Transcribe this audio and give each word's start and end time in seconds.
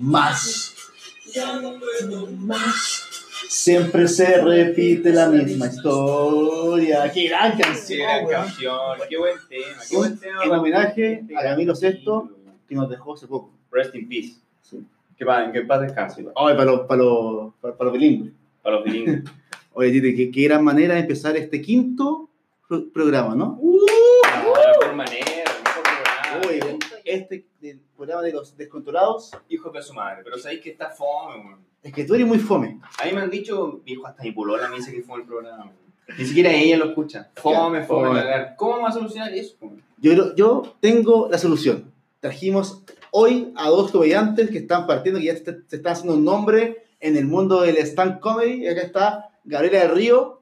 más. 0.00 0.74
Siempre 3.48 4.06
se 4.08 4.40
repite 4.42 5.10
la 5.12 5.28
misma 5.28 5.66
historia. 5.66 7.10
¡Qué 7.12 7.28
gran 7.28 7.56
Qué 7.56 7.62
canción! 7.62 7.98
gran 8.00 8.24
weón! 8.26 8.42
canción, 8.44 8.98
qué 9.08 9.16
buen 9.18 9.36
tema, 9.48 9.82
qué 9.88 9.96
buen 9.96 10.18
tema. 10.18 10.44
En 10.44 10.50
homenaje 10.52 11.24
a 11.36 11.42
Camilo. 11.42 11.74
Sesto, 11.74 12.30
que 12.68 12.74
nos 12.74 12.88
dejó 12.88 13.14
hace 13.14 13.26
poco. 13.26 13.50
Rest 13.72 13.94
in 13.94 14.08
peace. 14.08 14.34
Sí. 14.62 14.84
Que 15.16 15.24
paz, 15.24 15.50
que 15.52 15.62
paz 15.62 15.80
descanse. 15.82 16.24
Ay, 16.36 16.54
para 16.56 16.64
los, 16.64 16.80
para 16.86 17.02
los, 17.02 17.54
para, 17.60 17.76
para 17.76 17.90
los 17.90 17.98
bilingües. 17.98 18.32
Para 18.62 18.76
los 18.76 18.84
bilingües. 18.84 19.22
Oye, 19.72 19.90
Tite, 19.92 20.14
qué, 20.14 20.30
qué 20.30 20.42
gran 20.44 20.64
manera 20.64 20.94
de 20.94 21.00
empezar 21.00 21.36
este 21.36 21.60
quinto 21.62 22.28
pro- 22.68 22.88
programa, 22.92 23.34
¿no? 23.34 23.58
Ah, 24.26 24.42
de 24.42 24.78
mejor 24.78 24.94
manera, 24.96 25.24
de 25.26 25.62
mejor 25.64 25.82
programa. 25.82 26.48
Oye, 26.48 26.78
este 27.14 27.46
del 27.60 27.80
programa 27.96 28.22
de 28.22 28.32
los 28.32 28.56
descontrolados, 28.56 29.30
Hijos 29.48 29.72
de 29.72 29.82
su 29.82 29.92
madre, 29.94 30.22
pero 30.24 30.38
sabéis 30.38 30.60
que 30.60 30.70
está 30.70 30.90
fome, 30.90 31.36
weón. 31.44 31.60
es 31.82 31.92
que 31.92 32.04
tú 32.04 32.14
eres 32.14 32.26
muy 32.26 32.38
fome. 32.38 32.80
A 32.98 33.04
mí 33.06 33.12
me 33.12 33.20
han 33.22 33.30
dicho, 33.30 33.80
viejo, 33.84 34.06
hasta 34.06 34.22
mi 34.22 34.32
polola 34.32 34.68
me 34.68 34.76
dice 34.76 34.92
que 34.92 35.02
fue 35.02 35.20
el 35.20 35.26
programa. 35.26 35.64
weón. 35.64 36.18
Ni 36.18 36.24
siquiera 36.24 36.50
ella 36.52 36.76
lo 36.76 36.86
escucha. 36.86 37.30
Fome, 37.36 37.84
fome, 37.84 38.08
Fome. 38.08 38.20
cagar. 38.20 38.54
¿Cómo 38.56 38.72
vamos 38.72 38.90
a 38.90 38.92
solucionar 38.94 39.32
eso? 39.32 39.56
weón? 39.60 39.82
Yo, 39.98 40.34
yo 40.34 40.76
tengo 40.80 41.28
la 41.30 41.38
solución. 41.38 41.92
Trajimos 42.20 42.82
hoy 43.12 43.52
a 43.56 43.68
dos 43.68 43.90
comediantes 43.92 44.50
que 44.50 44.58
están 44.58 44.86
partiendo, 44.86 45.20
que 45.20 45.26
ya 45.26 45.36
se, 45.36 45.44
se 45.44 45.76
están 45.76 45.92
haciendo 45.92 46.14
un 46.14 46.24
nombre 46.24 46.84
en 47.00 47.16
el 47.16 47.26
mundo 47.26 47.60
del 47.62 47.76
stand 47.78 48.18
comedy. 48.20 48.64
Y 48.64 48.68
acá 48.68 48.80
está 48.82 49.30
Gabriela 49.44 49.80
del 49.80 49.90
Río. 49.94 50.40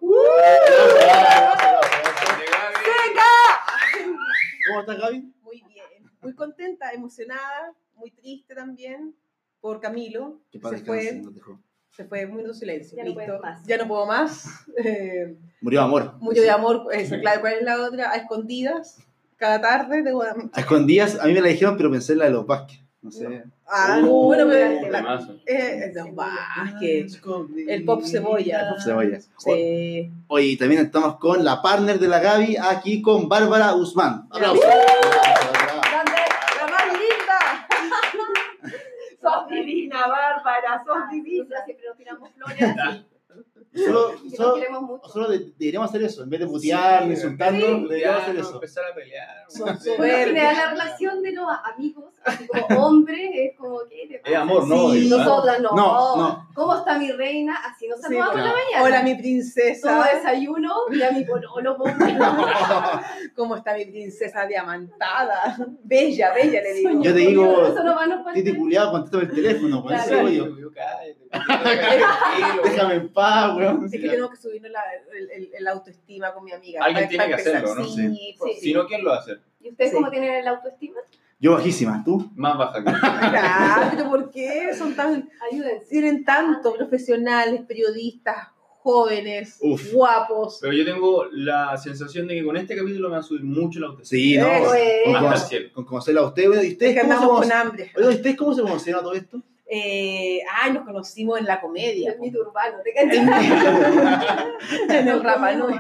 ¿Cómo 4.69 4.81
estás, 4.81 4.99
Gaby? 4.99 5.33
Muy 6.23 6.35
contenta, 6.35 6.91
emocionada, 6.93 7.73
muy 7.95 8.11
triste 8.11 8.55
también 8.55 9.15
por 9.61 9.81
Camilo. 9.81 10.39
Que 10.51 10.59
se 10.61 10.79
fue, 10.79 11.13
nos 11.15 11.35
dejó. 11.35 11.59
se 11.91 12.05
fue 12.05 12.27
muy 12.27 12.43
en 12.45 12.55
silencio. 12.55 12.97
Ya 12.97 13.05
no 13.05 13.11
listo. 13.11 13.39
más. 13.41 13.67
Ya 13.67 13.77
no 13.79 13.89
puedo 13.89 14.07
más. 14.07 14.45
Eh, 14.85 15.37
Murió 15.61 15.81
de 15.81 15.85
amor. 15.87 16.15
mucho 16.21 16.41
de 16.41 16.51
amor, 16.51 16.87
eso, 16.93 17.17
claro. 17.21 17.41
¿Cuál 17.41 17.55
es 17.55 17.63
la 17.63 17.83
otra? 17.83 18.13
A 18.13 18.17
escondidas. 18.17 18.99
Cada 19.37 19.61
tarde 19.61 20.03
tengo 20.03 20.23
A 20.23 20.35
escondidas, 20.61 21.19
a 21.21 21.27
mí 21.27 21.33
me 21.33 21.41
la 21.41 21.49
dijeron, 21.49 21.77
pero 21.77 21.91
pensé 21.91 22.13
en 22.13 22.19
la 22.21 22.25
de 22.27 22.31
los 22.33 22.47
Vázquez. 22.47 22.81
No 23.03 23.11
sé. 23.13 23.45
Ah, 23.67 24.01
Uh, 24.03 24.25
bueno, 24.25 24.47
pero 24.49 24.91
la- 24.91 25.21
eh, 25.47 25.93
no, 25.95 26.13
Vázquez. 26.15 27.21
El 27.69 27.85
pop 27.85 28.03
cebolla. 28.05 28.61
El 28.63 28.69
pop 28.71 28.79
cebolla. 28.85 29.21
Sí. 29.39 30.11
Oye, 30.27 30.47
y 30.47 30.57
también 30.57 30.83
estamos 30.87 31.17
con 31.19 31.45
la 31.45 31.61
partner 31.63 31.99
de 32.01 32.09
la 32.09 32.19
Gaby, 32.19 32.57
aquí 32.57 33.01
con 33.03 33.29
Bárbara 33.29 33.71
Guzmán. 33.73 34.27
Aplausos. 34.31 34.65
¿Dónde? 34.65 36.21
¡La 36.61 36.67
más 36.67 36.87
linda! 36.93 37.69
Sos 39.21 39.49
divina, 39.51 39.98
Bárbara, 40.09 40.83
sos 40.85 41.09
divina. 41.11 41.65
Siempre 41.65 41.87
nos 41.89 41.97
tiramos 41.97 42.31
flores. 42.33 42.59
Solo, 43.75 44.13
mucho. 44.23 45.29
deberíamos 45.59 45.89
hacer 45.91 46.03
eso, 46.03 46.23
en 46.23 46.31
vez 46.31 46.41
de 46.41 46.47
putear, 46.47 47.05
Sí, 47.05 47.11
insultarnos, 47.11 47.63
sí, 47.63 47.83
deberíamos 47.83 48.01
ya, 48.19 48.23
hacer 48.23 48.35
no, 48.35 48.41
eso. 48.41 48.55
Empezar 48.55 48.85
a 48.91 48.95
pelear. 48.95 49.29
Son 49.49 49.63
weón. 49.67 49.79
súper- 49.79 49.97
Bueno, 49.99 50.31
crea 50.33 50.53
la 50.53 50.71
relación 50.71 51.23
de 51.23 51.33
los 51.33 51.47
amigos, 51.75 52.05
así 52.25 52.47
como 52.49 52.67
hombres, 52.87 53.31
es 53.35 53.57
como 53.59 53.81
que 53.89 54.07
te 54.09 54.19
pasa? 54.19 54.33
Es 54.35 54.37
amor, 54.41 54.67
¿no? 54.67 54.95
Nosotras 54.95 55.61
no. 55.61 55.71
No, 55.77 56.17
no. 56.17 56.49
¿Cómo 56.55 56.77
está 56.77 56.99
mi 56.99 57.13
reina? 57.13 57.57
Así 57.65 57.87
nos 57.89 57.99
Sí, 57.99 58.05
saludamos 58.05 58.35
en 58.37 58.45
la 58.45 58.53
mañana. 58.53 58.83
Hola, 58.83 59.03
mi 59.03 59.13
Todo 59.13 59.21
princesa. 59.23 60.09
desayuno 60.15 60.75
y 60.91 61.03
a 61.03 61.11
mi 61.13 61.25
pololo. 61.25 61.77
¿Cómo 63.37 63.57
está 63.57 63.75
mi 63.75 63.85
princesa 63.87 64.47
diamantada? 64.47 65.57
Bella, 65.85 66.33
bella, 66.35 66.63
le 66.63 66.73
digo. 66.75 67.03
Yo 67.03 67.13
te 67.13 67.19
digo, 67.19 67.67
Eso 67.67 67.85
no 67.85 67.95
va 67.95 68.03
a 68.03 68.07
nos 68.07 68.17
faltar. 68.25 68.35
Titi 68.35 68.57
culiado, 68.57 68.91
contéstame 68.93 69.25
el 69.25 69.31
teléfono, 69.31 69.83
por 69.83 69.93
eso 69.93 70.29
yo. 70.29 70.47
Déjame 72.65 72.95
en 72.95 73.13
paz, 73.13 73.55
weón. 73.59 73.85
Es 73.87 73.91
que 73.93 73.99
tenemos 73.99 74.31
que 74.31 74.37
subirnos 74.37 74.71
la, 74.71 74.81
el, 75.17 75.31
el- 75.31 75.51
el 75.55 75.67
autoestima 75.69 76.33
con 76.33 76.45
mi 76.45 76.53
amiga. 76.53 76.85
Alguien 76.85 77.09
tiene 77.09 77.27
que 77.29 77.35
hacerlo. 77.35 77.75
¿no? 77.75 77.85
Sí, 77.85 78.35
pues, 78.39 78.55
Sí. 78.55 78.61
Si 78.61 78.73
no, 78.75 78.87
¿quién 78.87 79.03
lo 79.05 79.11
va 79.11 79.17
a 79.17 79.21
hacer? 79.21 79.41
¿Y 79.61 79.71
ustedes 79.71 79.91
Sí. 79.91 79.97
cómo 79.97 80.11
tienen 80.11 80.35
el 80.35 80.49
autoestima? 80.49 80.97
Yo 81.41 81.53
bajísima, 81.53 82.03
¿tú? 82.05 82.31
Más 82.35 82.59
baja 82.59 82.79
que 82.83 82.85
Claro, 83.31 83.91
pero 83.97 84.11
¿por 84.11 84.31
qué 84.31 84.75
son 84.77 84.95
tan, 84.97 85.29
Ayúdense. 85.53 85.87
tienen 85.89 86.25
tanto 86.25 86.75
profesionales, 86.75 87.61
periodistas, 87.69 88.49
jóvenes, 88.83 89.59
Uf. 89.61 89.93
guapos? 89.93 90.59
Pero 90.61 90.73
yo 90.73 90.85
tengo 90.85 91.27
la 91.31 91.77
sensación 91.77 92.27
de 92.27 92.35
que 92.35 92.45
con 92.45 92.57
este 92.57 92.77
capítulo 92.77 93.09
me 93.09 93.15
va 93.15 93.21
a 93.21 93.23
subir 93.23 93.45
mucho 93.45 93.79
la 93.81 93.87
autoestima. 93.89 94.21
Sí, 94.21 94.37
no. 94.39 94.67
Con, 94.67 94.77
es. 94.77 95.43
con- 95.45 95.69
con 95.75 95.85
conocerla 95.85 96.23
a 96.23 96.25
usted, 96.27 96.47
bueno, 96.49 96.63
¿y 96.63 96.67
Es 96.67 96.73
ustedes 96.73 96.95
que 96.95 97.01
cómo 97.03 97.13
se 97.13 97.15
andamos 97.21 97.41
con 97.43 97.53
hambre. 97.53 97.93
Oiga, 97.97 98.09
¿ustedes 98.11 98.37
cómo 98.37 98.55
se 98.55 98.63
conocieron 98.63 99.01
a 99.01 99.05
todo 99.05 99.15
esto? 99.15 99.43
Eh, 99.71 100.41
ay, 100.63 100.73
nos 100.73 100.85
conocimos 100.85 101.39
en 101.39 101.45
la 101.45 101.61
comedia. 101.61 102.13
El 102.13 102.21
mito 102.21 102.41
urbano, 102.41 102.79
¿te 102.83 102.91
En, 104.89 105.09
el 105.09 105.23
Rapa 105.23 105.53
Nui. 105.53 105.75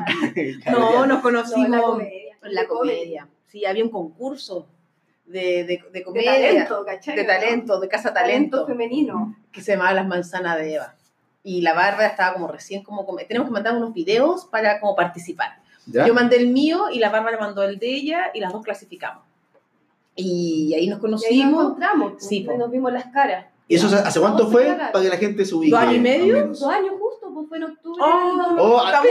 No, 0.71 1.07
nos 1.07 1.21
conocimos 1.23 1.69
No, 1.69 1.77
en 1.77 1.81
la 1.81 1.83
comedia. 1.83 2.37
en 2.43 2.55
la 2.55 2.67
comedia. 2.67 3.29
Sí, 3.47 3.65
había 3.65 3.83
un 3.85 3.91
concurso 3.91 4.67
de, 5.25 5.65
de, 5.65 5.65
de 5.65 5.83
De 5.91 6.03
comedia. 6.03 6.33
talento, 6.33 6.85
¿cachai? 6.85 7.17
de 7.17 7.25
talento, 7.25 7.81
de 7.81 7.89
casa 7.89 8.13
Talento 8.13 8.59
talento, 8.59 8.67
femenino. 8.67 9.37
que 9.53 9.63
se 9.63 9.73
llamaba 9.73 9.93
Las 9.95 10.07
Manzanas 10.07 10.59
de 10.59 10.75
Eva. 10.75 10.95
Y 11.43 11.63
la 11.63 11.73
Bárbara 11.73 12.09
estaba 12.09 12.35
como 12.35 12.47
recién 12.49 12.83
como... 12.83 13.07
Tenemos 13.27 13.49
que 13.49 13.53
mandar 13.53 13.75
unos 13.75 13.95
videos 13.95 14.45
para 14.47 14.81
como 14.81 14.95
participar. 14.95 15.61
¿Ya? 15.87 16.07
Yo 16.07 16.13
mandé 16.13 16.37
el 16.37 16.49
mío 16.49 16.91
y 16.93 16.99
la 16.99 17.09
Bárbara 17.09 17.39
mandó 17.39 17.63
el 17.63 17.79
de 17.79 17.87
ella 17.89 18.31
y 18.35 18.41
las 18.41 18.53
dos 18.53 18.63
clasificamos. 18.63 19.25
Y 20.15 20.75
ahí 20.75 20.75
nos 20.75 20.75
Y 20.75 20.75
ahí 20.75 20.89
nos 20.89 21.01
conocimos. 21.01 21.63
encontramos. 21.65 22.13
pues, 22.13 22.29
Sí, 22.29 22.47
y 22.53 22.59
nos 22.59 22.71
vimos 22.71 22.93
las 22.93 23.07
caras. 23.07 23.47
¿Y 23.69 23.75
eso 23.77 23.87
hace 23.89 24.19
cuánto 24.21 24.49
fue? 24.51 24.65
Para 24.67 25.03
que 25.03 25.09
la 25.11 25.17
gente 25.19 25.45
se 25.45 25.55
ubique. 25.55 25.71
¿Dos 25.73 25.81
años 25.81 25.95
y 25.97 26.01
medio? 26.01 26.47
Dos 26.47 26.63
años 26.65 26.95
justo, 26.99 27.31
pues 27.35 27.49
fue 27.49 27.59
en 27.59 27.65
octubre. 27.65 28.03
Oh, 28.03 28.57
Oh, 28.61 28.81
ah, 28.83 29.03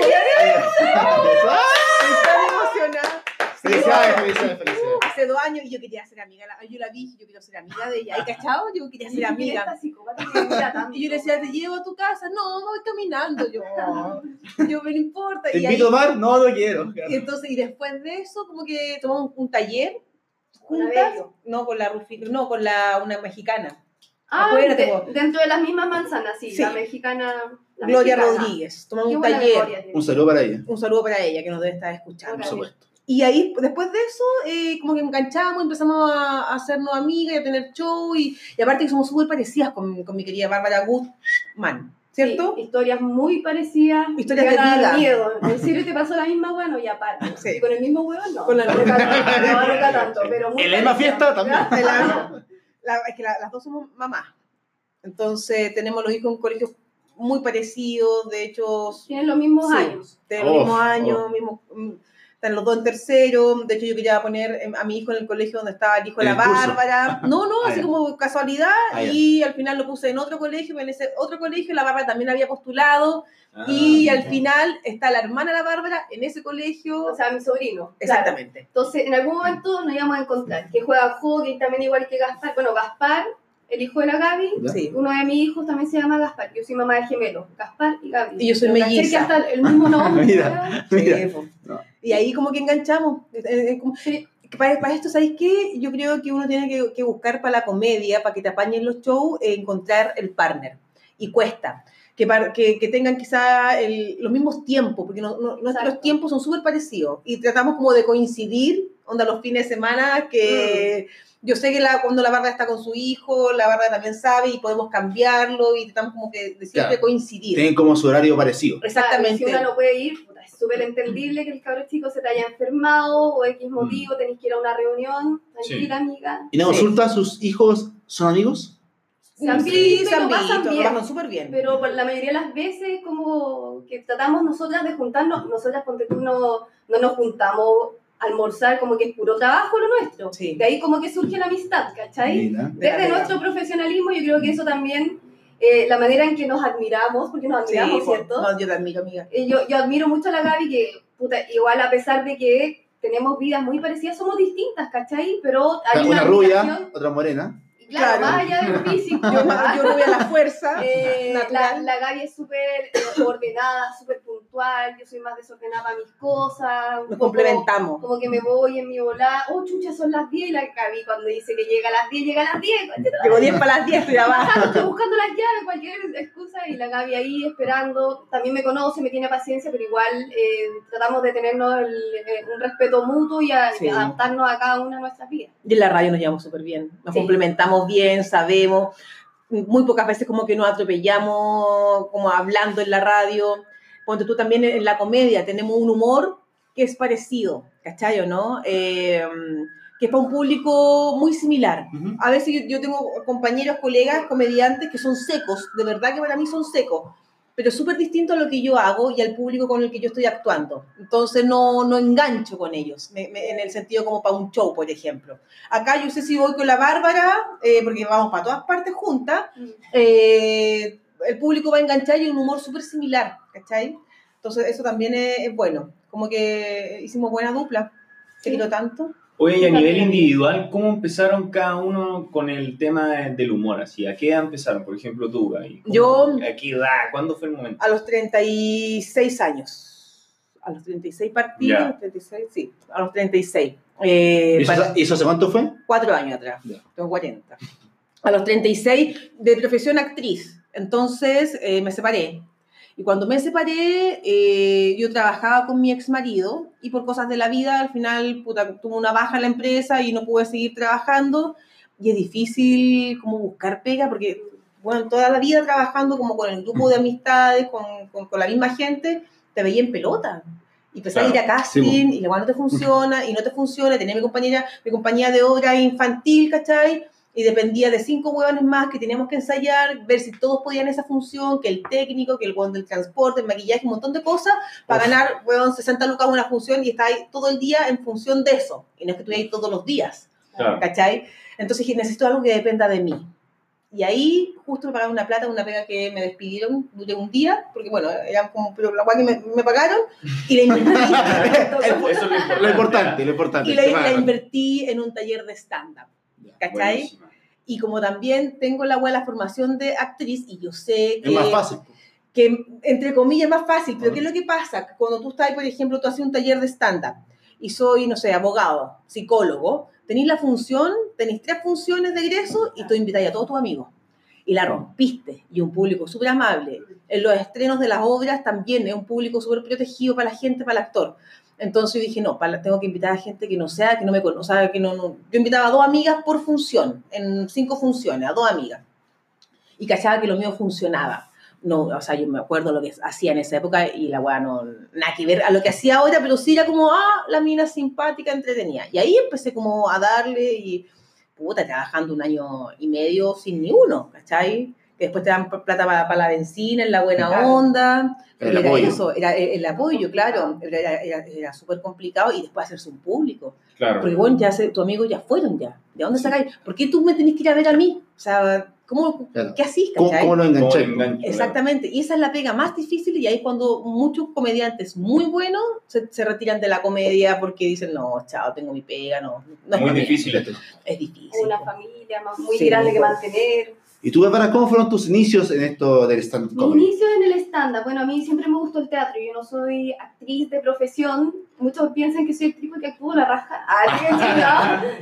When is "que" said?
18.64-18.98, 31.44-31.50, 34.94-35.00, 38.84-38.90, 44.48-44.62, 53.16-53.22, 80.70-80.82, 82.08-82.20, 89.10-89.18, 92.52-92.60, 96.22-96.32, 96.70-96.94, 96.94-97.04, 98.34-98.42, 102.16-102.26, 102.54-102.80, 102.80-102.88, 110.30-111.08, 111.72-111.80, 116.32-116.56, 121.46-121.52, 124.40-124.48, 133.88-134.00, 138.98-139.06, 141.02-141.12, 144.42-144.50, 146.36-146.48, 150.70-150.92, 152.38-152.88, 168.20-168.30, 171.56-171.64, 190.46-190.56, 196.74-196.84, 200.00-200.06, 204.92-204.98, 206.16-206.22, 208.48-208.62, 209.92-210.00, 226.30-227.00, 278.90-278.98, 279.30-279.36, 281.62-281.70, 282.40-282.46, 289.18-289.22, 292.42-292.54, 295.86-296.12, 299.18-299.24, 311.22-311.30, 312.34-312.66, 314.34-314.44, 332.80-332.86, 333.48-333.58, 333.98-334.06, 334.72-334.80, 340.22-340.28, 342.82-342.94, 345.16-345.26, 345.62-345.70, 354.98-355.06, 367.36-367.42, 382.94-383.00, 392.28-392.34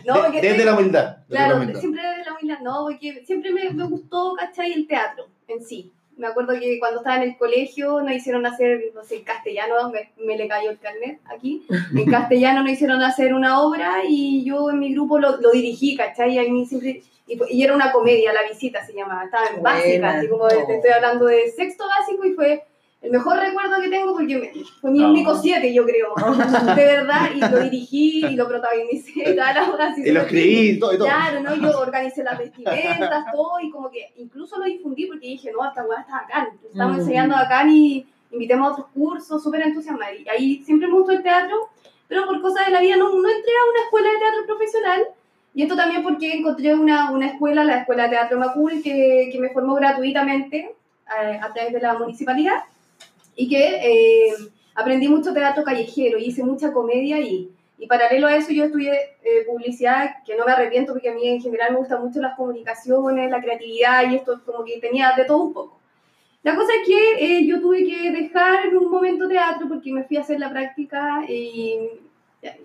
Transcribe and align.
no, 0.08 0.16
no, 0.16 0.22
porque 0.24 0.42
De- 0.42 0.50
desde 0.50 0.66
la 0.66 0.74
humildad. 0.76 1.18
desde 1.28 1.34
la 1.34 1.46
Claro, 1.46 1.56
humildad. 1.62 1.80
siempre 1.82 2.02
de 2.02 2.24
la 2.26 2.34
humildad, 2.34 2.60
no, 2.64 2.84
porque 2.84 3.24
siempre 3.26 3.52
me, 3.52 3.70
me 3.72 3.84
gustó, 3.86 4.34
¿cachai? 4.40 4.72
El 4.72 4.88
teatro 4.88 5.26
en 5.50 5.64
sí. 5.64 5.92
Me 6.18 6.28
acuerdo 6.28 6.54
que 6.60 6.80
cuando 6.80 7.00
estaba 7.00 7.18
en 7.18 7.24
el 7.24 7.38
colegio 7.38 8.02
nos 8.02 8.14
hicieron 8.14 8.46
hacer, 8.46 8.92
no 8.94 9.04
sé, 9.04 9.18
en 9.18 9.24
castellano, 9.24 9.90
me, 9.90 10.12
me 10.24 10.38
le 10.38 10.48
cayó 10.48 10.70
el 10.70 10.80
carnet 10.80 11.20
aquí, 11.26 11.66
en 11.70 12.06
castellano 12.12 12.64
nos 12.64 12.72
hicieron 12.72 13.02
hacer 13.02 13.34
una 13.34 13.62
obra 13.62 14.04
y 14.08 14.44
yo 14.46 14.70
en 14.70 14.80
mi 14.80 14.94
grupo 14.94 15.20
lo, 15.20 15.38
lo 15.38 15.52
dirigí, 15.52 15.96
¿cachai? 15.98 16.36
Y, 16.36 16.40
a 16.40 16.44
mí 16.44 16.66
siempre, 16.66 17.04
y, 17.28 17.64
era 17.64 17.76
una 17.76 17.92
comedia, 17.92 18.34
La 18.34 18.44
Visita 18.44 18.86
se 18.86 18.94
llamaba, 18.94 19.26
estaba 19.26 19.48
en 19.48 19.62
Buena. 19.62 19.78
básica, 19.78 20.12
así 20.12 20.28
como 20.30 20.48
te 20.48 20.76
estoy 20.76 20.92
hablando 20.92 21.26
de 21.26 21.52
sexto 21.52 21.86
básico 21.88 22.26
y 22.26 22.34
fue 22.34 22.64
el 23.06 23.12
mejor 23.12 23.38
recuerdo 23.38 23.82
que 23.82 23.90
tengo 23.90 24.14
porque 24.14 24.38
me- 24.38 24.52
fue 24.82 24.92
mi 24.92 25.02
único 25.04 25.36
siete, 25.36 25.74
yo 25.74 25.86
creo, 25.86 26.14
de 26.76 26.86
verdad, 26.86 27.30
y 27.36 27.40
lo 27.40 27.60
dirigí 27.60 28.26
y 28.26 28.36
lo 28.36 28.48
protagonicé 28.48 29.12
y 29.16 29.36
todas 29.36 29.56
las 29.56 29.70
obras. 29.70 29.98
Y 29.98 30.12
lo 30.12 30.22
escribí 30.22 30.70
y 30.72 30.80
todo. 30.80 30.94
Y 30.94 30.98
todo. 30.98 31.08
Claro, 31.08 31.40
¿no? 31.42 31.56
Yo 31.56 31.80
organicé 31.80 32.24
las 32.24 32.38
vestimentas, 32.38 33.26
todo, 33.32 33.60
y 33.62 33.70
como 33.70 33.90
que 33.92 34.12
incluso 34.18 34.58
lo 34.58 34.66
difundí 34.66 35.06
porque 35.06 35.28
dije, 35.28 35.52
no, 35.52 35.68
esta 35.68 35.84
weá 35.86 36.02
está 36.02 36.14
bacán. 36.22 36.48
Estamos 36.72 36.98
Mm. 36.98 37.00
enseñando 37.02 37.36
bacán 37.36 37.70
y 37.70 38.06
invitemos 38.32 38.68
a 38.70 38.72
otros 38.74 38.88
cursos, 38.94 39.42
súper 39.44 39.62
entusiasmada. 39.62 40.14
Y 40.14 40.28
ahí 40.28 40.64
siempre 40.66 40.88
me 40.88 40.94
gustó 40.96 41.12
el 41.12 41.24
teatro, 41.24 41.56
pero 42.08 42.26
por 42.26 42.42
cosas 42.42 42.66
de 42.66 42.72
la 42.72 42.82
vida 42.82 42.98
no, 42.98 43.10
no 43.10 43.30
entré 43.30 43.52
a 43.54 43.70
una 43.72 43.84
escuela 43.86 44.10
de 44.10 44.18
teatro 44.18 44.46
profesional. 44.48 45.04
Y 45.54 45.62
esto 45.64 45.76
también 45.78 46.04
porque 46.04 46.34
encontré 46.34 46.76
una, 46.76 47.12
una 47.12 47.28
escuela, 47.28 47.64
la 47.64 47.78
Escuela 47.78 48.04
de 48.04 48.10
Teatro 48.10 48.38
Macul, 48.38 48.82
que, 48.84 49.30
que 49.32 49.40
me 49.40 49.52
formó 49.52 49.76
gratuitamente 49.76 50.58
eh, 51.22 51.40
a 51.42 51.54
través 51.54 51.72
de 51.72 51.80
la 51.80 51.94
municipalidad 51.94 52.64
y 53.36 53.48
que 53.50 54.28
eh, 54.30 54.34
aprendí 54.74 55.08
mucho 55.08 55.34
teatro 55.34 55.64
callejero 55.64 56.18
y 56.18 56.26
hice 56.26 56.44
mucha 56.44 56.72
comedia 56.72 57.20
y, 57.20 57.52
y 57.78 57.88
paralelo 57.88 58.28
a 58.28 58.36
eso 58.36 58.52
yo 58.52 58.66
estudié 58.66 58.94
eh, 59.24 59.46
publicidad, 59.48 60.24
que 60.26 60.36
no 60.36 60.46
me 60.46 60.54
arrepiento 60.54 60.94
porque 60.94 61.10
a 61.10 61.14
mí 61.14 61.28
en 61.28 61.42
general 61.42 61.74
me 61.74 61.80
gustan 61.80 62.04
mucho 62.04 62.22
las 62.22 62.36
comunicaciones, 62.36 63.30
la 63.30 63.42
creatividad 63.42 64.10
y 64.10 64.16
esto 64.16 64.42
como 64.46 64.64
que 64.64 64.80
tenía 64.80 65.14
de 65.16 65.26
todo 65.26 65.44
un 65.44 65.54
poco. 65.54 65.80
La 66.44 66.56
cosa 66.56 66.74
es 66.80 66.88
que 66.88 67.38
eh, 67.40 67.46
yo 67.46 67.60
tuve 67.60 67.86
que 67.86 68.12
dejar 68.12 68.68
en 68.68 68.78
un 68.78 68.92
momento 68.92 69.28
teatro 69.28 69.68
porque 69.68 69.92
me 69.92 70.04
fui 70.04 70.18
a 70.18 70.22
hacer 70.22 70.40
la 70.40 70.52
práctica 70.52 71.26
y, 71.28 71.80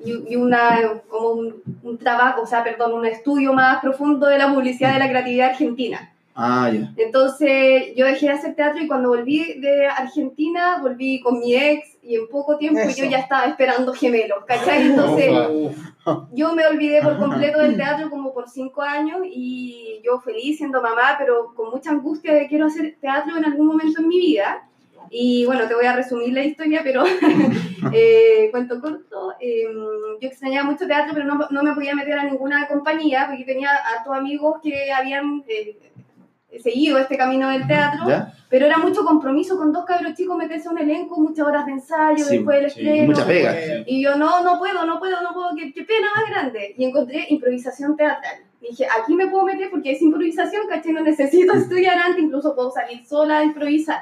y, 0.05 0.37
una, 0.37 1.01
como 1.09 1.31
un, 1.31 1.63
un 1.83 1.99
trabajo, 1.99 2.43
o 2.43 2.47
sea, 2.47 2.63
perdón, 2.63 2.93
un 2.93 3.07
estudio 3.07 3.55
más 3.55 3.81
profundo 3.81 4.27
de 4.27 4.37
la 4.37 4.53
publicidad 4.53 4.93
de 4.93 4.99
la 4.99 5.09
creatividad 5.09 5.51
argentina. 5.51 6.13
Ah, 6.43 6.71
ya. 6.73 6.91
Entonces 6.97 7.95
yo 7.95 8.07
dejé 8.07 8.27
de 8.29 8.33
hacer 8.33 8.55
teatro 8.55 8.83
y 8.83 8.87
cuando 8.89 9.11
volví 9.11 9.61
de 9.61 9.87
Argentina 9.87 10.79
volví 10.81 11.21
con 11.21 11.39
mi 11.39 11.55
ex 11.55 11.99
y 12.03 12.15
en 12.15 12.29
poco 12.29 12.57
tiempo 12.57 12.81
Eso. 12.81 13.03
yo 13.03 13.11
ya 13.11 13.19
estaba 13.19 13.45
esperando 13.45 13.93
gemelos, 13.93 14.43
¿cachai? 14.47 14.87
Entonces 14.87 15.31
yo 16.33 16.55
me 16.55 16.67
olvidé 16.67 17.03
por 17.03 17.19
completo 17.19 17.61
del 17.61 17.77
teatro 17.77 18.09
como 18.09 18.33
por 18.33 18.49
cinco 18.49 18.81
años 18.81 19.19
y 19.27 20.01
yo 20.03 20.19
feliz 20.21 20.57
siendo 20.57 20.81
mamá, 20.81 21.17
pero 21.19 21.53
con 21.55 21.69
mucha 21.73 21.91
angustia 21.91 22.33
de 22.33 22.49
quiero 22.49 22.67
hacer 22.67 22.97
teatro 23.03 23.37
en 23.37 23.45
algún 23.45 23.67
momento 23.67 24.01
en 24.01 24.09
mi 24.09 24.19
vida. 24.19 24.67
Y 25.11 25.45
bueno, 25.45 25.67
te 25.67 25.75
voy 25.75 25.87
a 25.87 25.97
resumir 25.97 26.33
la 26.33 26.45
historia, 26.45 26.81
pero 26.83 27.05
eh, 27.93 28.49
cuento 28.51 28.81
corto. 28.81 29.35
eh, 29.41 29.65
yo 30.21 30.29
extrañaba 30.29 30.71
mucho 30.71 30.87
teatro, 30.87 31.13
pero 31.13 31.27
no, 31.27 31.49
no 31.51 31.63
me 31.63 31.75
podía 31.75 31.95
meter 31.95 32.19
a 32.19 32.25
ninguna 32.25 32.67
compañía 32.67 33.27
porque 33.29 33.45
tenía 33.45 33.71
a 33.73 34.05
todos 34.05 34.17
amigos 34.17 34.61
que 34.63 34.91
habían 34.91 35.45
eh, 35.49 35.77
seguido 36.63 36.99
este 36.99 37.17
camino 37.17 37.49
del 37.51 37.67
teatro. 37.67 38.09
¿Ya? 38.09 38.33
Pero 38.49 38.67
era 38.67 38.79
mucho 38.79 39.05
compromiso 39.05 39.57
con 39.57 39.73
dos 39.73 39.85
cabros 39.85 40.15
chicos, 40.15 40.37
meterse 40.37 40.69
a 40.69 40.73
un 40.73 40.79
elenco, 40.79 41.21
muchas 41.21 41.47
horas 41.47 41.67
de 41.67 41.73
ensayo, 41.73 42.25
Sí, 42.25 42.37
después 42.39 42.61
del 42.61 42.71
sí, 42.71 42.81
estreno. 42.81 43.07
mucha 43.13 43.27
pega. 43.27 43.55
Y 43.87 44.03
yo, 44.03 44.17
no, 44.17 44.43
no 44.43 44.59
puedo, 44.59 44.85
no 44.87 44.99
puedo, 44.99 45.23
no 45.23 45.33
puedo, 45.33 45.51
qué, 45.57 45.73
qué 45.73 45.83
pena 45.85 46.09
más 46.17 46.29
grande. 46.29 46.75
Y 46.77 46.85
encontré 46.85 47.27
improvisación 47.29 47.97
teatral. 47.97 48.37
Dije, 48.61 48.87
aquí 49.01 49.15
me 49.15 49.29
puedo 49.29 49.45
meter 49.45 49.71
porque 49.71 49.93
es 49.93 50.03
improvisación, 50.03 50.67
¿cachai? 50.69 50.93
No 50.93 51.01
necesito 51.03 51.53
estudiar 51.55 51.97
antes, 51.99 52.23
incluso 52.25 52.55
puedo 52.55 52.71
salir 52.73 53.07
sola 53.07 53.39
a 53.39 53.45
improvisar. 53.45 54.01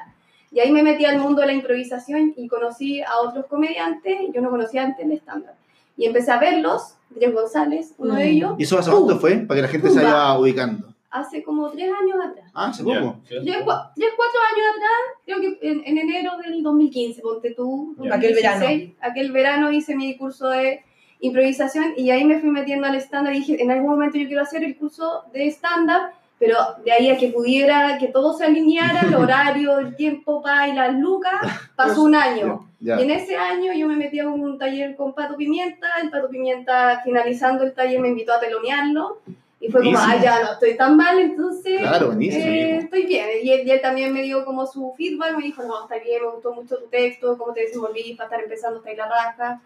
Y 0.50 0.60
ahí 0.60 0.72
me 0.72 0.82
metí 0.82 1.04
al 1.04 1.18
mundo 1.18 1.42
de 1.42 1.48
la 1.48 1.52
improvisación 1.52 2.32
y 2.34 2.48
conocí 2.48 3.02
a 3.02 3.18
otros 3.22 3.44
comediantes, 3.46 4.18
yo 4.34 4.40
no 4.40 4.48
conocía 4.50 4.82
antes 4.84 5.04
el 5.04 5.12
estándar. 5.12 5.54
Y 5.96 6.06
empecé 6.06 6.30
a 6.30 6.38
verlos, 6.38 6.94
Andrés 7.12 7.34
González, 7.34 7.94
uno 7.98 8.14
de 8.14 8.24
Mm. 8.24 8.28
ellos, 8.28 8.54
¿Y 8.58 8.62
eso 8.62 8.78
hace 8.78 8.90
cuánto 8.90 9.18
fue? 9.18 9.36
Para 9.38 9.58
que 9.58 9.62
la 9.62 9.68
gente 9.68 9.88
se 9.90 9.96
Pumba. 10.00 10.10
vaya 10.12 10.38
ubicando. 10.38 10.94
Hace 11.10 11.42
como 11.42 11.70
tres 11.70 11.90
años 11.90 12.18
atrás. 12.22 12.50
Ah, 12.54 12.68
hace 12.68 12.82
poco. 12.82 13.20
Tres, 13.26 13.42
tres, 13.44 13.62
cuatro 13.64 14.40
años 14.52 14.66
atrás, 14.76 15.00
creo 15.24 15.40
que 15.40 15.58
en, 15.62 15.82
en 15.84 15.98
enero 15.98 16.32
del 16.38 16.62
2015, 16.62 17.22
ponte 17.22 17.54
tú. 17.54 17.96
Ya. 18.02 18.14
Aquel 18.14 18.34
verano. 18.34 18.66
Aquel 19.00 19.32
verano 19.32 19.72
hice 19.72 19.96
mi 19.96 20.16
curso 20.16 20.48
de 20.48 20.82
improvisación 21.20 21.94
y 21.96 22.10
ahí 22.10 22.24
me 22.24 22.38
fui 22.38 22.50
metiendo 22.50 22.86
al 22.86 22.94
stand-up 22.96 23.32
y 23.32 23.38
dije, 23.38 23.62
en 23.62 23.70
algún 23.70 23.90
momento 23.90 24.18
yo 24.18 24.26
quiero 24.26 24.42
hacer 24.42 24.62
el 24.62 24.76
curso 24.76 25.24
de 25.32 25.48
stand-up, 25.48 26.12
pero 26.38 26.56
de 26.84 26.92
ahí 26.92 27.10
a 27.10 27.16
que 27.16 27.28
pudiera, 27.28 27.98
que 27.98 28.08
todo 28.08 28.32
se 28.34 28.44
alineara, 28.44 29.00
el 29.00 29.14
horario, 29.16 29.78
el 29.78 29.96
tiempo, 29.96 30.42
pa, 30.42 30.68
y 30.68 30.74
las 30.74 30.94
lucas, 30.94 31.34
pasó 31.74 32.04
un 32.04 32.14
año. 32.14 32.68
Ya. 32.80 33.00
Y 33.00 33.04
en 33.04 33.10
ese 33.10 33.36
año 33.36 33.72
yo 33.72 33.88
me 33.88 33.96
metí 33.96 34.20
a 34.20 34.28
un 34.28 34.56
taller 34.56 34.94
con 34.94 35.12
Pato 35.12 35.36
Pimienta, 35.36 35.88
el 36.00 36.10
Pato 36.10 36.28
Pimienta 36.28 37.00
finalizando 37.02 37.64
el 37.64 37.74
taller 37.74 37.98
me 37.98 38.08
invitó 38.08 38.34
a 38.34 38.40
telonearlo 38.40 39.20
y 39.60 39.70
fue 39.70 39.82
como, 39.82 39.98
Buenísimo. 39.98 40.18
ah, 40.18 40.22
ya 40.22 40.42
no 40.44 40.52
estoy 40.52 40.76
tan 40.76 40.96
mal, 40.96 41.18
entonces 41.18 41.80
Claro, 41.80 42.12
eh, 42.12 42.78
estoy 42.82 43.06
bien. 43.06 43.26
Y 43.42 43.50
él, 43.50 43.66
y 43.66 43.70
él 43.70 43.80
también 43.80 44.12
me 44.12 44.22
dio 44.22 44.44
como 44.44 44.66
su 44.66 44.94
feedback, 44.96 45.36
me 45.36 45.44
dijo, 45.44 45.62
no, 45.64 45.82
está 45.82 45.98
bien, 45.98 46.22
me 46.22 46.30
gustó 46.30 46.54
mucho 46.54 46.76
tu 46.78 46.86
texto, 46.86 47.36
cómo 47.36 47.52
te 47.52 47.62
desenvolvís 47.62 48.16
para 48.16 48.28
estar 48.28 48.40
empezando, 48.42 48.78
está 48.78 48.90
ahí 48.90 48.96
la 48.96 49.08
raja. 49.08 49.60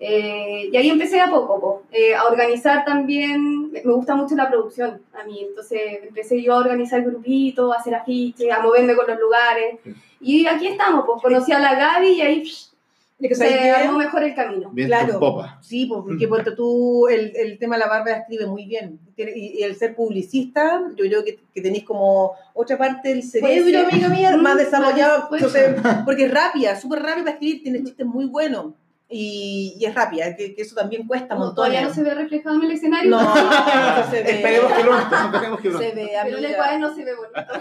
Eh, 0.00 0.68
y 0.70 0.76
ahí 0.76 0.90
empecé 0.90 1.20
a 1.20 1.28
poco, 1.28 1.60
po, 1.60 1.82
eh, 1.90 2.14
a 2.14 2.26
organizar 2.26 2.84
también, 2.84 3.72
me 3.72 3.80
gusta 3.80 4.14
mucho 4.14 4.36
la 4.36 4.48
producción 4.48 5.02
a 5.12 5.24
mí, 5.24 5.46
entonces 5.48 6.04
empecé 6.04 6.40
yo 6.40 6.52
a 6.54 6.58
organizar 6.58 7.02
grupitos, 7.02 7.74
a 7.74 7.80
hacer 7.80 7.94
afiches, 7.96 8.52
a 8.52 8.60
moverme 8.60 8.94
con 8.94 9.08
los 9.08 9.18
lugares. 9.18 9.80
Y 10.20 10.46
aquí 10.46 10.68
estamos, 10.68 11.04
pues 11.06 11.22
conocí 11.22 11.52
a 11.52 11.58
la 11.58 11.74
Gaby 11.74 12.08
y 12.08 12.20
ahí 12.20 12.44
psh, 12.44 12.67
De 13.18 13.28
que 13.28 13.34
se 13.34 13.70
armó 13.72 13.98
mejor 13.98 14.22
el 14.22 14.32
camino. 14.34 14.70
Bien 14.72 14.86
Claro. 14.88 15.18
popa. 15.18 15.58
Sí, 15.60 15.86
pues, 15.86 16.02
porque 16.06 16.28
ponte 16.28 16.52
tú, 16.52 17.08
el, 17.08 17.32
el 17.34 17.58
tema 17.58 17.74
de 17.74 17.80
la 17.80 17.88
barba 17.88 18.12
escribe 18.12 18.46
muy 18.46 18.64
bien. 18.66 19.00
Y, 19.16 19.58
y 19.58 19.62
el 19.64 19.74
ser 19.74 19.96
publicista, 19.96 20.80
yo 20.94 21.04
creo 21.04 21.24
que, 21.24 21.40
que 21.52 21.60
tenéis 21.60 21.82
como 21.84 22.32
otra 22.54 22.78
parte 22.78 23.08
del 23.08 23.24
cerebro, 23.24 23.64
ser. 23.80 23.86
amiga 23.90 24.08
mía, 24.08 24.36
Mm, 24.36 24.40
más 24.42 24.56
desarrollado. 24.56 25.28
puede 25.28 25.44
entonces, 25.46 25.76
porque 26.04 26.26
es 26.26 26.30
rápida, 26.32 26.78
súper 26.80 27.02
rápida 27.02 27.24
para 27.24 27.30
escribir, 27.32 27.62
tiene 27.64 27.82
chistes 27.82 28.06
muy 28.06 28.26
buenos. 28.26 28.74
Y, 29.10 29.74
y 29.80 29.86
es 29.86 29.94
rápida, 29.94 30.36
que, 30.36 30.54
que 30.54 30.60
eso 30.62 30.74
también 30.76 31.06
cuesta 31.06 31.34
No, 31.34 31.46
montones. 31.46 31.54
todavía 31.72 31.80
no 31.88 31.92
se 31.94 32.02
ve 32.02 32.14
reflejado 32.14 32.56
en 32.56 32.62
el 32.64 32.70
escenario. 32.72 33.10
No, 33.10 33.20
no 33.22 34.10
se 34.10 34.22
ve. 34.22 34.30
Esperemos 34.30 34.72
que 34.72 34.82
pronto. 34.84 35.16
Esperemos 35.32 35.60
que 35.60 35.68
pronto. 35.70 35.88
Se 35.88 35.94
ve, 35.94 36.10
Pero 36.24 36.36
el 36.38 36.54
cuaderno 36.56 36.94
se 36.94 37.04
ve 37.04 37.12
bonito. 37.16 37.52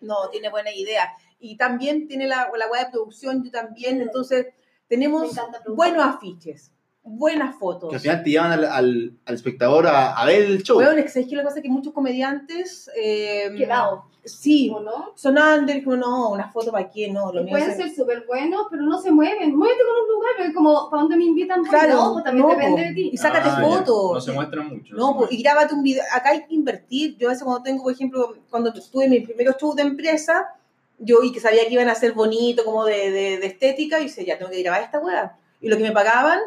No, 0.00 0.28
tiene 0.30 0.48
buena 0.50 0.72
idea. 0.72 1.10
Y 1.40 1.56
también 1.56 2.06
tiene 2.08 2.26
la, 2.28 2.48
la 2.56 2.68
web 2.68 2.86
de 2.86 2.90
producción, 2.92 3.42
yo 3.44 3.50
también. 3.50 3.98
Mm. 3.98 4.02
Entonces, 4.02 4.46
tenemos 4.88 5.34
buenos 5.66 6.04
afiches, 6.04 6.72
buenas 7.02 7.56
fotos. 7.56 7.90
Que 7.90 7.96
al 7.96 8.00
final 8.00 8.22
te 8.22 8.30
llevan 8.30 8.52
al, 8.52 8.64
al, 8.64 9.12
al 9.24 9.34
espectador 9.34 9.86
a, 9.86 10.12
a 10.14 10.26
ver 10.26 10.42
el 10.42 10.62
show. 10.62 10.76
Bueno, 10.76 10.92
es 10.92 11.12
que 11.12 11.26
que 11.26 11.36
pasa 11.42 11.56
es 11.58 11.62
que 11.62 11.68
muchos 11.68 11.92
comediantes. 11.92 12.90
Eh, 12.96 13.50
Quedado, 13.56 14.04
Sí, 14.24 14.70
¿o 14.74 14.80
no? 14.80 15.12
son 15.14 15.38
under, 15.38 15.82
como 15.82 15.96
no, 15.96 16.30
una 16.30 16.50
foto 16.52 16.70
para 16.70 16.90
qué, 16.90 17.10
no, 17.10 17.32
lo 17.32 17.46
pueden 17.46 17.74
ser 17.74 17.94
súper 17.94 18.26
buenos, 18.26 18.66
pero 18.70 18.82
no 18.82 19.00
se 19.00 19.10
mueven. 19.10 19.56
Muévete 19.56 19.80
con 19.86 20.04
un 20.04 20.08
lugar, 20.14 20.30
pero 20.36 20.48
es 20.50 20.54
como, 20.54 20.90
¿para 20.90 21.02
dónde 21.02 21.16
me 21.16 21.24
invitan? 21.24 21.60
Pues 21.60 21.70
Claro, 21.70 21.94
no, 21.94 22.12
pues 22.14 22.24
también 22.24 22.46
no, 22.46 22.54
depende 22.54 22.82
de 22.82 22.94
ti. 22.94 23.10
Y 23.12 23.16
sácate 23.16 23.48
Ah, 23.50 23.60
fotos. 23.62 24.12
No 24.14 24.20
se 24.20 24.32
muestra 24.32 24.62
mucho. 24.62 24.94
No, 24.94 25.16
pues, 25.16 25.32
y 25.32 25.42
grábate 25.42 25.74
un 25.74 25.82
video. 25.82 26.02
Acá 26.14 26.30
hay 26.30 26.44
que 26.46 26.54
invertir. 26.54 27.16
Yo 27.16 27.28
a 27.28 27.30
veces 27.30 27.44
cuando 27.44 27.62
tengo, 27.62 27.82
por 27.82 27.92
ejemplo, 27.92 28.34
cuando 28.50 28.72
tuve 28.72 29.08
mis 29.08 29.24
primeros 29.24 29.56
shows 29.58 29.76
de 29.76 29.82
empresa, 29.82 30.46
yo 30.98 31.22
y 31.22 31.32
que 31.32 31.40
sabía 31.40 31.66
que 31.66 31.74
iban 31.74 31.88
a 31.88 31.94
ser 31.94 32.12
bonito, 32.12 32.64
como 32.64 32.84
de, 32.84 33.10
de, 33.10 33.38
de 33.38 33.46
estética, 33.46 34.00
y 34.00 34.04
dice, 34.04 34.24
ya 34.24 34.38
tengo 34.38 34.50
que 34.50 34.62
grabar 34.62 34.82
esta 34.82 34.98
weá. 34.98 35.36
Y 35.60 35.68
lo 35.68 35.76
que 35.76 35.82
me 35.82 35.92
pagaban, 35.92 36.40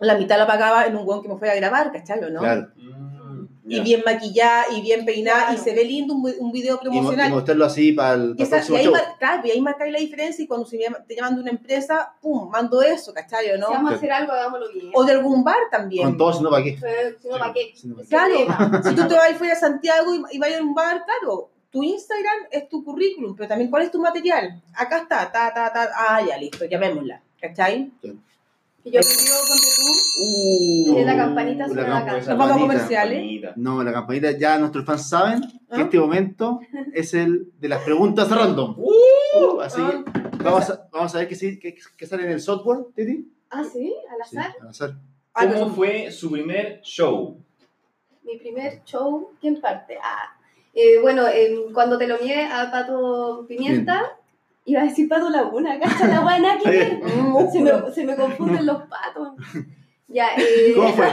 la 0.00 0.16
mitad 0.16 0.38
la 0.38 0.46
pagaba 0.46 0.86
en 0.86 0.96
un 0.96 1.06
weón 1.06 1.22
que 1.22 1.28
me 1.28 1.36
fue 1.38 1.50
a 1.50 1.54
grabar, 1.54 1.92
¿cachai? 1.92 2.22
o 2.22 2.30
¿no? 2.30 2.40
Claro. 2.40 2.68
Mm, 2.76 3.46
Y 3.68 3.80
bien 3.80 4.02
maquillada 4.06 4.66
y 4.76 4.80
bien 4.80 5.04
peinada, 5.04 5.52
y 5.52 5.58
se 5.58 5.74
ve 5.74 5.84
lindo 5.84 6.14
un, 6.14 6.32
un 6.38 6.52
video 6.52 6.78
Y, 6.82 6.86
mo- 6.86 6.92
y 6.92 6.98
promocional. 6.98 7.30
mostrarlo 7.32 7.64
así 7.64 7.90
para 7.92 8.14
el, 8.14 8.34
Y, 8.38 8.44
para 8.44 8.62
y 8.68 8.74
ahí, 8.76 8.92
claro, 9.18 9.42
y 9.44 9.50
ahí 9.50 9.60
marcáis 9.60 9.92
la 9.92 9.98
diferencia 9.98 10.44
y 10.44 10.46
cuando 10.46 10.66
se 10.66 10.78
llama- 10.78 10.98
te 11.06 11.16
llaman 11.16 11.34
de 11.34 11.40
una 11.42 11.50
empresa, 11.50 12.12
pum, 12.20 12.48
mando 12.48 12.80
eso, 12.82 13.12
¿cachai? 13.12 13.50
o 13.50 13.54
Si 13.56 13.60
vamos 13.60 13.82
¿no? 13.82 13.88
a 13.88 13.92
hacer 13.94 14.12
algo, 14.12 14.32
hagámoslo 14.32 14.66
bien. 14.72 14.90
O 14.94 15.04
de 15.04 15.12
algún 15.12 15.42
bar 15.42 15.56
también. 15.70 16.04
Con 16.08 16.16
todo, 16.16 16.32
si 16.32 16.42
no, 16.44 16.50
¿para 16.50 16.62
qué? 16.62 16.70
Eh, 16.70 17.16
Si 17.20 17.28
no, 17.28 17.38
¿para 17.38 17.52
qué? 17.52 17.72
No. 17.84 17.96
Claro, 18.08 18.34
si 18.84 18.94
tú 18.94 19.08
te 19.08 19.14
vas 19.14 19.32
fuera 19.36 19.54
a 19.54 19.56
Santiago 19.56 20.14
y, 20.14 20.22
y 20.36 20.38
vas 20.38 20.50
a 20.56 20.62
un 20.62 20.74
bar, 20.74 21.02
claro, 21.04 21.50
tu 21.76 21.82
Instagram 21.82 22.38
es 22.50 22.68
tu 22.70 22.82
currículum, 22.82 23.36
pero 23.36 23.48
también 23.48 23.70
cuál 23.70 23.82
es 23.82 23.90
tu 23.90 24.00
material. 24.00 24.62
Acá 24.74 25.00
está, 25.02 25.30
ta, 25.30 25.52
ta, 25.52 25.70
ta, 25.70 25.90
ah, 25.94 26.22
ya, 26.26 26.38
listo, 26.38 26.64
llamémosla, 26.64 27.20
¿cachai? 27.38 27.92
Y 28.02 28.90
yo 28.90 29.00
les 29.00 29.24
digo, 29.24 29.36
ponte 29.46 29.66
tú, 29.76 29.92
Uh, 30.18 30.94
Que 30.94 31.04
la 31.04 31.14
campanita 31.16 31.66
la 31.66 31.74
suena 31.74 31.82
campa- 31.88 31.98
acá. 32.12 32.18
Esa 32.18 32.30
Nos 32.30 32.38
vamos 32.38 32.46
a 32.46 32.58
campanita, 32.58 32.72
comerciales. 32.74 33.18
campanita. 33.18 33.52
No, 33.56 33.82
la 33.84 33.92
campanita 33.92 34.30
ya 34.30 34.58
nuestros 34.58 34.84
fans 34.86 35.06
saben 35.10 35.40
que 35.42 35.56
¿Ah? 35.68 35.82
este 35.82 35.98
momento 35.98 36.60
es 36.94 37.12
el 37.12 37.52
de 37.60 37.68
las 37.68 37.82
preguntas 37.82 38.30
random. 38.30 38.76
Uh, 38.78 39.60
así 39.60 39.82
ah, 39.84 40.02
que 40.38 40.42
vamos 40.42 40.70
a, 40.70 40.88
vamos 40.90 41.14
a 41.14 41.18
ver 41.18 41.28
qué, 41.28 41.34
sí- 41.34 41.58
qué- 41.58 41.76
qué 41.98 42.06
sale 42.06 42.24
en 42.24 42.30
el 42.30 42.40
software, 42.40 42.86
Titi. 42.94 43.30
ah, 43.50 43.62
sí, 43.70 43.94
al 44.10 44.26
Sí, 44.26 44.38
azar. 44.38 44.54
al 44.62 44.68
azar. 44.68 44.94
Ah, 45.34 45.46
¿Cómo 45.52 45.68
fue 45.74 46.10
su 46.10 46.30
primer 46.30 46.80
show? 46.80 47.36
Mi 48.22 48.38
primer 48.38 48.82
show, 48.84 49.32
¿quién 49.38 49.60
parte? 49.60 49.98
Ah, 50.02 50.34
Eh, 50.78 50.98
bueno, 51.00 51.26
em, 51.26 51.72
cuando 51.72 51.96
te 51.96 52.06
lo 52.06 52.18
mié 52.18 52.44
a 52.44 52.70
Pato 52.70 53.46
Pimienta, 53.48 54.18
iba 54.66 54.82
a 54.82 54.84
decir 54.84 55.08
Pato 55.08 55.30
Laguna, 55.30 55.80
cacha 55.80 56.06
la 56.06 56.20
buena 56.20 56.58
que 56.58 57.00
se, 57.52 57.60
me, 57.60 57.90
se 57.92 58.04
me 58.04 58.14
confunden 58.14 58.66
los 58.66 58.82
patos. 58.82 59.32
Ya, 60.06 60.28
eh, 60.36 60.74
¿Cómo 60.76 60.90
fue? 60.92 61.08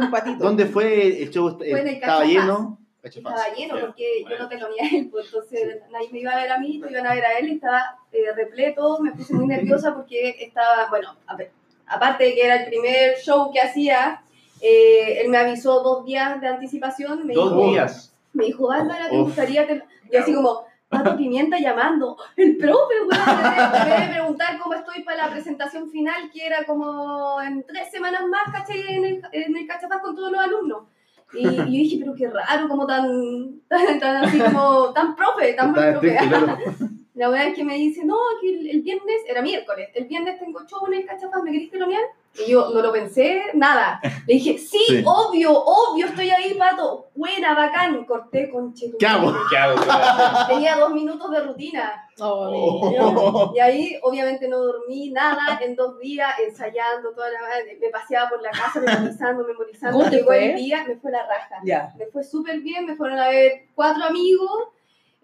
Un 0.00 0.10
patito. 0.10 0.42
¿Dónde 0.44 0.64
fue 0.64 1.22
el 1.22 1.30
show? 1.30 1.54
Fue 1.58 1.68
en 1.80 1.88
el 1.88 1.94
¿Estaba 1.96 2.24
lleno? 2.24 2.78
estaba 3.02 3.54
lleno 3.54 3.78
porque 3.78 4.24
yo 4.26 4.38
no 4.38 4.48
te 4.48 4.58
lo 4.58 4.68
vi 4.70 4.80
a 4.80 4.88
él, 4.88 5.08
pues, 5.10 5.26
entonces 5.26 5.82
nadie 5.92 6.08
me 6.10 6.20
iba 6.20 6.32
a 6.32 6.36
ver 6.36 6.50
a 6.52 6.58
mí, 6.58 6.78
no 6.78 6.88
iban 6.88 7.06
a 7.06 7.14
ver 7.14 7.24
a 7.26 7.38
él, 7.38 7.50
estaba 7.50 7.98
eh, 8.10 8.32
repleto, 8.34 8.98
me 9.00 9.12
puse 9.12 9.34
muy 9.34 9.46
nerviosa 9.54 9.94
porque 9.94 10.34
estaba, 10.40 10.88
bueno, 10.88 11.14
a 11.26 11.36
ver, 11.36 11.52
aparte 11.86 12.24
de 12.24 12.34
que 12.34 12.46
era 12.46 12.62
el 12.62 12.66
primer 12.66 13.18
show 13.18 13.52
que 13.52 13.60
hacía, 13.60 14.22
eh, 14.62 15.20
él 15.20 15.28
me 15.28 15.36
avisó 15.36 15.82
dos 15.82 16.06
días 16.06 16.40
de 16.40 16.48
anticipación, 16.48 17.26
me 17.26 17.34
Dos 17.34 17.50
dijo, 17.50 17.68
días. 17.70 18.13
Me 18.34 18.44
dijo, 18.44 18.68
Bárbara, 18.68 19.08
¿te 19.08 19.16
Uf. 19.16 19.28
gustaría? 19.28 19.66
Te... 19.66 19.82
Yo 20.12 20.20
así 20.20 20.34
como, 20.34 20.64
Pato 20.88 21.16
Pimienta 21.16 21.58
llamando, 21.58 22.16
el 22.36 22.56
profe, 22.56 22.94
weón, 23.00 23.42
me 23.42 23.90
debe 23.90 24.12
preguntar 24.12 24.58
cómo 24.62 24.74
estoy 24.74 25.02
para 25.02 25.26
la 25.26 25.32
presentación 25.32 25.90
final, 25.90 26.30
que 26.32 26.46
era 26.46 26.64
como 26.64 27.40
en 27.40 27.64
tres 27.66 27.90
semanas 27.90 28.22
más, 28.28 28.52
¿cachai? 28.52 28.80
En 28.88 29.04
el, 29.04 29.22
en 29.32 29.56
el 29.56 29.66
Cachapaz 29.66 30.00
con 30.00 30.14
todos 30.14 30.30
los 30.30 30.40
alumnos. 30.40 30.84
Y, 31.32 31.48
y 31.48 31.56
yo 31.56 31.64
dije, 31.64 31.96
pero 31.98 32.14
qué 32.14 32.28
raro, 32.28 32.68
como 32.68 32.86
tan, 32.86 33.60
tan, 33.66 33.98
tan 34.00 34.24
así 34.24 34.38
como, 34.38 34.92
tan 34.92 35.16
profe, 35.16 35.54
tan 35.54 35.72
buen 35.72 35.92
profe. 35.92 36.18
La 37.14 37.28
verdad 37.28 37.46
es 37.48 37.54
que 37.54 37.64
me 37.64 37.74
dice, 37.74 38.04
no, 38.04 38.16
que 38.40 38.48
el, 38.48 38.68
el 38.70 38.82
viernes, 38.82 39.22
era 39.28 39.40
miércoles, 39.40 39.88
el 39.94 40.06
viernes 40.06 40.38
tengo 40.40 40.60
show 40.66 40.84
en 40.88 40.94
el 40.94 41.06
Cachapaz, 41.06 41.42
¿me 41.44 41.52
querés 41.52 41.70
telonear? 41.70 42.02
Y 42.44 42.50
yo 42.50 42.70
no 42.74 42.82
lo 42.82 42.90
pensé, 42.92 43.40
nada. 43.54 44.00
Le 44.26 44.34
dije, 44.34 44.58
sí, 44.70 44.78
Sí. 44.88 45.04
obvio, 45.06 45.52
obvio, 45.56 46.06
estoy 46.06 46.30
ahí, 46.30 46.54
pato. 46.54 47.06
Buena, 47.14 47.54
bacán. 47.54 48.04
Corté 48.04 48.50
con 48.50 48.74
Chetumare. 48.74 48.98
¿Qué 48.98 49.06
hago? 49.06 49.32
¿Qué 49.48 49.56
hago? 49.56 50.46
Tenía 50.48 50.76
dos 50.76 50.92
minutos 50.92 51.30
de 51.30 51.40
rutina. 51.42 52.08
Oh, 52.20 52.82
Oh. 52.98 53.52
Y 53.54 53.60
ahí, 53.60 53.96
obviamente, 54.02 54.48
no 54.48 54.58
dormí 54.58 55.10
nada 55.10 55.60
en 55.62 55.76
dos 55.76 55.98
días, 56.00 56.34
ensayando 56.44 57.12
toda 57.12 57.30
la 57.30 57.38
Me 57.80 57.88
paseaba 57.90 58.30
por 58.30 58.42
la 58.42 58.50
casa 58.50 58.80
memorizando, 58.80 59.44
memorizando. 59.46 59.96
¿Cómo 59.98 60.10
te 60.10 60.16
Llegó 60.16 60.26
fue? 60.28 60.50
el 60.50 60.56
día, 60.56 60.84
me 60.88 60.96
fue 60.96 61.12
la 61.12 61.24
raja. 61.26 61.56
Ya. 61.64 61.92
Me 61.96 62.06
fue 62.06 62.24
súper 62.24 62.58
bien, 62.60 62.86
me 62.86 62.96
fueron 62.96 63.20
a 63.20 63.28
ver 63.28 63.66
cuatro 63.76 64.02
amigos. 64.04 64.50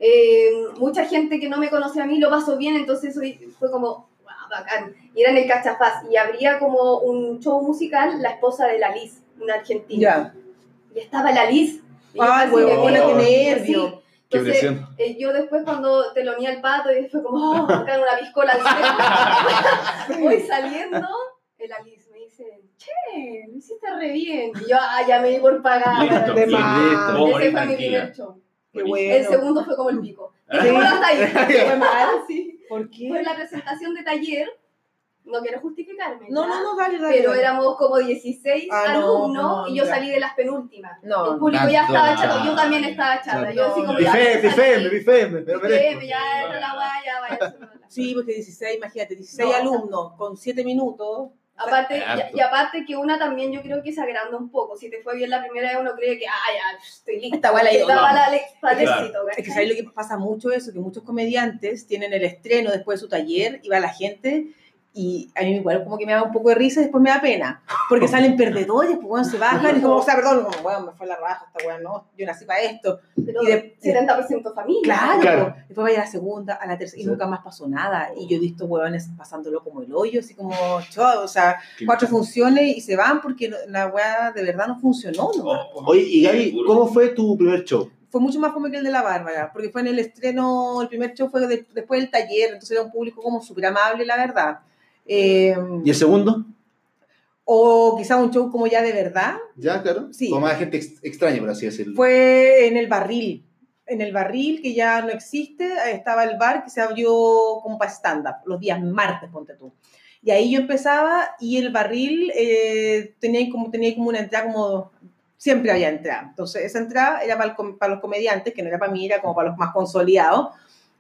Eh, 0.02 0.50
mucha 0.78 1.04
gente 1.04 1.38
que 1.38 1.50
no 1.50 1.59
me 1.59 1.69
conocía 1.69 2.04
a 2.04 2.07
mí 2.07 2.19
lo 2.19 2.30
pasó 2.30 2.57
bien, 2.57 2.75
entonces 2.75 3.14
fue 3.59 3.71
como, 3.71 4.09
wow, 4.23 4.49
bacán. 4.50 4.95
Y 5.14 5.21
era 5.21 5.30
en 5.30 5.37
el 5.37 5.47
Cachapaz 5.47 6.04
y 6.11 6.16
habría 6.16 6.59
como 6.59 7.00
un 7.00 7.38
show 7.40 7.61
musical, 7.62 8.21
la 8.23 8.30
esposa 8.30 8.66
de 8.66 8.78
la 8.78 8.95
Liz, 8.95 9.21
una 9.38 9.54
argentina. 9.54 10.00
Ya. 10.00 10.35
Y 10.95 11.00
estaba 11.00 11.30
la 11.33 11.50
Liz. 11.50 11.83
Ay, 12.19 12.49
huevona, 12.49 12.99
qué 13.07 13.14
nervio. 13.14 14.02
Entonces, 14.30 14.73
eh, 14.97 15.16
yo 15.19 15.33
después 15.35 15.64
cuando 15.64 16.12
te 16.12 16.25
lo 16.25 16.37
unía 16.37 16.52
el 16.52 16.62
pato 16.62 16.90
y 16.92 17.09
fue 17.09 17.23
como, 17.23 17.50
oh, 17.50 17.64
acá 17.64 18.00
una 18.00 18.19
piscola 18.19 18.52
al. 18.52 20.21
Voy 20.21 20.40
saliendo, 20.40 21.09
el 21.59 21.73
Alice 21.73 22.09
me 22.11 22.19
dice, 22.19 22.62
che, 22.78 23.47
lo 23.50 23.59
hiciste 23.59 23.87
re 23.99 24.12
bien. 24.12 24.52
Y 24.64 24.71
yo, 24.71 24.76
ah, 24.80 25.02
ya 25.07 25.21
me 25.21 25.30
di 25.30 25.38
por 25.40 25.61
pagar. 25.61 26.04
Listo. 26.04 26.33
de 26.33 26.47
más. 26.47 26.78
listo. 26.80 27.38
Ese 27.38 27.50
fue 27.50 27.66
mi 27.66 27.75
primer 27.75 28.12
show. 28.14 28.40
Qué 28.73 28.83
bueno. 28.85 29.15
El 29.15 29.27
segundo 29.27 29.65
fue 29.65 29.77
como 29.77 29.91
el 29.91 30.00
pico. 30.00 30.33
Ah. 30.49 30.57
Dejémoslo 30.59 30.89
hasta 30.89 31.07
ahí. 31.07 31.27
Fue 31.67 31.77
mal. 31.77 32.09
Sí. 32.27 32.61
¿Por 32.69 32.83
Fue 32.89 32.91
qué? 32.91 33.23
la 33.23 33.35
presentación 33.35 33.95
de 33.95 34.03
taller. 34.03 34.49
No 35.25 35.41
quiero 35.43 35.61
justificarme. 35.61 36.27
No, 36.31 36.47
no, 36.49 36.62
no, 36.62 36.77
dale, 36.77 36.99
dale. 36.99 37.19
Pero 37.19 37.35
éramos 37.35 37.77
como 37.77 37.99
16 37.99 38.69
Ah, 38.73 38.85
no, 38.95 38.99
alumnos 39.27 39.43
no, 39.43 39.69
y 39.69 39.77
yo 39.77 39.85
salí 39.85 40.11
de 40.11 40.19
las 40.19 40.35
penúltimas. 40.35 40.99
No, 41.05 41.35
el 41.35 41.39
público 41.39 41.69
ya 41.69 41.83
estaba 41.83 42.15
no. 42.15 42.21
chato, 42.21 42.45
yo 42.45 42.55
también 42.57 42.85
estaba 42.85 43.21
chata. 43.23 43.53
Yo 43.53 43.67
así 43.67 43.81
No, 43.81 43.87
como 43.87 43.99
no. 43.99 44.00
ya, 44.00 44.12
Bifeme, 44.12 44.49
bifeme, 44.49 44.89
bifeme. 44.89 45.41
Pero 45.43 45.61
Bifeme, 45.61 45.79
merezco. 45.97 46.00
ya 46.07 46.43
entra 46.43 46.61
la 46.61 46.73
guaya, 46.75 47.21
vaya. 47.21 47.57
Sí, 47.87 48.15
porque 48.15 48.33
16, 48.33 48.77
imagínate, 48.79 49.15
16 49.15 49.49
No. 49.50 49.55
alumnos 49.57 50.12
con 50.17 50.37
7 50.37 50.65
minutos. 50.65 51.31
Aparte, 51.67 51.99
y, 51.99 52.38
y 52.38 52.40
aparte 52.40 52.85
que 52.87 52.97
una 52.97 53.19
también 53.19 53.52
yo 53.52 53.62
creo 53.62 53.83
que 53.83 53.93
se 53.93 54.00
agranda 54.00 54.37
un 54.37 54.50
poco. 54.50 54.76
Si 54.76 54.88
te 54.88 55.02
fue 55.02 55.17
bien 55.17 55.31
la 55.31 55.43
primera 55.43 55.69
vez, 55.69 55.79
uno 55.81 55.95
cree 55.95 56.19
que, 56.19 56.26
ah, 56.26 56.52
ya, 56.55 56.79
estoy 56.87 57.21
lista. 57.21 57.50
Alex 57.50 58.45
para 58.61 58.81
el 58.81 58.88
éxito, 58.88 59.29
Es 59.37 59.45
que 59.45 59.52
sabes 59.52 59.69
lo 59.69 59.75
que 59.75 59.85
pasa 59.95 60.17
mucho 60.17 60.50
eso, 60.50 60.73
que 60.73 60.79
muchos 60.79 61.02
comediantes 61.02 61.87
tienen 61.87 62.12
el 62.12 62.25
estreno 62.25 62.71
después 62.71 62.99
de 62.99 63.06
su 63.06 63.08
taller 63.08 63.61
y 63.63 63.69
va 63.69 63.80
la 63.80 63.91
gente 63.93 64.49
y 64.93 65.31
a 65.37 65.43
mí 65.43 65.57
igual 65.57 65.85
como 65.85 65.97
que 65.97 66.05
me 66.05 66.13
da 66.13 66.23
un 66.23 66.33
poco 66.33 66.49
de 66.49 66.57
risa 66.57 66.81
y 66.81 66.85
después 66.85 67.00
me 67.00 67.11
da 67.11 67.21
pena, 67.21 67.63
porque 67.89 68.09
salen 68.09 68.37
perdedores, 68.37 68.97
pues 68.97 69.07
bueno, 69.07 69.25
se 69.25 69.39
bajan 69.39 69.79
y 69.79 69.81
como, 69.81 69.97
o 69.97 70.03
sea, 70.03 70.17
perdón, 70.17 70.45
como, 70.45 70.63
bueno, 70.63 70.81
me 70.87 70.93
fue 70.93 71.07
la 71.07 71.17
raja 71.17 71.47
esta 71.55 71.67
weá, 71.67 71.79
no, 71.79 72.07
yo 72.19 72.26
nací 72.26 72.45
para 72.45 72.61
esto. 72.61 72.99
Pero 73.25 73.43
y 73.43 73.47
de- 73.47 73.76
70% 73.81 74.53
familia. 74.55 74.83
Claro, 74.83 75.21
Claro. 75.21 75.55
después 75.69 75.85
vaya 75.85 75.99
a 76.03 76.05
la 76.05 76.11
segunda, 76.11 76.55
a 76.55 76.67
la 76.67 76.76
tercera, 76.76 77.00
y 77.00 77.05
Sí. 77.05 77.09
nunca 77.09 77.26
más 77.26 77.41
pasó 77.45 77.69
nada. 77.69 78.11
Y 78.17 78.26
yo 78.29 78.37
he 78.37 78.41
visto 78.41 78.65
huevones 78.67 79.09
pasándolo 79.17 79.63
como 79.63 79.83
el 79.83 79.95
hoyo, 79.95 80.21
así 80.21 80.35
como, 80.35 80.53
chao, 80.91 81.23
o 81.23 81.29
sea, 81.29 81.61
cuatro 81.87 82.09
funciones 82.09 82.76
y 82.76 82.81
se 82.81 82.97
van 82.97 83.21
porque 83.21 83.49
no- 83.49 83.57
la 83.69 83.87
weá 83.87 84.33
de 84.35 84.43
verdad 84.43 84.67
no 84.67 84.79
funcionó. 84.81 85.31
nomás, 85.37 85.67
po. 85.73 85.85
Oye, 85.87 86.03
y 86.03 86.23
Gaby, 86.25 86.63
¿cómo 86.67 86.87
fue 86.89 87.11
tu 87.11 87.37
primer 87.37 87.65
show? 87.65 87.89
Fue 88.11 88.21
mucho 88.21 88.41
más 88.41 88.53
fome 88.53 88.73
que 88.73 88.79
el 88.79 88.83
de 88.85 88.91
la 88.91 89.03
Bárbara, 89.03 89.50
porque 89.53 89.69
fue 89.71 89.83
en 89.83 89.87
el 89.87 90.00
estreno, 90.00 90.83
el 90.83 90.89
primer 90.89 91.15
show 91.15 91.29
fue 91.31 91.47
de- 91.47 91.65
después 91.73 92.00
del 92.00 92.11
taller, 92.11 92.47
entonces 92.55 92.73
era 92.73 92.83
un 92.83 92.91
público 92.91 93.23
como 93.23 93.41
súper 93.41 93.67
amable, 93.67 94.05
la 94.05 94.17
verdad. 94.17 94.59
Eh, 95.13 95.57
¿Y 95.85 95.91
el 95.91 95.97
segundo? 95.97 96.45
o 97.45 97.97
quizá 97.99 98.17
un 98.17 98.31
show 98.31 98.49
como 98.49 98.69
ya 98.69 98.81
de 98.81 98.93
verdad, 98.93 99.35
Ya, 99.57 99.83
claro. 99.83 100.13
Sí. 100.13 100.31
Como 100.31 100.43
más 100.43 100.57
gente 100.57 100.77
ex- 100.77 101.03
extraña, 101.03 101.41
por 101.41 101.51
así 101.51 101.67
decirlo. 101.67 101.97
fue 101.97 102.69
en 102.69 102.77
el 102.77 102.87
barril. 102.87 103.45
En 103.87 104.01
el 104.01 104.13
barril, 104.13 104.63
que 104.63 104.73
ya 104.73 105.03
no 105.03 105.09
existe, 105.09 105.69
estaba 105.93 106.23
el 106.23 106.39
bar 106.39 106.63
que 106.63 106.71
se 106.71 106.81
abrió 106.81 107.11
como 107.61 107.77
para 107.77 107.91
stand-up, 107.91 108.37
los 108.47 108.61
días 108.61 108.81
martes, 108.81 109.29
ponte 109.33 109.55
tú. 109.55 109.73
Y 110.23 110.31
ahí 110.31 110.53
yo 110.53 110.61
empezaba 110.61 111.31
y 111.41 111.57
el 111.57 111.73
barril 111.73 112.31
eh, 112.37 113.17
tenía, 113.19 113.51
como, 113.51 113.69
tenía 113.71 113.93
como 113.97 114.11
una 114.11 114.21
entrada 114.21 114.53
como... 114.53 114.93
Siempre 115.37 115.73
había 115.73 115.89
entrada. 115.89 116.27
Entonces, 116.29 116.63
esa 116.67 116.79
entrada 116.79 117.23
era 117.25 117.37
para, 117.37 117.51
el 117.59 117.75
para 117.79 117.95
los 117.95 118.01
comediantes, 118.03 118.53
que 118.55 118.63
no 118.63 118.69
era 118.69 118.79
para 118.79 118.93
mí, 118.93 119.07
era 119.07 119.21
como 119.23 119.35
para 119.35 119.49
los 119.49 119.59
más 119.59 119.73
consolidados, 119.73 120.51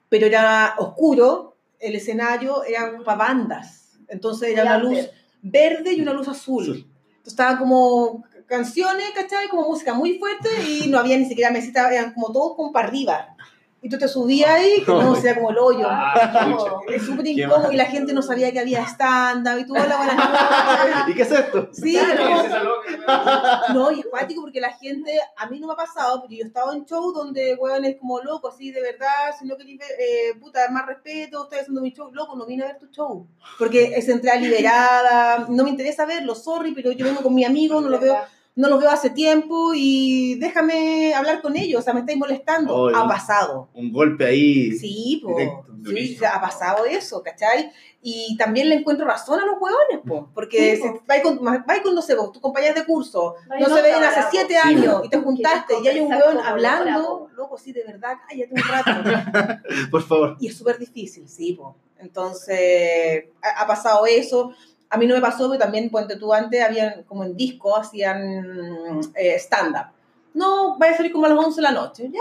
pero 0.08 0.26
era 0.26 0.74
oscuro, 0.78 1.54
el 1.78 1.94
escenario 1.94 2.64
era 2.64 2.90
para 3.04 3.18
bandas. 3.18 3.76
Entonces, 4.10 4.50
era 4.50 4.62
una 4.62 4.78
luz 4.78 4.98
verde 5.42 5.94
y 5.94 6.00
una 6.00 6.12
luz 6.12 6.28
azul. 6.28 6.62
Azul. 6.62 6.76
Entonces 7.08 7.32
estaban 7.32 7.58
como 7.58 8.24
canciones, 8.46 9.10
¿cachai? 9.14 9.48
Como 9.48 9.68
música 9.68 9.94
muy 9.94 10.18
fuerte 10.18 10.48
y 10.68 10.88
no 10.88 10.98
había 10.98 11.16
ni 11.16 11.26
siquiera 11.26 11.50
mesita, 11.50 11.90
eran 11.92 12.12
como 12.12 12.32
todos 12.32 12.56
como 12.56 12.72
para 12.72 12.88
arriba. 12.88 13.36
Y 13.82 13.88
tú 13.88 13.96
te 13.96 14.08
subías 14.08 14.50
ahí, 14.50 14.82
que 14.84 14.92
no, 14.92 15.14
sea 15.16 15.34
como 15.34 15.50
el 15.50 15.58
hoyo. 15.58 15.86
Ah, 15.88 16.82
es 16.86 17.02
súper 17.02 17.26
incómodo 17.26 17.72
y 17.72 17.76
la 17.76 17.86
gente 17.86 18.12
no 18.12 18.20
sabía 18.20 18.52
que 18.52 18.60
había 18.60 18.84
stand-up 18.84 19.58
y 19.58 19.66
tú, 19.66 19.72
hola, 19.72 19.96
buenas 19.96 20.16
noches. 20.16 21.08
¿Y 21.08 21.14
qué 21.14 21.22
es 21.22 21.30
esto? 21.30 21.68
Sí, 21.72 21.98
¿Quién 21.98 23.06
no, 23.06 23.74
no, 23.74 23.92
y 23.92 24.00
es 24.00 24.06
cuático 24.06 24.42
porque 24.42 24.60
la 24.60 24.72
gente, 24.72 25.18
a 25.34 25.46
mí 25.48 25.60
no 25.60 25.66
me 25.66 25.72
ha 25.72 25.76
pasado, 25.76 26.20
porque 26.20 26.36
yo 26.36 26.44
he 26.44 26.46
estado 26.46 26.74
en 26.74 26.84
show 26.84 27.10
donde, 27.12 27.54
weón, 27.54 27.86
es 27.86 27.96
como 27.96 28.20
loco, 28.20 28.48
así 28.48 28.70
de 28.70 28.82
verdad, 28.82 29.34
si 29.38 29.46
no 29.46 29.56
querés 29.56 29.78
ver, 29.78 29.88
eh, 29.98 30.34
puta, 30.38 30.68
más 30.70 30.86
respeto, 30.86 31.44
estoy 31.44 31.60
haciendo 31.60 31.80
mi 31.80 31.92
show, 31.92 32.10
loco, 32.12 32.36
no 32.36 32.44
vine 32.44 32.64
a 32.64 32.66
ver 32.66 32.78
tu 32.78 32.88
show, 32.88 33.26
porque 33.58 33.94
es 33.96 34.08
entrada 34.08 34.38
liberada, 34.38 35.46
no 35.48 35.64
me 35.64 35.70
interesa 35.70 36.04
verlo, 36.04 36.34
sorry, 36.34 36.72
pero 36.72 36.92
yo 36.92 37.06
vengo 37.06 37.22
con 37.22 37.34
mi 37.34 37.44
amigo, 37.44 37.80
no 37.80 37.88
lo 37.88 37.98
veo, 37.98 38.16
no 38.56 38.68
los 38.68 38.80
veo 38.80 38.90
hace 38.90 39.10
tiempo 39.10 39.72
y 39.74 40.34
déjame 40.38 41.14
hablar 41.14 41.40
con 41.40 41.56
ellos, 41.56 41.80
o 41.80 41.82
sea, 41.82 41.94
me 41.94 42.00
estáis 42.00 42.18
molestando, 42.18 42.74
Oye. 42.74 42.96
ha 42.96 43.06
pasado. 43.06 43.68
Un 43.74 43.92
golpe 43.92 44.26
ahí. 44.26 44.72
Sí, 44.72 45.20
po. 45.22 45.34
Directo, 45.36 45.64
sí, 45.86 46.18
ha 46.24 46.40
pasado 46.40 46.84
eso, 46.84 47.22
¿cachai? 47.22 47.70
Y 48.02 48.36
también 48.36 48.68
le 48.68 48.74
encuentro 48.74 49.06
razón 49.06 49.40
a 49.40 49.46
los 49.46 49.54
hueones, 49.60 50.00
po, 50.06 50.28
porque 50.34 50.76
Sí, 50.76 50.82
si 50.82 50.88
po. 50.88 51.02
vais 51.06 51.22
con, 51.22 51.38
vais 51.42 51.80
con, 51.82 51.94
no 51.94 52.02
sé, 52.02 52.14
vos, 52.14 52.32
tus 52.32 52.42
compañeros 52.42 52.74
de 52.76 52.84
curso, 52.84 53.34
no 53.48 53.58
no 53.68 53.74
se 53.76 53.82
ven 53.82 53.94
hace 54.02 54.20
siete 54.30 54.54
Sí, 54.62 54.68
años 54.68 55.02
y 55.04 55.08
te 55.08 55.18
juntaste 55.18 55.74
y 55.82 55.88
hay 55.88 56.00
un 56.00 56.12
hueón 56.12 56.38
hablando, 56.38 57.28
loco, 57.34 57.56
sí, 57.56 57.72
de 57.72 57.84
verdad, 57.84 58.16
cállate 58.28 58.52
un 58.52 58.62
rato. 58.62 59.60
Por 59.90 60.02
favor. 60.02 60.36
y 60.40 60.48
es 60.48 60.56
súper 60.58 60.78
difícil, 60.78 61.28
sí, 61.28 61.54
po. 61.54 61.76
Entonces, 61.98 63.24
ha, 63.42 63.62
ha 63.62 63.66
pasado 63.66 64.06
eso. 64.06 64.52
A 64.90 64.96
mí 64.98 65.06
no 65.06 65.14
me 65.14 65.20
pasó, 65.20 65.48
pero 65.48 65.60
también, 65.60 65.88
ponte 65.90 66.16
tú 66.16 66.32
antes, 66.34 66.62
habían 66.62 67.04
como 67.04 67.24
en 67.24 67.36
disco, 67.36 67.76
hacían 67.76 69.00
eh, 69.14 69.36
stand-up. 69.38 69.86
No, 70.34 70.76
vaya 70.78 70.94
a 70.94 70.96
salir 70.96 71.12
como 71.12 71.26
a 71.26 71.28
las 71.30 71.38
11 71.38 71.56
de 71.56 71.62
la 71.62 71.70
noche, 71.72 72.10
ya. 72.12 72.20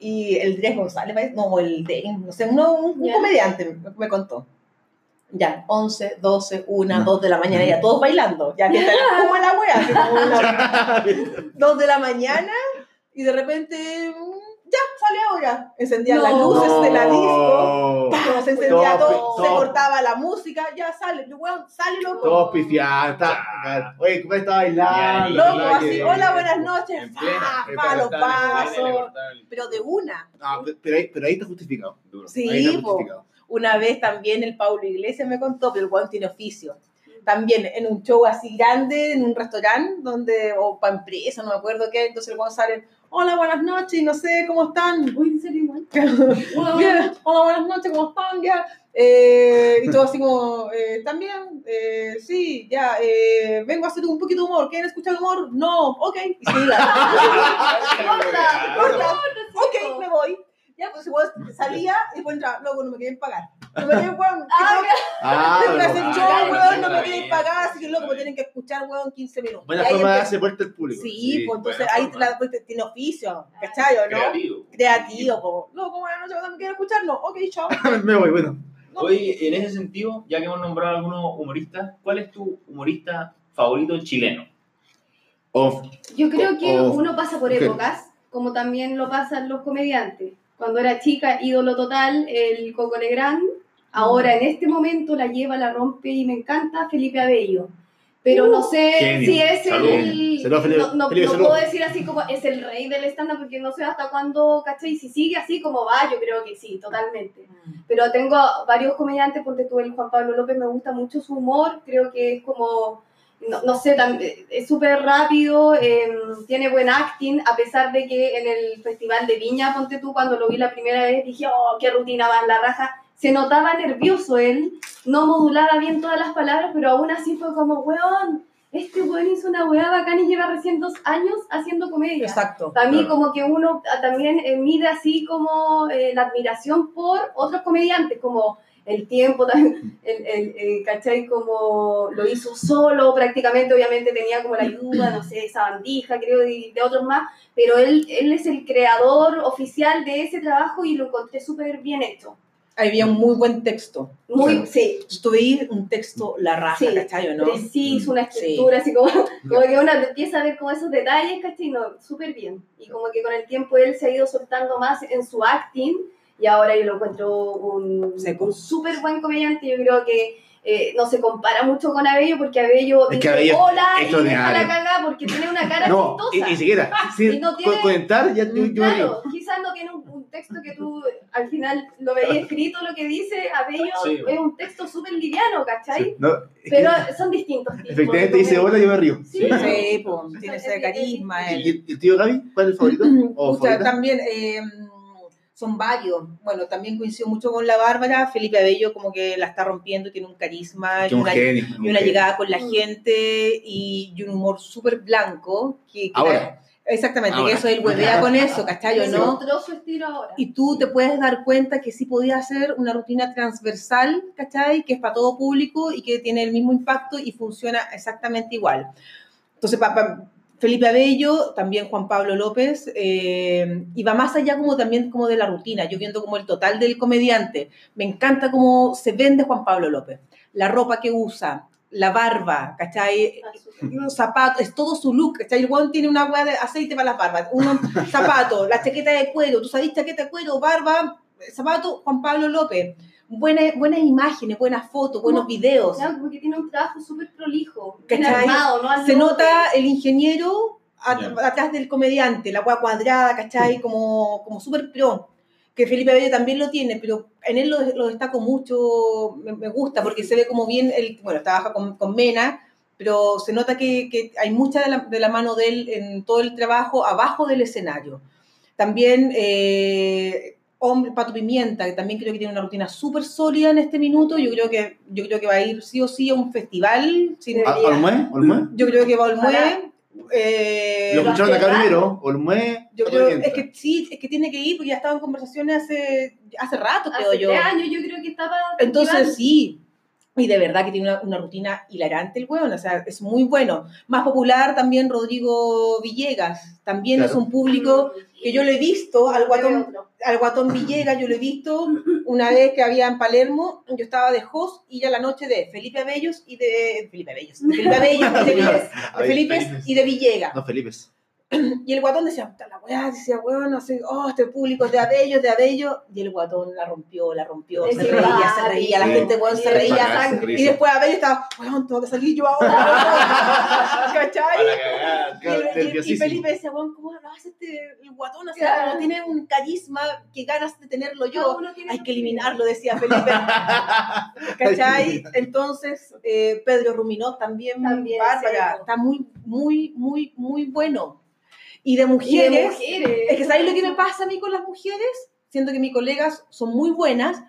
Y 0.00 0.36
el 0.36 0.56
Dres 0.56 0.76
González, 0.76 1.34
no, 1.34 1.58
el 1.58 1.84
de, 1.84 2.02
no 2.18 2.32
sé, 2.32 2.46
uno, 2.46 2.72
un, 2.72 3.00
un 3.00 3.06
Ya. 3.06 3.12
comediante 3.14 3.64
me, 3.64 3.90
me 3.96 4.08
contó. 4.08 4.46
Ya, 5.32 5.64
11, 5.68 6.16
12, 6.20 6.64
1, 6.66 7.04
2 7.04 7.20
de 7.20 7.28
la 7.28 7.38
mañana, 7.38 7.64
ya 7.64 7.80
todos 7.80 8.00
bailando. 8.00 8.54
Ya 8.56 8.68
que 8.68 8.78
está 8.80 8.92
como 9.20 9.36
la 9.36 9.52
wea, 9.60 9.74
así 9.76 9.92
como 9.92 10.12
una- 10.26 11.04
2 11.54 11.78
de 11.78 11.86
la 11.86 11.98
mañana 12.00 12.52
y 13.14 13.22
de 13.22 13.32
repente 13.32 14.12
ya, 14.70 14.78
sale 14.98 15.18
ahora. 15.30 15.74
Encendían 15.78 16.18
No. 16.18 16.22
las 16.24 16.32
luces 16.38 16.82
de 16.82 16.90
la 16.90 17.04
disco. 17.06 18.10
Se 18.44 18.50
encendía 18.52 18.98
todo, 18.98 19.42
se 19.42 19.48
cortaba 19.48 20.00
la 20.02 20.14
música, 20.14 20.66
ya 20.76 20.92
sale, 20.92 21.26
yo, 21.28 21.36
weón, 21.36 21.68
sale 21.68 22.00
loco. 22.02 22.20
Todos 22.22 22.50
pifiados. 22.52 23.12
está- 23.12 23.94
Oye, 23.98 24.22
¿cómo 24.22 24.34
está 24.34 24.52
bailando? 24.56 25.36
Loco, 25.36 25.74
así, 25.74 25.90
que- 25.90 26.04
hola, 26.04 26.32
buenas 26.32 26.58
noches, 26.58 27.10
fa, 27.14 27.66
pero 27.66 27.96
los 27.96 28.08
pasos, 28.10 29.12
pero 29.48 29.68
de 29.68 29.80
una. 29.80 30.30
No, 30.38 30.64
pero 30.82 30.96
ahí, 30.96 31.08
pero 31.12 31.26
ahí 31.26 31.32
está 31.34 31.46
justificado. 31.46 31.96
Duro. 32.10 32.28
Sí, 32.28 32.48
ahí 32.48 32.66
está 32.66 32.80
po. 32.80 32.88
justificado. 32.92 33.24
Una 33.48 33.78
vez 33.78 34.00
también 34.00 34.42
el 34.44 34.56
Paulo 34.56 34.84
Iglesias 34.84 35.26
me 35.28 35.40
contó, 35.40 35.72
pero 35.72 35.86
el 35.86 35.92
weón 35.92 36.08
tiene 36.08 36.26
oficio. 36.26 36.76
También 37.24 37.66
en 37.74 37.86
un 37.86 38.02
show 38.02 38.24
así 38.24 38.56
grande, 38.56 39.12
en 39.12 39.24
un 39.24 39.34
restaurante, 39.34 39.96
donde, 40.00 40.54
o 40.58 40.78
para 40.80 40.96
empresa, 40.96 41.42
no 41.42 41.50
me 41.50 41.56
acuerdo 41.56 41.90
qué, 41.92 42.06
entonces 42.06 42.32
el 42.32 42.38
weón 42.38 42.50
sale, 42.52 42.88
hola, 43.10 43.36
buenas 43.36 43.62
noches, 43.62 44.02
no 44.02 44.14
sé, 44.14 44.44
¿cómo 44.46 44.68
están? 44.68 45.16
Uy, 45.16 45.28
¿en 45.30 45.40
serio 45.40 45.64
igual? 45.64 45.86
Bien, 46.78 47.12
hola, 47.24 47.42
buenas 47.42 47.66
noches, 47.66 47.92
¿cómo 47.92 48.08
están? 48.10 48.40
Ya. 48.42 48.64
Eh, 48.92 49.82
y 49.84 49.90
todo 49.90 50.02
así 50.02 50.18
como, 50.18 50.70
eh, 50.72 51.02
¿también? 51.04 51.62
Eh, 51.64 52.16
sí, 52.20 52.66
ya, 52.70 52.96
eh, 53.00 53.62
vengo 53.66 53.84
a 53.84 53.88
hacer 53.88 54.04
un 54.04 54.18
poquito 54.18 54.42
de 54.42 54.48
humor. 54.48 54.68
¿Quieren 54.68 54.88
escuchar 54.88 55.16
humor? 55.16 55.48
No, 55.52 55.90
ok. 55.90 56.16
Y. 56.40 56.44
Corta, 56.44 57.78
Corta. 58.06 58.76
corta, 58.76 59.12
ok, 59.54 59.98
me 60.00 60.08
voy. 60.08 60.36
Ya, 60.80 60.86
pues 60.94 61.06
igual 61.06 61.30
salía 61.54 61.94
y 62.12 62.16
después 62.16 62.34
entraba, 62.36 62.58
luego 62.62 62.82
no 62.84 62.92
me 62.92 62.96
quieren 62.96 63.18
pagar. 63.18 63.42
No 63.76 63.86
me 63.86 63.92
quieren, 63.92 64.16
weón, 64.18 64.46
Ah, 64.50 64.80
Ah, 65.22 65.60
tengo 65.62 65.76
que 65.76 65.78
pero- 65.78 65.90
hacer 65.92 66.04
ah, 66.06 66.12
show, 66.14 66.52
weón, 66.52 66.80
no 66.80 66.88
me 66.88 67.02
quieren 67.02 67.28
pagar, 67.28 67.68
así 67.68 67.80
que 67.80 67.88
loco, 67.90 68.06
me 68.06 68.14
tienen 68.14 68.34
que 68.34 68.40
escuchar, 68.40 68.88
weón, 68.88 69.12
15 69.12 69.42
minutos. 69.42 69.66
Buena 69.66 69.84
forma 69.84 70.10
de 70.12 70.16
darse 70.18 70.38
vuelta 70.38 70.64
al 70.64 70.72
público. 70.72 71.02
Sí, 71.02 71.44
pues 71.46 71.58
entonces 71.58 71.86
ahí 71.92 72.10
la, 72.16 72.38
pues, 72.38 72.50
tiene 72.66 72.82
oficio, 72.82 73.46
¿cachai 73.60 73.96
o 73.98 74.00
no? 74.02 74.08
Creativo. 74.08 74.66
Creativo, 74.72 75.42
po. 75.42 75.70
Loco, 75.74 76.00
buenas 76.00 76.20
noches, 76.22 76.36
¿me 76.50 76.56
quieren 76.56 76.72
escuchar? 76.72 77.04
No, 77.04 77.14
ok, 77.14 77.36
chao. 77.50 77.68
Me 78.04 78.16
voy, 78.16 78.30
bueno. 78.30 78.56
No. 78.94 79.00
Oye, 79.02 79.46
en 79.46 79.54
ese 79.54 79.70
sentido, 79.74 80.24
ya 80.28 80.38
que 80.38 80.46
hemos 80.46 80.60
nombrado 80.60 80.94
a 80.94 80.98
algunos 80.98 81.38
humoristas, 81.38 81.92
¿cuál 82.02 82.18
es 82.20 82.30
tu 82.32 82.58
humorista 82.66 83.34
favorito 83.52 83.98
chileno? 84.00 84.46
Off. 85.52 85.82
Yo 86.16 86.30
creo 86.30 86.58
que 86.58 86.80
O- 86.80 86.92
uno 86.92 87.14
pasa 87.16 87.38
por 87.38 87.50
mujer. 87.50 87.64
épocas, 87.64 88.10
como 88.30 88.52
también 88.52 88.96
lo 88.96 89.08
pasan 89.10 89.48
los 89.48 89.62
comediantes. 89.62 90.32
Cuando 90.60 90.78
era 90.78 91.00
chica, 91.00 91.38
ídolo 91.42 91.74
total, 91.74 92.26
el 92.28 92.72
Coco 92.74 92.98
Legrand. 92.98 93.42
Ahora, 93.92 94.36
en 94.36 94.46
este 94.46 94.68
momento, 94.68 95.16
la 95.16 95.26
lleva, 95.26 95.56
la 95.56 95.72
rompe 95.72 96.10
y 96.10 96.24
me 96.26 96.34
encanta 96.34 96.88
Felipe 96.90 97.18
Abello. 97.18 97.68
Pero 98.22 98.46
no 98.48 98.62
sé 98.62 98.92
genio. 98.98 99.26
si 99.32 99.40
es 99.40 99.64
Salud. 99.64 99.88
el... 99.88 100.40
Salud, 100.42 100.60
Felipe. 100.60 100.80
no 100.82 100.94
no- 100.94 101.08
Felipe, 101.08 101.26
no 101.26 101.32
salud. 101.32 101.46
puedo 101.48 101.60
decir 101.60 101.82
así 101.82 102.04
como 102.04 102.20
es 102.20 102.44
el 102.44 102.62
rey 102.62 102.86
del 102.86 103.04
stand-up 103.06 103.38
porque 103.38 103.58
no 103.58 103.72
sé 103.72 103.82
hasta 103.82 104.10
cuándo, 104.10 104.62
¿cachai? 104.62 104.94
Si 104.96 105.08
sigue 105.08 105.36
así 105.38 105.62
como 105.62 105.86
va, 105.86 106.02
yo 106.12 106.20
creo 106.20 106.44
que 106.44 106.54
sí, 106.54 106.78
totalmente. 106.78 107.48
Pero 107.88 108.12
tengo 108.12 108.36
varios 108.68 108.94
comediantes, 108.96 109.42
porque 109.42 109.64
tú, 109.64 109.80
el 109.80 109.92
Juan 109.92 110.10
Pablo 110.10 110.36
López, 110.36 110.58
me 110.58 110.66
gusta 110.66 110.92
mucho 110.92 111.22
su 111.22 111.34
humor, 111.36 111.80
creo 111.86 112.12
que 112.12 112.34
es 112.36 112.42
como, 112.42 113.02
no, 113.48 113.62
no 113.62 113.74
sé, 113.74 113.96
tam- 113.96 114.18
es 114.50 114.68
súper 114.68 115.02
rápido, 115.02 115.74
eh, 115.74 116.12
tiene 116.46 116.68
buen 116.68 116.88
acting, 116.88 117.40
a 117.50 117.56
pesar 117.56 117.90
de 117.92 118.06
que 118.06 118.38
en 118.38 118.46
el 118.48 118.82
Festival 118.82 119.26
de 119.26 119.36
Viña, 119.36 119.74
ponte 119.74 119.98
tú, 119.98 120.12
cuando 120.12 120.38
lo 120.38 120.48
vi 120.48 120.56
la 120.56 120.70
primera 120.72 121.02
vez, 121.04 121.24
dije, 121.24 121.46
oh, 121.46 121.76
qué 121.80 121.90
rutina 121.90 122.28
más 122.28 122.46
la 122.46 122.60
raja. 122.60 123.02
Se 123.16 123.32
notaba 123.32 123.74
nervioso 123.74 124.38
él, 124.38 124.72
no 125.04 125.26
modulaba 125.26 125.78
bien 125.78 126.00
todas 126.00 126.18
las 126.18 126.32
palabras, 126.32 126.70
pero 126.74 126.90
aún 126.90 127.10
así 127.10 127.36
fue 127.36 127.54
como, 127.54 127.80
weón, 127.80 128.44
este 128.72 129.02
weón 129.02 129.26
hizo 129.32 129.48
una 129.48 129.64
weá 129.68 129.90
bacán 129.90 130.20
y 130.20 130.26
lleva 130.26 130.46
recién 130.46 130.78
dos 130.78 130.94
años 131.04 131.34
haciendo 131.50 131.90
comedia. 131.90 132.24
Exacto. 132.26 132.72
Para 132.72 132.88
mí 132.88 132.98
Claro. 132.98 133.08
como 133.10 133.32
que 133.32 133.42
uno 133.42 133.82
ah, 133.92 134.00
también 134.00 134.38
eh, 134.44 134.56
mide 134.56 134.86
así 134.86 135.24
como 135.24 135.88
eh, 135.90 136.12
la 136.14 136.22
admiración 136.28 136.92
por 136.94 137.18
otros 137.34 137.62
comediantes, 137.62 138.20
como 138.20 138.58
el 138.90 139.06
tiempo, 139.06 139.46
también, 139.46 139.98
el, 140.02 140.26
el, 140.26 140.54
el, 140.58 140.84
¿cachai? 140.84 141.26
Como 141.26 142.08
lo 142.14 142.28
hizo 142.28 142.54
solo 142.56 143.14
prácticamente, 143.14 143.72
obviamente 143.74 144.12
tenía 144.12 144.42
como 144.42 144.56
la 144.56 144.62
ayuda, 144.64 145.10
no 145.10 145.22
sé, 145.22 145.44
esa 145.46 145.62
bandija 145.70 146.18
creo, 146.18 146.46
y 146.46 146.72
de 146.72 146.82
otros 146.82 147.04
más, 147.04 147.28
pero 147.54 147.78
él, 147.78 148.06
él 148.08 148.32
es 148.32 148.46
el 148.46 148.64
creador 148.64 149.38
oficial 149.40 150.04
de 150.04 150.22
ese 150.22 150.40
trabajo 150.40 150.84
y 150.84 150.94
lo 150.96 151.06
encontré 151.06 151.40
súper 151.40 151.78
bien 151.78 152.02
hecho. 152.02 152.36
Había 152.76 153.04
un 153.04 153.12
muy 153.14 153.34
buen 153.36 153.62
texto. 153.62 154.10
Muy, 154.26 154.52
Claro. 154.54 154.66
sí, 154.66 155.00
Estuve 155.10 155.68
un 155.70 155.88
texto 155.90 156.36
la 156.38 156.56
raja, 156.56 156.76
Sí, 156.78 156.94
¿cachai 156.94 157.28
o 157.28 157.34
no? 157.34 157.44
una 157.52 157.58
Sí. 157.58 157.98
estructura, 157.98 158.78
así 158.78 158.94
como, 158.94 159.10
como 159.48 159.60
que 159.60 159.78
uno 159.78 159.92
empieza 159.92 160.40
a 160.40 160.44
ver 160.44 160.56
como 160.56 160.70
esos 160.70 160.90
detalles, 160.90 161.42
¿cachai? 161.42 161.68
No, 161.68 162.00
súper 162.00 162.32
bien. 162.32 162.62
Y 162.78 162.88
como 162.88 163.10
que 163.12 163.22
con 163.22 163.34
el 163.34 163.44
tiempo 163.46 163.76
él 163.76 163.96
se 163.96 164.06
ha 164.06 164.10
ido 164.10 164.26
soltando 164.26 164.78
más 164.78 165.02
en 165.02 165.26
su 165.26 165.44
acting 165.44 165.94
y 166.40 166.46
ahora 166.46 166.76
yo 166.76 166.84
lo 166.84 166.94
encuentro 166.96 167.30
un, 167.52 168.14
súper 168.52 169.00
buen 169.00 169.20
comediante. 169.20 169.68
Yo 169.68 169.76
creo 169.76 170.04
que 170.04 170.40
eh, 170.62 170.92
no 170.96 171.06
se 171.06 171.20
compara 171.20 171.62
mucho 171.62 171.90
con 171.92 172.06
Abello 172.06 172.36
porque 172.36 172.60
Abello 172.60 173.04
Es 173.10 173.16
dice 173.16 173.20
que 173.22 173.28
Abello 173.30 173.52
es 173.54 173.58
hola 173.58 173.86
y 174.02 174.24
deja 174.24 174.52
la 174.52 174.68
cagada 174.68 175.02
porque 175.06 175.24
tiene 175.24 175.48
una 175.48 175.66
cara 175.66 175.88
No, 175.88 176.18
chistosa. 176.30 176.50
y, 176.52 176.56
siquiera. 176.56 176.90
Y 177.18 177.38
no 177.38 177.56
tiene- 177.56 177.72
con, 177.72 177.80
con 177.82 177.92
entrar, 177.92 178.34
ya 178.34 178.44
yo, 178.44 178.54
yo 178.54 178.62
me 178.62 178.68
río. 178.68 178.74
Claro, 178.76 179.22
quizás 179.30 179.58
no 179.62 179.72
tiene 179.72 179.90
un, 179.90 180.06
un 180.06 180.24
texto 180.30 180.56
que 180.62 180.72
tú 180.72 181.02
al 181.32 181.48
final 181.48 181.86
lo 182.00 182.14
veías 182.14 182.36
escrito, 182.36 182.78
lo 182.86 182.94
que 182.94 183.06
dice 183.06 183.48
Abello 183.54 183.84
Sí. 184.04 184.18
es 184.26 184.38
un 184.38 184.54
texto 184.56 184.86
súper 184.86 185.14
liviano, 185.14 185.64
¿cachai? 185.64 186.04
Sí, 186.04 186.14
no, 186.18 186.28
es 186.34 186.42
que 186.64 186.70
Pero 186.70 186.90
son 187.16 187.30
distintos. 187.30 187.74
tipos 187.76 187.90
efectivamente 187.90 188.36
dice 188.36 188.58
hola, 188.58 188.78
yo 188.78 188.88
me 188.88 188.96
río. 188.98 189.18
Sí. 189.24 189.48
Sí, 189.48 190.04
pues, 190.04 190.40
tiene 190.40 190.56
ese 190.56 190.78
carisma. 190.80 191.52
¿Y 191.52 191.70
el, 191.88 191.98
tío 191.98 192.18
Gaby? 192.18 192.52
¿Cuál 192.52 192.66
es 192.66 192.72
el 192.72 192.76
favorito? 192.76 193.04
¿O 193.36 193.54
favorita? 193.54 193.82
también 193.82 194.20
eh, 194.20 194.60
son 195.60 195.76
varios. 195.76 196.22
Bueno, 196.42 196.64
también 196.66 196.96
coincido 196.96 197.28
mucho 197.28 197.52
con 197.52 197.66
la 197.66 197.76
Bárbara. 197.76 198.26
Felipe 198.28 198.58
Abello 198.58 198.94
como 198.94 199.12
que 199.12 199.36
la 199.36 199.46
está 199.46 199.62
rompiendo, 199.64 200.10
tiene 200.10 200.26
un 200.26 200.34
carisma 200.34 201.06
y 201.06 201.12
un 201.14 201.20
una, 201.20 201.32
genio. 201.32 201.64
y 201.68 201.72
un 201.74 201.80
una 201.90 201.98
genio. 201.98 202.00
llegada 202.06 202.36
con 202.38 202.50
la 202.50 202.58
Mm. 202.58 202.70
gente 202.70 203.62
y, 203.64 204.14
y 204.16 204.22
un 204.22 204.30
humor 204.30 204.58
súper 204.58 205.00
blanco. 205.00 205.80
Que, 205.92 206.04
que 206.08 206.12
Ahora. 206.14 206.62
exactamente, 206.86 207.36
Ahora. 207.36 207.52
que 207.52 207.58
eso 207.58 207.68
él 207.68 207.84
huevea 207.84 208.20
con 208.22 208.34
eso, 208.34 208.64
¿cachai 208.64 208.98
o 209.00 209.02
Le 209.02 209.08
no? 209.08 209.16
encontró 209.18 209.60
su 209.60 209.72
estilo 209.72 210.06
ahora. 210.06 210.32
Y 210.38 210.52
tú 210.54 210.78
te 210.78 210.86
puedes 210.86 211.20
dar 211.20 211.44
cuenta 211.44 211.82
que 211.82 211.92
sí 211.92 212.06
podía 212.06 212.38
hacer 212.38 212.74
una 212.78 212.94
rutina 212.94 213.34
transversal, 213.34 214.22
¿cachai? 214.34 214.82
Que 214.84 214.94
es 214.94 215.00
para 215.00 215.12
todo 215.12 215.36
público 215.36 215.92
y 215.92 216.00
que 216.00 216.18
tiene 216.20 216.42
el 216.42 216.52
mismo 216.52 216.72
impacto 216.72 217.18
y 217.18 217.32
funciona 217.32 217.80
exactamente 217.92 218.54
igual. 218.54 218.86
Entonces, 219.56 219.78
pa- 219.78 219.94
pa- 219.94 220.24
Felipe 220.60 220.86
Abello, 220.86 221.54
también 221.54 221.88
Juan 221.88 222.06
Pablo 222.06 222.36
López, 222.36 222.92
eh, 222.94 223.86
y 223.94 224.02
va 224.02 224.12
más 224.12 224.36
allá 224.36 224.58
como 224.58 224.76
también 224.76 225.10
como 225.10 225.26
de 225.26 225.38
la 225.38 225.46
rutina, 225.46 225.88
yo 225.88 225.98
viendo 225.98 226.22
como 226.22 226.36
el 226.36 226.44
total 226.44 226.78
del 226.78 226.98
comediante. 226.98 227.70
Me 227.94 228.04
encanta 228.04 228.50
cómo 228.50 228.94
se 228.94 229.12
vende 229.12 229.44
Juan 229.44 229.64
Pablo 229.64 229.88
López, 229.88 230.20
la 230.52 230.68
ropa 230.68 231.00
que 231.00 231.10
usa, 231.10 231.66
la 231.88 232.12
barba, 232.12 232.76
¿cachai? 232.78 233.40
Los 233.80 234.14
zapatos, 234.14 234.60
es 234.60 234.74
todo 234.74 234.94
su 234.94 235.14
look, 235.14 235.38
¿cachai? 235.38 235.60
El 235.60 235.70
weón 235.70 235.90
tiene 235.90 236.08
una 236.08 236.30
hueá 236.30 236.44
de 236.44 236.52
aceite 236.52 236.94
para 236.94 237.12
las 237.12 237.18
barbas, 237.18 237.48
unos 237.52 237.78
zapatos, 238.10 238.68
la 238.68 238.82
chaqueta 238.82 239.12
de 239.12 239.32
cuero, 239.32 239.62
tú 239.62 239.68
sabes 239.68 239.94
chaqueta 239.94 240.24
de 240.24 240.30
cuero, 240.30 240.60
barba, 240.60 241.22
zapato, 241.54 242.02
Juan 242.04 242.20
Pablo 242.20 242.48
López. 242.48 242.96
Buenas, 243.32 243.76
buenas 243.76 244.00
imágenes, 244.00 244.58
buenas 244.58 244.90
fotos, 244.90 245.22
buenos 245.22 245.42
No, 245.44 245.46
videos. 245.48 245.96
Claro, 245.96 246.16
porque 246.20 246.40
tiene 246.40 246.58
un 246.58 246.68
trabajo 246.68 247.00
súper 247.00 247.32
prolijo, 247.32 248.00
armado, 248.26 248.82
¿no? 248.82 248.88
Al 248.90 249.06
Se 249.06 249.14
nota 249.14 249.68
el 249.72 249.84
ingeniero 249.84 250.80
a- 250.98 251.18
Ya. 251.20 251.46
atrás 251.46 251.70
del 251.70 251.86
comediante, 251.86 252.50
la 252.50 252.60
hueá 252.62 252.80
cuadrada, 252.80 253.36
¿cachai? 253.36 253.80
Como, 253.80 254.42
como 254.42 254.58
súper 254.60 254.90
pro. 254.90 255.28
Que 255.76 255.86
Felipe 255.86 256.10
Abello 256.10 256.28
también 256.28 256.58
lo 256.58 256.70
tiene, 256.70 256.96
pero 256.96 257.28
en 257.44 257.56
él 257.56 257.70
lo, 257.70 257.78
lo 257.94 258.08
destaco 258.08 258.40
mucho, 258.40 259.36
me, 259.44 259.52
me 259.54 259.68
gusta, 259.68 260.02
porque 260.02 260.24
se 260.24 260.34
ve 260.34 260.48
como 260.48 260.66
bien, 260.66 260.92
él, 260.94 261.20
bueno, 261.22 261.40
trabaja 261.42 261.72
con, 261.72 261.96
con 261.96 262.16
Mena, 262.16 262.66
pero 262.96 263.38
se 263.38 263.52
nota 263.52 263.78
que, 263.78 264.10
que 264.10 264.32
hay 264.42 264.50
mucha 264.50 264.82
de 264.82 264.90
la, 264.90 264.98
de 265.08 265.20
la 265.20 265.28
mano 265.28 265.54
de 265.54 265.68
él 265.68 265.88
en 265.88 266.24
todo 266.24 266.40
el 266.40 266.56
trabajo 266.56 267.06
abajo 267.06 267.46
del 267.46 267.60
escenario. 267.62 268.20
También 268.74 269.32
eh, 269.36 270.56
Hombre, 270.82 271.12
Pato 271.12 271.32
Pimienta, 271.34 271.84
que 271.84 271.92
también 271.92 272.18
creo 272.18 272.32
que 272.32 272.38
tiene 272.38 272.52
una 272.52 272.62
rutina 272.62 272.88
súper 272.88 273.22
sólida 273.22 273.68
en 273.70 273.76
este 273.78 273.98
minuto. 273.98 274.38
Yo 274.38 274.50
creo 274.50 274.70
que 274.70 274.96
yo 275.10 275.26
creo 275.26 275.38
que 275.38 275.46
va 275.46 275.52
a 275.54 275.60
ir 275.62 275.82
sí 275.82 276.00
o 276.00 276.08
sí 276.08 276.30
a 276.30 276.34
un 276.34 276.50
festival. 276.52 277.36
sin- 277.38 277.66
¿A- 277.66 277.76
¿Olmué? 277.78 278.28
¿Olmué? 278.32 278.60
yo 278.74 278.86
creo 278.86 279.06
que 279.06 279.14
va 279.14 279.26
a. 279.26 279.28
Olmué. 279.30 279.90
eh, 280.32 281.12
Lo 281.14 281.20
escucharon 281.22 281.52
acá 281.54 281.68
primero. 281.68 282.18
Olmué. 282.22 282.88
yo 282.94 283.04
creo, 283.04 283.28
es 283.28 283.52
que 283.52 283.70
sí, 283.74 284.08
es 284.10 284.18
que 284.18 284.28
tiene 284.28 284.50
que 284.50 284.58
ir 284.58 284.76
porque 284.76 284.88
ya 284.88 284.96
estaba 284.96 285.14
en 285.14 285.20
conversaciones 285.20 285.82
hace, 285.84 286.38
hace 286.58 286.76
rato, 286.76 287.10
creo 287.10 287.28
Hace 287.28 287.38
yo. 287.38 287.48
tres 287.50 287.60
años 287.62 287.88
yo 287.90 288.00
creo 288.00 288.22
que 288.22 288.28
estaba... 288.28 288.56
Entonces 288.78 289.34
sí, 289.36 289.80
y 290.36 290.46
de 290.46 290.58
verdad 290.58 290.84
que 290.84 290.92
tiene 290.92 291.10
una, 291.10 291.20
una 291.22 291.38
rutina 291.38 291.86
hilarante 291.90 292.38
el 292.38 292.46
weón, 292.48 292.72
o 292.72 292.78
sea, 292.78 293.04
es 293.06 293.20
muy 293.20 293.44
bueno. 293.44 293.86
Más 294.06 294.24
popular 294.24 294.74
también 294.74 295.08
Rodrigo 295.08 296.00
Villegas, 296.00 296.80
también 296.84 297.22
es 297.22 297.34
un 297.34 297.50
público 297.50 298.12
que 298.42 298.52
yo 298.52 298.62
lo 298.64 298.70
he 298.70 298.78
visto, 298.78 299.30
al 299.30 299.46
guatón, 299.46 299.94
al 300.24 300.38
guatón 300.38 300.72
Villegas 300.72 301.18
yo 301.18 301.28
lo 301.28 301.34
he 301.34 301.38
visto 301.38 301.88
una 302.26 302.50
vez 302.50 302.72
que 302.74 302.82
había 302.82 303.08
en 303.08 303.18
Palermo, 303.18 303.84
yo 303.88 304.04
estaba 304.04 304.30
de 304.30 304.42
host 304.50 304.84
y 304.88 305.00
ya 305.00 305.10
la 305.10 305.18
noche 305.18 305.46
de 305.46 305.68
Felipe 305.72 305.98
Abellos 305.98 306.44
y 306.46 306.56
de 306.56 307.08
Felipe 307.10 307.32
Abellos, 307.32 307.60
de 307.60 307.74
Felipe 307.74 307.94
Abellos 307.96 308.30
y 308.30 308.44
de, 308.44 309.26
Felipe 309.26 309.82
y 309.84 309.94
de 309.94 310.04
Villegas. 310.04 310.54
No, 310.54 310.64
Felipe. 310.64 310.90
Y 311.86 311.94
el 311.94 312.00
guatón 312.00 312.24
decía, 312.24 312.48
puta 312.48 312.68
la 312.68 312.78
weá, 312.78 313.06
decía, 313.10 313.40
weón, 313.40 313.70
no 313.72 313.80
sé, 313.80 314.00
oh, 314.08 314.28
este 314.28 314.46
público 314.46 314.84
es 314.84 314.92
de 314.92 315.00
Abello, 315.00 315.40
de 315.42 315.48
Abello. 315.50 316.02
Y 316.14 316.20
el 316.20 316.30
guatón 316.30 316.74
la 316.76 316.84
rompió, 316.84 317.34
la 317.34 317.44
rompió, 317.44 317.86
se 317.90 318.02
reía, 318.04 318.54
se 318.54 318.68
reía, 318.68 318.98
la 319.00 319.06
gente, 319.06 319.36
weón, 319.36 319.56
se 319.56 319.70
reía. 319.70 320.06
Y 320.46 320.64
después 320.64 320.92
Abello 320.92 321.14
estaba, 321.14 321.48
weón, 321.58 321.86
tengo 321.88 322.00
que 322.00 322.06
salir 322.06 322.36
yo 322.36 322.46
ahora. 322.46 322.70
¿Cachai? 324.14 324.66
Y. 326.04 326.16
Felipe 326.16 326.52
decía, 326.52 326.70
weón, 326.70 326.94
¿cómo 326.94 327.12
lo 327.12 327.18
hace 327.30 327.48
este 327.48 327.96
el 328.02 328.12
guatón? 328.12 328.48
O 328.48 328.52
sea, 328.52 328.74
Claro. 328.74 328.86
como 328.92 328.98
tiene 328.98 329.22
un 329.22 329.46
carisma 329.46 330.00
que 330.32 330.44
ganas 330.44 330.78
de 330.78 330.86
tenerlo 330.86 331.26
yo. 331.26 331.58
Hay 331.88 332.02
que 332.02 332.12
eliminarlo, 332.12 332.64
decía 332.64 332.96
Felipe. 332.98 333.30
¿Cachai? 334.58 335.22
Entonces, 335.34 336.14
eh, 336.22 336.62
Pedro 336.64 336.92
Ruminó 336.94 337.36
también, 337.36 337.82
También, 337.82 338.18
Bárbara, 338.20 338.72
sí. 338.74 338.76
está 338.80 338.96
muy, 338.96 339.26
muy, 339.44 339.92
muy, 339.96 340.32
muy 340.36 340.66
bueno. 340.66 341.19
Y 341.82 341.96
de 341.96 342.02
Y 342.02 342.06
de 342.06 342.06
mujeres, 342.06 342.72
mujeres. 342.72 343.18
es 343.30 343.36
que 343.36 343.44
¿sabéis 343.44 343.68
lo 343.68 343.74
que 343.74 343.82
me 343.82 343.94
pasa 343.94 344.24
a 344.24 344.26
mí 344.26 344.38
con 344.38 344.50
las 344.52 344.62
mujeres? 344.62 345.30
Siento 345.48 345.72
que 345.72 345.78
mis 345.78 345.92
colegas 345.92 346.44
son 346.50 346.70
muy 346.70 346.90
buenas, 346.90 347.42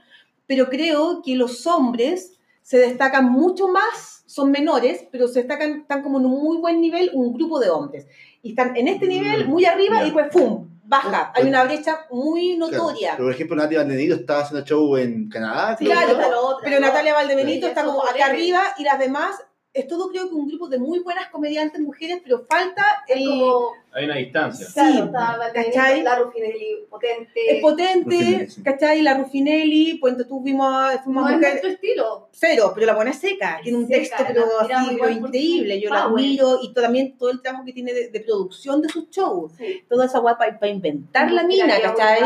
pero 0.47 0.69
creo 0.69 1.21
que 1.21 1.35
los 1.35 1.67
hombres 1.67 2.37
se 2.61 2.77
destacan 2.77 3.29
mucho 3.31 3.67
más, 3.67 4.23
son 4.27 4.51
menores, 4.51 5.05
pero 5.11 5.27
se 5.27 5.39
destacan, 5.39 5.81
están 5.81 6.01
como 6.03 6.19
en 6.19 6.25
un 6.25 6.41
muy 6.43 6.57
buen 6.57 6.79
nivel 6.79 7.11
un 7.13 7.33
grupo 7.33 7.59
de 7.59 7.69
hombres. 7.69 8.07
Y 8.41 8.51
están 8.51 8.75
en 8.77 8.87
este 8.87 9.05
nivel, 9.07 9.47
muy 9.47 9.65
arriba, 9.65 9.97
Ya. 9.97 10.01
y 10.01 10.05
después 10.05 10.27
¡pum! 10.31 10.67
Baja. 10.83 11.31
Hay 11.35 11.47
una 11.47 11.63
brecha 11.63 11.99
muy 12.11 12.57
Claro. 12.57 12.71
notoria. 12.71 13.11
Pero, 13.15 13.25
por 13.27 13.33
ejemplo, 13.33 13.55
Nati 13.55 13.75
Valdenito 13.75 14.15
estaba 14.15 14.41
haciendo 14.41 14.65
show 14.65 14.97
en 14.97 15.29
Canadá. 15.29 15.77
Sí, 15.77 15.85
claro. 15.85 16.11
Está 16.19 16.29
Pero 16.63 16.79
¿no? 16.79 16.87
Natalia 16.87 17.13
Valdebenito 17.13 17.65
Sí, 17.67 17.69
está 17.69 17.85
como 17.85 18.03
acá 18.03 18.25
arriba 18.25 18.61
y 18.77 18.83
las 18.83 18.99
demás 18.99 19.35
es 19.73 19.87
todo 19.87 20.09
creo 20.09 20.27
que 20.27 20.35
un 20.35 20.47
grupo 20.47 20.67
de 20.67 20.77
muy 20.79 20.99
buenas 20.99 21.27
comediantes 21.29 21.79
mujeres, 21.81 22.19
pero 22.23 22.45
falta 22.49 22.83
el... 23.07 23.25
como, 23.25 23.69
Hay 23.93 24.03
una 24.05 24.15
distancia. 24.17 24.65
Sí, 24.65 25.01
claro, 25.09 25.41
¿cachai? 25.53 26.01
la 26.03 26.19
Rufinelli 26.19 26.85
potente. 26.89 27.55
Es 27.55 27.61
potente, 27.61 28.15
Rufinelli, 28.15 28.49
sí. 28.49 28.63
¿cachai? 28.63 29.01
La 29.01 29.17
Rufinelli, 29.17 29.93
pues 29.99 30.15
tú 30.27 30.41
vimos, 30.43 30.75
fuimos 31.05 31.23
no 31.23 31.29
es 31.29 31.39
nuestro 31.39 31.69
estilo. 31.69 32.27
cero, 32.31 32.71
pero 32.75 32.85
la 32.87 32.95
buena 32.95 33.11
es 33.11 33.19
seca, 33.19 33.59
tiene 33.63 33.77
un 33.77 33.87
Seca, 33.87 33.99
texto 34.17 34.23
la 34.23 34.27
pero, 34.27 34.43
así, 34.59 34.97
pero 34.99 35.09
increíble, 35.09 35.79
yo 35.79 35.89
la 35.89 36.03
admiro 36.03 36.59
y 36.61 36.73
to- 36.73 36.81
también 36.81 37.17
todo 37.17 37.29
el 37.31 37.41
trabajo 37.41 37.63
que 37.63 37.71
tiene 37.73 37.93
de, 37.93 38.09
de 38.09 38.19
producción 38.19 38.81
de 38.81 38.89
sus 38.89 39.09
shows, 39.09 39.53
Sí. 39.57 39.83
toda 39.89 40.05
esa 40.05 40.19
guapa 40.19 40.45
para 40.59 40.71
inventar 40.71 41.31
la 41.31 41.43
Muy 41.43 41.55
mina, 41.55 41.79
¿cachai? 41.81 42.19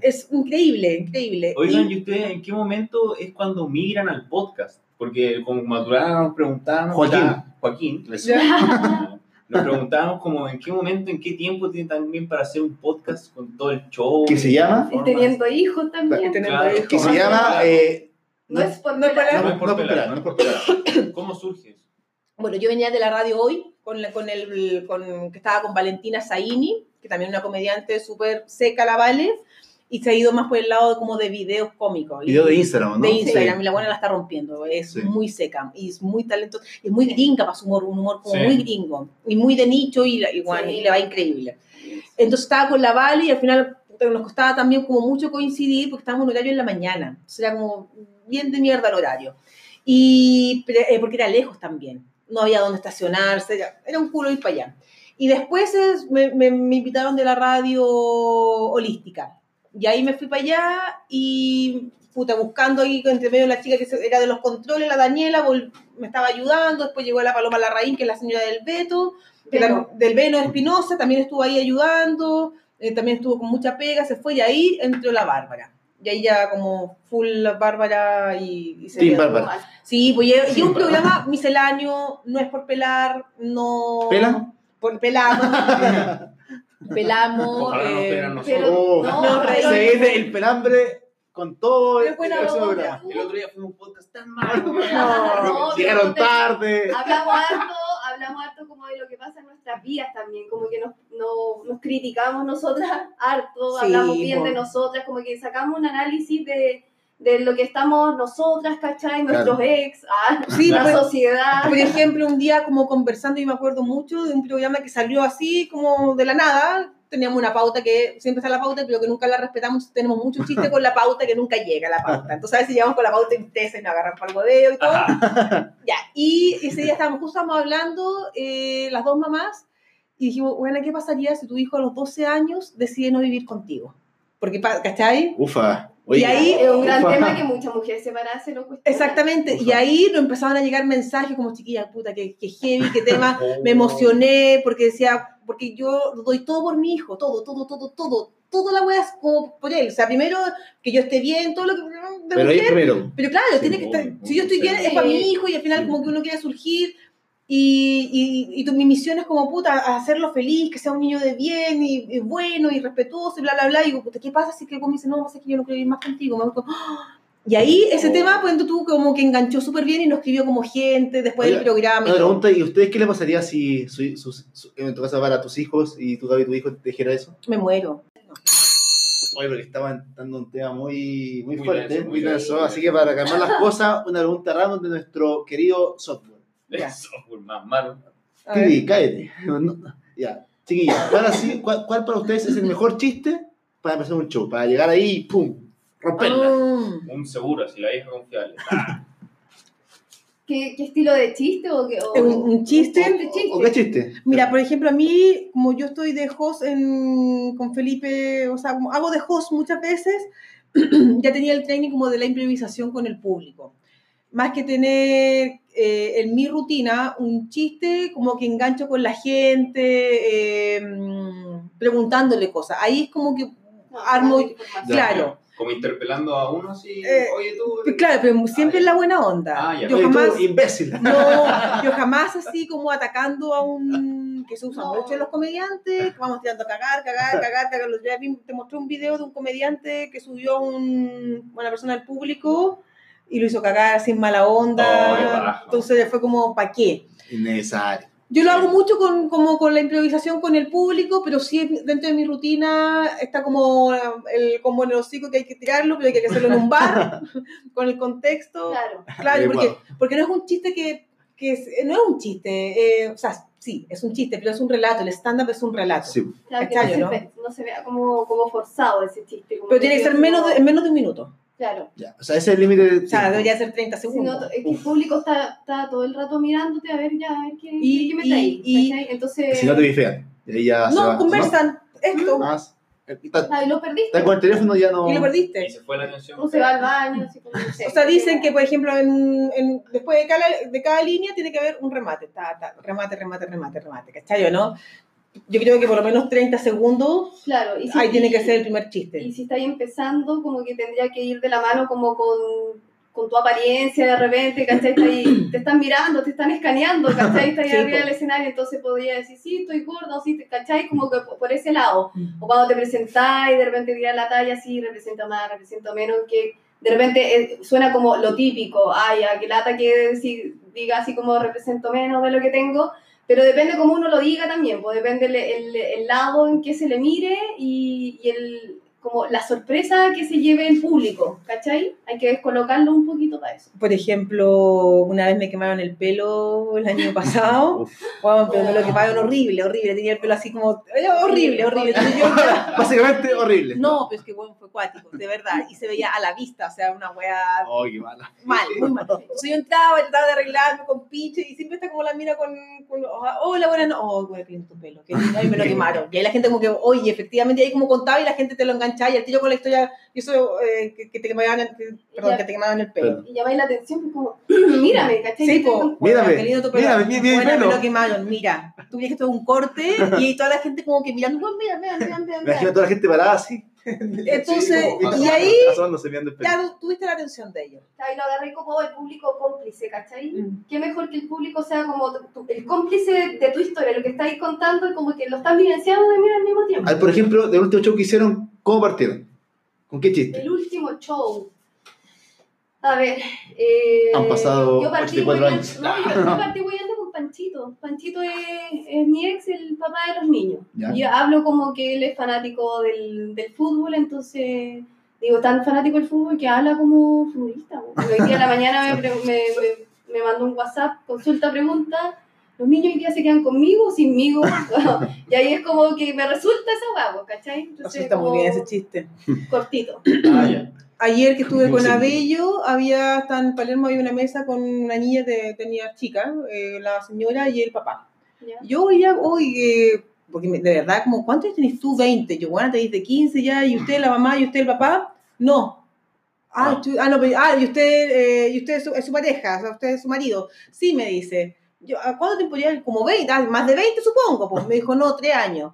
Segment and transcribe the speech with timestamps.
[0.00, 1.54] Es increíble, increíble.
[1.56, 4.80] Oigan, Y- ¿y ustedes en qué momento es cuando migran al podcast?
[5.02, 6.94] Porque como Maturana nos preguntábamos...
[6.94, 7.18] Joaquín.
[7.20, 8.06] ya- Joaquín.
[8.12, 8.32] Eso.
[9.48, 13.34] Nos preguntábamos como en qué momento, en qué tiempo tiene también para hacer un podcast
[13.34, 14.24] con todo el show.
[14.28, 14.88] ¿Qué se llama?
[14.92, 16.30] Y teniendo hijos también.
[16.30, 16.76] Teniendo Claro.
[16.76, 16.86] hijos.
[16.88, 17.64] Que se llama...
[17.64, 18.12] eh,
[18.46, 19.42] No es por no pelar.
[19.42, 19.88] no, es por no por pelar.
[19.88, 21.12] pelar, no es por pelar.
[21.14, 21.84] ¿Cómo surge eso?
[22.36, 25.74] Bueno, yo venía de la radio hoy, con, la- con el, con, que estaba con
[25.74, 29.32] Valentina Zaini, que también es una comediante súper seca, la vale,
[29.94, 32.24] y se ha ido más por el lado como de videos cómicos.
[32.24, 33.06] Video de Instagram, ¿no?
[33.06, 33.60] de Instagram, Sí.
[33.60, 35.02] y la buena la está rompiendo, es Sí.
[35.02, 38.22] muy seca, y es muy talentosa, y es muy gringa para su humor, un humor
[38.22, 38.40] como Sí.
[38.42, 40.76] muy gringo, y muy de nicho, y, la- y, bueno, Sí.
[40.78, 41.58] y le va increíble.
[42.16, 46.00] Entonces estaba con la Vale, y al final nos costaba también como mucho coincidir, porque
[46.02, 47.90] estábamos en horario en la mañana, entonces era como
[48.26, 49.34] bien de mierda el horario.
[49.84, 54.40] Y eh, porque era lejos también, no había dónde estacionarse, era, era un culo ir
[54.40, 54.76] para allá.
[55.18, 59.38] Y después es- me, me- me invitaron de la radio holística.
[59.78, 63.88] Y ahí me fui para allá y puta, buscando ahí entre medio la chica que
[64.06, 65.44] era de los controles, la Daniela,
[65.98, 69.14] me estaba ayudando, después llegó la Paloma Larraín, que es la señora del Beto,
[69.50, 74.34] del Beno Espinosa, también estuvo ahí ayudando, eh, también estuvo con mucha pega, se fue
[74.34, 75.72] y ahí entró la Bárbara.
[76.04, 79.32] Y ahí ya como full Bárbara y, y se Team quedó.
[79.32, 79.60] Bárbara.
[79.84, 84.08] Sí, pues y y Sí, un programa misceláneo, no es por pelar, no...
[84.10, 84.52] ¿Pela?
[84.80, 85.46] Por pelamos.
[86.88, 87.46] pelamos.
[87.62, 88.60] Ojalá nos eh, pegaran nosotros.
[88.60, 90.98] Pero, Oh, no, no, se el pelambre
[91.32, 92.46] con todo el buena el
[93.20, 94.72] otro día fue un podcast tan malo.
[94.72, 96.92] No, Llegaron tarde.
[96.94, 97.74] hablamos harto,
[98.12, 101.64] hablamos harto como de lo que pasa en nuestras vidas también, como que nos, no-
[101.64, 104.44] nos criticamos nosotras harto, Sí, hablamos bien po.
[104.44, 106.91] de nosotras, como que sacamos un análisis de,
[107.22, 109.22] de lo que estamos nosotras, ¿cachai?
[109.22, 111.68] Nuestros ex, ah, Sí, la pues, sociedad.
[111.68, 115.22] por ejemplo, un día como conversando, y me acuerdo mucho de un programa que salió
[115.22, 116.92] así, como de la nada.
[117.08, 119.92] Teníamos una pauta que siempre está la pauta, pero que nunca la respetamos.
[119.92, 122.32] Tenemos mucho chiste con la pauta que nunca llega a la pauta.
[122.34, 124.78] Entonces, a veces llegamos con la pauta impresa y nos agarran para el hueveo y
[124.78, 124.92] todo.
[125.86, 129.66] Ya, y ese día estábamos, justo estábamos hablando, eh, las dos mamás,
[130.16, 133.44] y dijimos, bueno, ¿qué pasaría si tu hijo a los 12 años decide no vivir
[133.44, 133.94] contigo?
[134.38, 135.34] Porque, ¿cachai?
[135.36, 135.91] Ufa.
[136.08, 137.12] Y ahí- es un gran ufa.
[137.14, 138.82] tema que muchas mujeres separadas se lo cuestionan.
[138.92, 139.78] Exactamente, y Ufa.
[139.78, 143.62] ahí nos empezaban a llegar mensajes como, chiquilla, puta, que, que heavy, qué tema, Oh.
[143.62, 148.32] me emocioné, porque decía, porque yo doy todo por mi hijo, todo, todo, todo, todo,
[148.50, 149.88] toda la wea es como por él.
[149.88, 150.36] O sea, primero
[150.82, 151.82] que yo esté bien, todo lo que...
[151.82, 151.88] de
[152.34, 153.12] Pero ahí mujer, primero.
[153.16, 154.86] Pero claro, Sí, tiene que estar, si yo estoy bien sí.
[154.86, 155.86] es para mi hijo y al final Sí.
[155.86, 156.94] como que uno quiere surgir
[157.54, 158.08] y,
[158.54, 161.34] y, y tu, mi misión es como puta, hacerlo feliz, que sea un niño de
[161.34, 163.82] bien y, y bueno y respetuoso y bla, bla, bla.
[163.82, 165.78] Y digo, puta, ¿qué pasa si que me dice, no, pasa que yo no quiero
[165.78, 166.38] ir más contigo?
[166.38, 167.18] Me ¡Ah!
[167.44, 168.12] Y ahí ese Oh.
[168.12, 171.62] tema, pues tú como que enganchó súper bien y nos escribió como gente después del
[171.62, 172.06] programa.
[172.06, 175.42] Una pregunta, ¿y ustedes qué les pasaría si su, su- su- en tu casa para
[175.42, 177.36] tus hijos y tú, Gaby, tu hijo te dijera eso?
[177.48, 178.02] Me muero.
[179.36, 182.62] Oye, porque estaban dando un tema muy, muy, Muy fuerte, denso, muy denso.
[182.62, 186.31] Así que para calmar las cosas, una pregunta random de nuestro querido software.
[186.78, 186.88] Ya.
[186.88, 187.98] Eso, por más malo.
[188.54, 189.30] Titi, cállate.
[189.44, 189.76] No, no,
[190.16, 193.40] ya, chiquillos, ¿cuál, así- cuál- cuál para ustedes es el mejor chiste
[193.80, 194.48] para empezar un show?
[194.48, 195.54] Para llegar ahí y ¡pum!
[196.00, 196.48] Romperla.
[196.48, 196.98] Ah.
[197.12, 198.54] Un seguro, si la hija confiable.
[200.46, 201.98] ¿Qué, qué estilo de chiste o qué?
[202.00, 203.00] o- Un, un chiste.
[203.02, 203.50] Chiste, chiste.
[203.52, 204.12] ¿O qué chiste?
[204.24, 208.74] Mira, por ejemplo, a mí, como yo estoy de host en- con Felipe, o sea,
[208.74, 210.14] como hago de host muchas veces,
[210.74, 213.72] ya tenía el training como de la improvisación con el público.
[214.32, 220.76] Más que tener eh, en mi rutina un chiste, como que engancho con la gente,
[220.76, 220.82] eh,
[221.78, 222.78] preguntándole cosas.
[222.80, 223.44] Ahí es como que
[223.90, 224.86] No, armo, información.
[224.86, 227.74] claro, Como interpelando a uno así, Eh, oye tú.
[227.84, 229.54] Pues claro, pero siempre Ah, es la buena onda.
[229.70, 229.86] Ah, ya.
[229.88, 230.92] yo Oye, tú, jamás, imbécil.
[231.02, 234.94] no, yo jamás así como atacando a un que se usa No.
[234.94, 237.88] mucho en los comediantes, que vamos tirando a cagar, cagar, cagar, cagar.
[237.88, 241.68] Los días vi- te mostré un video de un comediante que subió a un, una
[241.70, 242.82] persona al público
[243.32, 245.60] y lo hizo cagar sin mala onda.
[245.62, 245.64] Oh.
[245.64, 247.06] Entonces fue como, ¿para qué?
[247.30, 248.06] Innecesario.
[248.28, 252.08] Yo lo hago mucho con, como con la improvisación con el público, pero sí dentro
[252.08, 256.06] de mi rutina está como el como en el hocico que hay que tirarlo, pero
[256.06, 257.20] hay que hacerlo en un bar,
[257.74, 258.70] con el contexto.
[258.70, 259.04] Claro.
[259.20, 263.08] Claro, porque, porque no es un chiste que, que es- no es un chiste, eh,
[263.10, 266.08] o sea, sí, es un chiste, pero es un relato, el stand-up es un relato.
[266.08, 266.24] Sí.
[266.48, 267.10] Claro, que no, ¿no?
[267.12, 269.58] se, ve- no se vea como, como forzado ese chiste.
[269.58, 271.34] como Pero tiene que ser menos de, en menos de un minuto.
[271.56, 271.90] Claro.
[271.96, 272.16] Ya.
[272.18, 272.82] O sea, ese es el límite.
[272.82, 274.50] de O sea, debería ser 30 Si no, segundos.
[274.52, 277.52] es que el público está, está todo el rato mirándote a ver ya, a ver
[277.60, 278.42] qué, Y- qué me y- trae.
[278.64, 279.06] y-.
[279.10, 280.26] Entonces, Si no te bifean.
[280.46, 281.12] Y ahí ya se va.
[281.12, 282.76] No, conversan esto Más.
[283.04, 284.06] Está, ah, y lo perdiste.
[284.06, 285.08] está con el teléfono ya no.
[285.10, 285.68] y lo Y perdiste.
[285.70, 286.38] se fue la atención.
[286.40, 287.86] O se va al baño, así como, no sé.
[287.86, 291.52] O sea, dicen que, por ejemplo, en, en- después de cada, de cada línea tiene
[291.52, 292.28] que haber un remate.
[292.28, 294.12] Ta, ta, remate, remate, remate, remate.
[294.12, 294.76] ¿Cachai o no?
[295.48, 298.44] Yo creo que por lo menos 30 segundos Claro, y si, ahí tiene que y-
[298.44, 299.20] ser el primer chiste.
[299.22, 302.36] Y si estáis empezando, como que tendría que ir de la mano como con,
[303.12, 304.90] con tu apariencia de repente, ¿cachai?
[304.90, 307.50] Está ahí- te están mirando, te están escaneando, ¿cachai?
[307.50, 310.86] Estás ahí Sí, arriba del escenario, entonces podría decir, sí, estoy gordo, sí, ¿cachai?
[310.88, 312.12] Como que por ese lado.
[312.40, 316.52] O cuando te presentáis, de repente tirar la talla, sí, representa más, representa menos, que
[316.80, 321.14] de repente eh, suena como lo típico, ay, a que lata que si, diga así
[321.14, 322.90] como represento menos de lo que tengo,
[323.34, 326.74] pero depende cómo uno lo diga también, pues depende el, el- el lado en que
[326.74, 331.96] se le mire y, y el, como la sorpresa que se lleve el público, ¿cachai?
[332.06, 333.70] Hay que descolocarlo un poquito para eso.
[333.80, 337.88] Por ejemplo, una vez me quemaron el pelo el año pasado.
[338.22, 339.94] Bueno, pero me lo quemaron horrible, horrible.
[339.96, 340.84] Tenía el pelo así como.
[341.24, 341.94] horrible, horrible.
[342.78, 343.74] Básicamente horrible.
[343.76, 345.64] no, pero es que bueno, fue cuático, de verdad.
[345.68, 347.36] Y se veía a la vista, o sea, una wea
[347.68, 348.32] Oh, qué mala.
[348.44, 349.02] mal, muy mal.
[349.10, 352.36] Entonces yo entraba y trataba de arreglarme con pinche y siempre está como la mira
[352.36, 352.54] con.
[352.88, 353.02] con
[353.44, 355.02] Hola, buenas no Oh, qué lindo tu pelo.
[355.06, 356.06] Que me lo quemaron.
[356.10, 358.64] Y ahí la gente como que, oye, efectivamente, ahí como contaba y la gente te
[358.64, 361.60] lo enganchaba y el tío con la historia, y eso, eh, que, que te quemaban
[361.60, 362.36] el, que- perdón, ya.
[362.38, 363.24] que te quemaban el pelo.
[363.26, 365.46] Y llamáis la atención, como, mírame, ¿cachai?
[365.46, 365.96] Sí, Que po.
[366.00, 367.70] Mírame, mírame, mira, mira mi Bueno, me pelo.
[367.70, 368.74] lo quemaron, mira.
[368.90, 371.78] Tú que esto es un corte y toda la gente como que mirando, "Oh, mira,
[371.78, 372.70] mira, mira, mira, Me imagino mira.
[372.70, 373.64] a toda la gente parada así.
[373.84, 374.84] Entonces,
[375.16, 375.52] Sí, y ahí
[376.40, 377.82] ya tuviste la atención de ellos.
[377.98, 380.30] Ahí lo agarré como el público cómplice, ¿cachai?
[380.32, 380.64] Mm.
[380.68, 384.10] Qué mejor que el público sea como tu- el cómplice de tu historia, lo que
[384.10, 386.90] estáis contando y como que lo están vivenciando de mí al mismo tiempo.
[386.90, 389.26] Ah, por ejemplo, del último show que hicieron, ¿cómo partieron?
[389.88, 390.40] ¿Con qué chiste?
[390.40, 391.50] El último show.
[392.84, 393.18] A ver.
[393.56, 395.80] eh, Han pasado yo partí 84 hueveando- años.
[395.80, 396.60] No, yo, yo partí
[397.12, 397.74] Panchito.
[397.80, 398.32] Panchito es,
[398.88, 400.60] es mi ex, el papá de los niños.
[400.74, 400.92] Ya.
[400.94, 404.82] Y yo hablo como que él es fanático del, del fútbol, entonces.
[405.20, 407.80] Digo, tan fanático del fútbol que habla como futbolista.
[407.80, 412.18] Hoy día a la mañana me, me, me, me mandó un WhatsApp, consulta, pregunta.
[412.58, 414.42] ¿Los niños hoy día se quedan conmigo o sinmigo?
[415.30, 417.62] y ahí es como que me resulta esa huevo, ¿cachai?
[417.62, 419.08] Entonces, Resulta muy bien ese chiste.
[419.48, 420.02] Cortito.
[420.26, 420.72] Ah, ya.
[421.04, 421.84] Ayer que estuve con.
[421.86, 426.78] Abello, había, hasta en Palermo había una mesa con una niña que tenía chica, eh,
[426.80, 428.08] la señora y el papá.
[428.62, 431.96] Yo ya, hoy, eh, porque de verdad, como, ¿cuántos años tenés tú?
[431.96, 432.38] 20.
[432.38, 435.14] Yo, bueno, te dice 15 ya, y usted la mamá, y usted el papá.
[435.38, 435.84] No.
[436.52, 436.80] Ah, Ah.
[436.82, 439.56] tú- ah, no, pero- ah, y usted, eh, y usted es su, es su pareja,
[439.58, 440.48] o sea, usted es su marido.
[440.70, 441.56] Sí, me dice.
[441.80, 442.80] Yo, ¿a cuánto tiempo ya?
[442.84, 444.48] Como 20, ah, más de 20 supongo.
[444.48, 445.72] Pues me dijo, no, 3 años.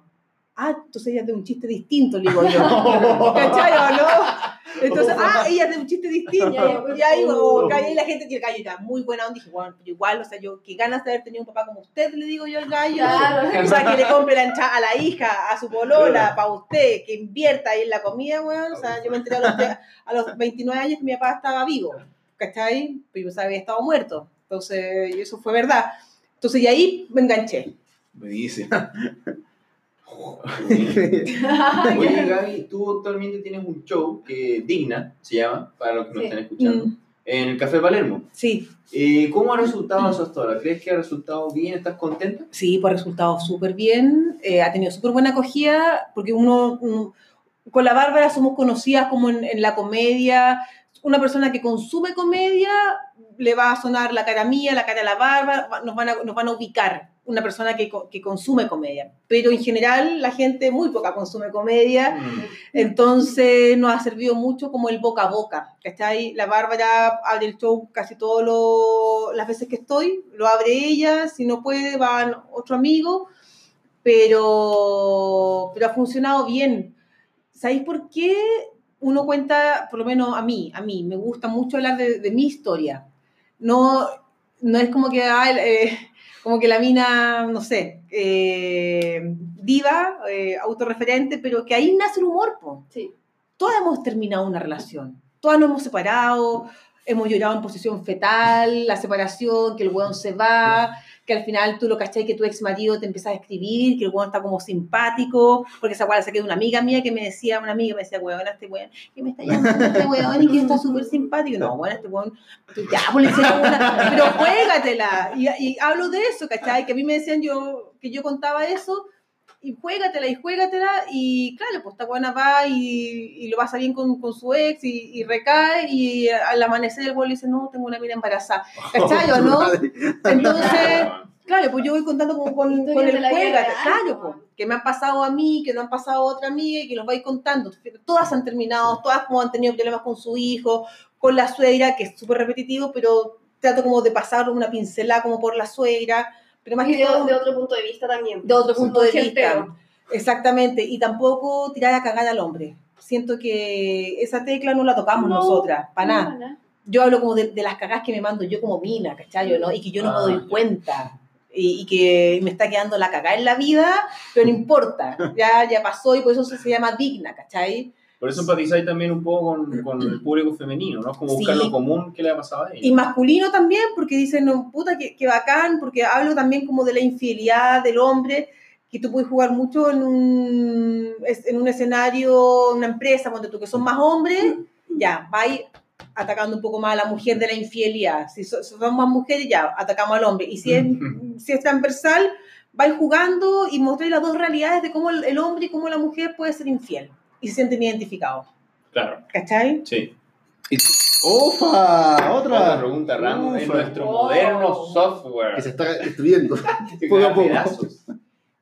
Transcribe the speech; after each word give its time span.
Ah, 0.55 0.73
entonces 0.85 1.13
ella 1.13 1.23
de 1.23 1.33
un 1.33 1.43
chiste 1.43 1.67
distinto, 1.67 2.17
le 2.17 2.29
digo 2.31 2.41
yo. 2.47 2.59
¿Cachai 3.35 3.71
o 3.73 3.97
no? 3.97 4.07
Entonces, 4.81 5.15
ah, 5.19 5.45
ella 5.47 5.65
es 5.65 5.69
de 5.71 5.77
un 5.77 5.87
chiste 5.87 6.07
distinto. 6.07 6.85
Y 6.95 7.01
ahí, 7.01 7.25
oh, 7.27 7.67
y 7.69 7.73
ahí 7.73 7.93
la 7.93 8.05
gente, 8.05 8.27
y 8.29 8.35
el 8.35 8.41
gallo 8.41 8.63
ya 8.63 8.77
muy 8.77 9.03
buena 9.03 9.25
onda. 9.27 9.35
Dije, 9.35 9.49
bueno, 9.49 9.75
pero 9.77 9.89
igual, 9.89 10.21
o 10.21 10.25
sea, 10.25 10.39
yo, 10.39 10.61
qué 10.63 10.75
ganas 10.75 11.03
de 11.03 11.11
haber 11.11 11.23
tenido 11.23 11.43
un 11.43 11.47
papá 11.47 11.65
como 11.65 11.81
usted, 11.81 12.13
le 12.13 12.25
digo 12.25 12.47
yo 12.47 12.59
al 12.59 12.69
gallo. 12.69 12.95
Claro. 12.95 13.63
O 13.63 13.67
sea, 13.67 13.85
que 13.85 13.97
le 13.97 14.09
compre 14.09 14.35
la 14.35 14.43
a 14.43 14.79
la 14.79 15.01
hija, 15.01 15.49
a 15.51 15.59
su 15.59 15.69
polola, 15.69 16.33
para 16.35 16.51
usted, 16.51 17.03
que 17.05 17.15
invierta 17.15 17.71
ahí 17.71 17.81
en 17.81 17.89
la 17.89 18.01
comida, 18.01 18.41
weón. 18.41 18.73
O 18.73 18.75
sea, 18.75 19.03
yo 19.03 19.11
me 19.11 19.17
enteré 19.17 19.37
a 19.37 19.39
los, 19.39 19.51
a 20.05 20.13
los 20.13 20.37
29 20.37 20.79
años 20.79 20.99
que 20.99 21.05
mi 21.05 21.13
papá 21.13 21.33
estaba 21.35 21.65
vivo, 21.65 21.93
¿cachai? 22.37 23.01
Pero 23.11 23.23
yo 23.23 23.27
pensaba 23.27 23.43
que 23.43 23.47
había 23.47 23.59
estado 23.59 23.81
muerto. 23.81 24.27
Entonces, 24.43 25.15
y 25.15 25.21
eso 25.21 25.39
fue 25.39 25.53
verdad. 25.53 25.85
Entonces, 26.35 26.61
y 26.61 26.67
ahí 26.67 27.07
me 27.09 27.21
enganché. 27.21 27.73
Buenísimo. 28.13 28.69
Oye, 31.97 32.25
Gaby, 32.25 32.67
tú 32.69 32.91
actualmente 32.97 33.39
tienes 33.39 33.65
un 33.65 33.83
show 33.83 34.23
que 34.23 34.63
Digna 34.65 35.15
se 35.21 35.37
llama, 35.37 35.71
para 35.77 35.93
los 35.95 36.07
que 36.07 36.13
nos 36.13 36.21
Sí. 36.21 36.25
están 36.27 36.39
escuchando, 36.43 36.85
Mm, 36.85 36.97
en 37.25 37.49
el 37.49 37.57
Café 37.57 37.79
Palermo. 37.79 38.23
sí, 38.31 38.67
Eh, 38.91 39.29
¿Cómo 39.29 39.53
ha 39.53 39.57
resultado 39.57 40.09
eso 40.09 40.23
hasta 40.23 40.41
ahora? 40.41 40.59
¿Crees 40.59 40.81
que 40.81 40.89
ha 40.89 40.95
resultado 40.97 41.51
bien? 41.51 41.75
¿Estás 41.75 41.95
contenta? 41.95 42.45
sí, 42.49 42.79
pues 42.79 42.91
ha 42.91 42.97
resultado 42.97 43.39
súper 43.39 43.73
bien. 43.75 44.39
eh, 44.41 44.61
ha 44.63 44.71
tenido 44.71 44.91
súper 44.91 45.11
buena 45.11 45.29
acogida, 45.31 46.11
porque 46.15 46.33
uno, 46.33 46.79
mm, 46.81 47.69
con 47.69 47.85
la 47.85 47.93
Bárbara 47.93 48.29
somos 48.31 48.55
conocidas 48.55 49.09
como 49.09 49.29
en, 49.29 49.43
en 49.43 49.61
la 49.61 49.75
comedia. 49.75 50.59
Una 51.01 51.19
persona 51.19 51.51
que 51.51 51.61
consume 51.61 52.13
comedia 52.13 52.69
le 53.37 53.55
va 53.55 53.71
a 53.71 53.81
sonar 53.81 54.13
la 54.13 54.25
cara 54.25 54.43
mía, 54.43 54.73
la 54.75 54.85
cara 54.85 54.99
de 54.99 55.05
la 55.05 55.15
va- 55.15 55.81
nos 55.85 55.95
van 55.95 56.09
a, 56.09 56.15
nos 56.23 56.35
van 56.35 56.47
a 56.47 56.51
ubicar. 56.51 57.09
una 57.25 57.43
persona 57.43 57.75
que, 57.77 57.91
que 58.09 58.21
consume 58.21 58.67
comedia, 58.67 59.13
pero 59.27 59.51
en 59.51 59.63
general 59.63 60.19
la 60.19 60.31
gente 60.31 60.71
muy 60.71 60.89
poca 60.89 61.13
consume 61.13 61.51
comedia, 61.51 62.15
Mm. 62.15 62.43
entonces 62.73 63.77
nos 63.77 63.93
ha 63.93 63.99
servido 63.99 64.33
mucho 64.33 64.71
como 64.71 64.89
el 64.89 64.97
boca 64.97 65.21
a 65.23 65.29
boca, 65.29 65.75
¿cachai? 65.83 66.33
La 66.33 66.47
Bárbara 66.47 67.19
abre 67.23 67.45
el 67.45 67.57
show 67.59 67.87
casi 67.91 68.15
todas 68.15 68.47
las 69.37 69.47
veces 69.47 69.67
que 69.67 69.75
estoy, 69.75 70.25
lo 70.33 70.47
abre 70.47 70.71
ella, 70.73 71.27
si 71.27 71.45
no 71.45 71.61
puede 71.61 71.97
van 71.97 72.35
otro 72.51 72.75
amigo, 72.75 73.27
pero, 74.01 75.71
pero 75.73 75.85
ha 75.85 75.93
funcionado 75.93 76.45
bien. 76.45 76.95
¿Sabéis 77.51 77.83
por 77.83 78.09
qué 78.09 78.35
uno 79.01 79.25
cuenta, 79.25 79.87
por 79.89 79.99
lo 79.99 80.05
menos 80.05 80.35
a 80.37 80.41
mí, 80.41 80.71
a 80.73 80.81
mí, 80.81 81.03
me 81.03 81.15
gusta 81.15 81.47
mucho 81.47 81.77
hablar 81.77 81.97
de, 81.97 82.19
de 82.19 82.31
mi 82.31 82.45
historia? 82.45 83.05
No, 83.59 84.07
no 84.61 84.77
es 84.79 84.89
como 84.89 85.09
que, 85.09 85.23
ah, 85.23 85.51
eh, 85.51 85.97
como 86.43 86.59
que 86.59 86.67
la 86.67 86.79
mina, 86.79 87.45
no 87.45 87.61
sé, 87.61 88.01
eh, 88.09 89.21
diva, 89.55 90.19
eh, 90.29 90.57
autorreferente, 90.57 91.37
pero 91.37 91.65
que 91.65 91.75
ahí 91.75 91.95
nace 91.95 92.19
el 92.19 92.25
humor, 92.25 92.57
po. 92.61 92.85
Sí. 92.89 93.13
Todas 93.57 93.81
hemos 93.81 94.03
terminado 94.03 94.47
una 94.47 94.59
relación, 94.59 95.21
todas 95.39 95.59
nos 95.59 95.69
hemos 95.69 95.83
separado, 95.83 96.69
hemos 97.05 97.27
llorado 97.27 97.55
en 97.55 97.61
posición 97.61 98.05
fetal, 98.05 98.87
la 98.87 98.95
separación, 98.95 99.75
que 99.75 99.83
el 99.83 99.89
weón 99.89 100.13
se 100.13 100.31
va, 100.31 100.95
que 101.29 101.35
al 101.35 101.45
final 101.45 101.77
tú 101.77 101.87
lo 101.87 101.95
cachai 101.95 102.25
que 102.25 102.33
tu 102.33 102.43
ex 102.43 102.59
marido 102.63 102.99
te 102.99 103.05
empieza 103.05 103.29
a 103.29 103.33
escribir, 103.33 103.99
que 103.99 104.05
el 104.05 104.11
weón 104.11 104.29
está 104.29 104.41
como 104.41 104.59
simpático, 104.59 105.63
porque 105.79 105.93
esa 105.93 106.05
weá 106.05 106.23
se 106.23 106.31
quedó 106.31 106.43
una 106.43 106.55
amiga 106.55 106.81
mía 106.81 107.03
que 107.03 107.11
me 107.11 107.23
decía, 107.23 107.59
una 107.59 107.73
amiga 107.73 107.95
me 107.95 108.01
decía, 108.01 108.19
weón, 108.19 108.41
este 108.47 108.65
weón, 108.65 108.89
que 109.13 109.21
me 109.21 109.29
está 109.29 109.43
llamando 109.43 109.85
este 109.85 110.07
weón 110.07 110.41
y 110.41 110.47
que 110.47 110.57
está 110.57 110.79
súper 110.79 111.05
simpático. 111.05 111.59
No, 111.59 111.75
weón, 111.75 111.95
este 111.95 112.07
weón, 112.07 112.33
ya, 112.91 112.99
pues 113.11 113.27
decía, 113.27 113.59
weón, 113.61 114.09
pero 114.09 114.25
juégatela. 114.25 115.33
Y, 115.35 115.47
y 115.63 115.77
hablo 115.79 116.09
de 116.09 116.19
eso, 116.33 116.47
¿cachai? 116.47 116.87
Que 116.87 116.93
a 116.93 116.95
mí 116.95 117.03
me 117.03 117.13
decían 117.13 117.43
yo, 117.43 117.93
que 118.01 118.09
yo 118.09 118.23
contaba 118.23 118.65
eso, 118.65 119.05
y 119.61 119.75
juégatela 119.75 120.27
y 120.27 120.35
juégatela 120.35 120.89
y 121.11 121.57
claro, 121.57 121.83
pues 121.83 121.93
esta 121.93 122.05
buena 122.05 122.31
va 122.31 122.65
y, 122.65 123.35
y 123.39 123.49
lo 123.49 123.57
pasa 123.57 123.77
bien 123.77 123.93
con, 123.93 124.19
con 124.21 124.33
su 124.33 124.53
ex 124.53 124.83
y, 124.83 125.11
y 125.13 125.23
recae 125.23 125.87
y 125.89 126.29
al 126.29 126.63
amanecer 126.63 127.05
el 127.05 127.13
güey 127.13 127.29
le 127.29 127.35
dice, 127.35 127.47
no, 127.47 127.69
tengo 127.71 127.85
una 127.85 127.99
mina 127.99 128.13
embarazada. 128.13 128.63
¿Cachai 128.93 129.29
o 129.31 129.41
no? 129.41 129.61
Entonces, 130.23 131.07
claro, 131.45 131.71
pues 131.71 131.83
yo 131.83 131.91
voy 131.91 132.05
contando 132.05 132.37
como 132.37 132.55
con, 132.55 132.85
con 132.85 133.07
el 133.07 133.21
la 133.21 133.29
vida 133.29 133.39
juégate, 133.39 133.69
real, 133.69 133.83
claro, 133.83 134.21
pues, 134.21 134.35
que 134.55 134.65
me 134.65 134.75
han 134.75 134.83
pasado 134.83 135.23
a 135.25 135.29
mí, 135.29 135.61
que 135.65 135.73
no 135.73 135.81
han 135.81 135.89
pasado 135.89 136.21
a 136.21 136.35
otra 136.35 136.47
amiga 136.47 136.81
y 136.81 136.87
que 136.87 136.95
los 136.95 137.05
vais 137.05 137.21
contando. 137.21 137.71
Todas 138.05 138.31
han 138.31 138.45
terminado, 138.45 139.01
todas 139.03 139.25
como 139.25 139.41
han 139.41 139.51
tenido 139.51 139.73
problemas 139.73 140.03
con 140.03 140.15
su 140.15 140.37
hijo, 140.37 140.87
con 141.17 141.35
la 141.35 141.53
suegra, 141.53 141.97
que 141.97 142.05
es 142.05 142.17
súper 142.17 142.37
repetitivo, 142.37 142.93
pero 142.93 143.39
trato 143.59 143.83
como 143.83 144.01
de 144.01 144.11
pasar 144.11 144.49
una 144.49 144.71
pincelada 144.71 145.21
como 145.21 145.37
por 145.39 145.57
la 145.57 145.65
suegra, 145.65 146.33
pero 146.69 146.77
más 146.77 146.87
Y 146.87 146.91
que 146.93 146.97
de, 146.99 147.05
todo 147.05 147.25
de 147.25 147.33
otro 147.33 147.55
punto 147.55 147.75
de 147.75 147.81
vista 147.83 148.07
también. 148.07 148.41
de 148.45 148.53
otro 148.53 148.75
punto 148.75 149.01
de 149.01 149.11
vista. 149.11 149.67
Exactamente, 150.11 150.83
y 150.83 150.97
tampoco 150.97 151.71
tirar 151.73 151.93
a 151.93 152.03
cagar 152.03 152.27
al 152.27 152.39
hombre. 152.39 152.75
Siento 152.97 153.37
que 153.39 154.21
esa 154.21 154.43
tecla 154.45 154.73
no 154.73 154.83
la 154.83 154.95
tocamos 154.95 155.29
No, 155.29 155.35
nosotras, 155.35 155.87
para 155.93 156.07
nada. 156.23 156.57
Yo 156.85 157.03
hablo 157.03 157.19
como 157.19 157.35
de, 157.35 157.49
de 157.49 157.61
las 157.63 157.75
cagas 157.75 158.01
que 158.03 158.11
me 158.11 158.21
mando 158.21 158.43
yo 158.43 158.59
como 158.61 158.79
mina, 158.79 159.15
¿cachai? 159.15 159.57
¿no? 159.59 159.71
Y 159.71 159.81
que 159.81 159.91
yo 159.91 160.03
no 160.03 160.09
Ah, 160.09 160.13
me 160.25 160.33
doy 160.33 160.41
ya. 160.43 160.47
cuenta. 160.49 161.19
Y, 161.53 161.81
y 161.81 161.85
que 161.85 162.39
me 162.43 162.51
está 162.51 162.69
quedando 162.69 162.97
la 162.97 163.09
cagada 163.11 163.35
en 163.35 163.45
la 163.45 163.55
vida, 163.55 163.87
pero 164.33 164.47
no 164.47 164.51
importa. 164.53 165.17
Ya, 165.35 165.67
ya 165.69 165.81
pasó 165.83 166.15
y 166.15 166.21
por 166.21 166.31
eso 166.31 166.43
se, 166.43 166.57
se 166.57 166.69
llama 166.69 166.93
digna, 166.93 167.35
¿cachai? 167.35 167.91
Por 168.19 168.27
eso 168.29 168.41
empatizáis 168.41 168.85
también 168.85 169.11
un 169.11 169.23
poco 169.23 169.55
con, 169.55 169.81
con 169.81 170.01
el 170.01 170.21
público 170.21 170.53
femenino, 170.53 170.99
¿no? 171.01 171.11
Es 171.11 171.17
como 171.17 171.35
buscar 171.35 171.55
Sí. 171.57 171.63
lo 171.63 171.71
común 171.71 172.11
que 172.13 172.21
le 172.21 172.29
ha 172.31 172.35
pasado 172.35 172.65
a 172.65 172.75
Y 172.75 172.87
ella. 172.87 172.95
masculino 172.95 173.49
también, 173.49 173.81
porque 173.95 174.17
dicen, 174.17 174.43
no, 174.45 174.69
puta, 174.71 174.97
que, 174.97 175.15
que 175.15 175.25
bacán, 175.25 175.79
porque 175.79 176.03
hablo 176.03 176.35
también 176.35 176.65
como 176.65 176.83
de 176.83 176.93
la 176.93 176.99
infidelidad 176.99 177.81
del 177.81 177.97
hombre, 177.97 178.49
que 178.91 178.99
tú 178.99 179.09
puedes 179.11 179.29
jugar 179.29 179.51
mucho 179.51 179.89
en 179.89 180.03
un, 180.03 181.07
en 181.25 181.61
un 181.61 181.67
escenario, 181.67 182.71
una 182.73 182.87
empresa, 182.87 183.29
cuando 183.31 183.49
tú 183.49 183.57
que 183.59 183.67
son 183.67 183.83
más 183.83 183.97
hombres, 183.99 184.55
ya, 184.89 185.27
vais 185.31 185.61
atacando 186.15 186.57
un 186.57 186.61
poco 186.61 186.79
más 186.79 186.93
a 186.93 187.05
la 187.05 187.09
mujer 187.09 187.39
de 187.39 187.47
la 187.47 187.53
infidelidad. 187.53 188.27
Si, 188.33 188.43
so- 188.43 188.61
si 188.63 188.75
son 188.75 188.95
más 188.97 189.07
mujeres, 189.07 189.47
ya, 189.49 189.73
atacamos 189.77 190.17
al 190.17 190.23
hombre. 190.25 190.45
Y 190.49 190.57
si 190.57 190.73
es, 190.73 190.85
si 191.37 191.53
es 191.53 191.61
transversal, 191.61 192.29
vais 192.73 192.95
jugando 192.97 193.67
y 193.71 193.79
mostráis 193.79 194.11
las 194.11 194.21
dos 194.21 194.37
realidades 194.37 194.81
de 194.81 194.91
cómo 194.91 195.09
el, 195.09 195.23
el 195.23 195.37
hombre 195.37 195.67
y 195.67 195.69
cómo 195.69 195.87
la 195.87 195.97
mujer 195.97 196.35
puede 196.35 196.51
ser 196.51 196.67
infiel. 196.67 197.11
Y 197.41 197.47
se 197.47 197.55
sienten 197.55 197.81
identificados. 197.83 198.47
Claro, 198.91 199.21
¿Cachai? 199.31 199.81
sí. 199.85 200.15
¡Opa! 201.23 202.31
Otra 202.31 202.33
Otra. 202.33 202.79
pregunta 202.79 203.17
random 203.17 203.57
en 203.57 203.67
nuestro 203.67 204.09
Oh. 204.09 204.23
moderno 204.23 204.73
software. 204.93 205.55
Que 205.55 205.61
se 205.63 205.69
está 205.69 205.83
destruyendo. 205.97 206.55
Poco 207.09 207.25
a 207.25 207.33
poco. 207.33 207.87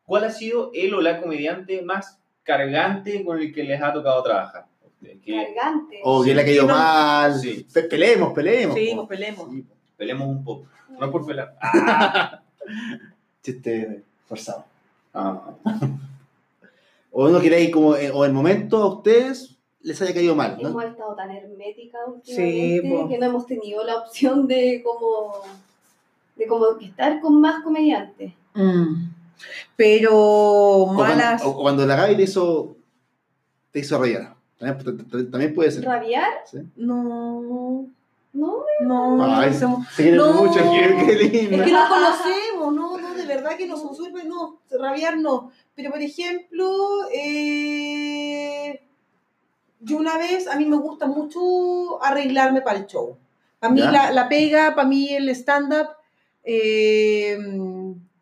¿Cuál 0.05 0.23
ha 0.23 0.29
sido 0.31 0.71
el 0.73 0.93
o 0.93 1.01
la 1.01 1.21
comediante 1.21 1.81
más 1.81 2.19
cargante 2.43 3.23
con 3.25 3.39
el 3.39 3.53
que 3.53 3.63
les 3.63 3.81
ha 3.81 3.91
tocado 3.93 4.23
trabajar? 4.23 4.65
Que 5.01 5.53
Cargante. 5.53 5.99
O 6.03 6.23
que 6.23 6.33
le 6.33 6.41
ha 6.41 6.45
caído 6.45 6.61
Sí, 6.63 6.67
no. 6.67 6.73
mal. 6.73 7.39
Sí. 7.39 7.67
Pe- 7.73 7.83
Peleemos, 7.83 8.33
peleemos. 8.33 8.75
Sí, 8.75 8.91
po. 8.95 9.07
peleemos. 9.07 9.49
Sí, 9.51 9.65
Pelemos 9.97 10.27
un 10.27 10.43
poco. 10.43 10.67
No 10.99 11.05
es 11.05 11.11
por 11.11 11.25
pelar. 11.25 11.55
Ah. 11.61 12.41
Chiste 13.43 14.03
forzado. 14.27 14.65
Ah. 15.13 15.41
O 17.19 17.29
no 17.29 17.39
queréis 17.41 17.71
como, 17.71 17.95
eh, 17.95 18.11
o 18.11 18.25
el 18.25 18.31
momento 18.31 18.77
a 18.77 18.85
ustedes 18.93 19.57
les 19.81 19.99
haya 20.03 20.13
caído 20.13 20.35
mal, 20.35 20.59
¿no? 20.61 20.69
Hemos 20.69 20.83
estado 20.85 21.15
tan 21.15 21.31
herméticas 21.31 22.01
Sí, 22.23 22.75
últimamente 22.77 23.03
po. 23.03 23.09
que 23.09 23.17
no 23.17 23.25
hemos 23.25 23.45
tenido 23.47 23.83
la 23.83 23.95
opción 23.97 24.47
de 24.47 24.83
como 24.85 25.31
de 26.35 26.45
como 26.45 26.77
estar 26.79 27.19
con 27.19 27.41
más 27.41 27.63
comediantes. 27.63 28.33
Mm. 28.53 29.09
Pero 29.75 30.11
O 30.15 30.93
malas. 30.93 31.41
cuando, 31.41 31.57
o 31.57 31.61
cuando 31.63 31.85
la 31.87 31.95
Gaby 31.95 32.17
te 32.17 32.21
hizo, 32.23 32.75
te 33.71 33.79
hizo 33.79 33.97
reír. 33.99 34.19
También, 34.59 35.55
puede 35.55 35.71
ser. 35.71 35.85
¿Rabiar? 35.85 36.31
¿sí? 36.45 36.59
No, 36.75 37.87
No, 38.33 38.63
no. 38.81 39.23
Ay, 39.25 39.49
no 39.51 39.57
somos- 39.59 39.87
Se 39.89 40.03
quieren 40.03 40.17
No. 40.19 40.33
mucho, 40.33 40.59
qué, 40.71 41.05
qué 41.05 41.15
lindo. 41.15 41.57
Es 41.57 41.63
que 41.63 41.71
no 41.71 41.89
conocemos, 41.89 42.73
no, 42.75 42.97
no, 42.99 43.13
de 43.15 43.25
verdad 43.25 43.57
que 43.57 43.65
no 43.67 43.75
son 43.75 43.95
súper, 43.95 44.27
no, 44.27 44.59
rabiar 44.69 45.17
no. 45.17 45.49
Pero 45.77 45.91
por 45.91 46.01
ejemplo, 46.01 47.07
eh, 47.13 48.81
yo 49.79 49.97
una 49.97 50.17
vez, 50.17 50.47
a 50.47 50.55
mí 50.55 50.65
me 50.65 50.77
gusta 50.77 51.05
mucho 51.05 52.03
arreglarme 52.03 52.61
para 52.61 52.79
el 52.79 52.87
show. 52.87 53.15
A 53.61 53.69
mí 53.69 53.79
la, 53.79 54.09
la 54.11 54.27
pega, 54.27 54.73
para 54.73 54.87
mí 54.87 55.09
el 55.09 55.29
stand-up, 55.29 55.89
eh, 56.43 57.37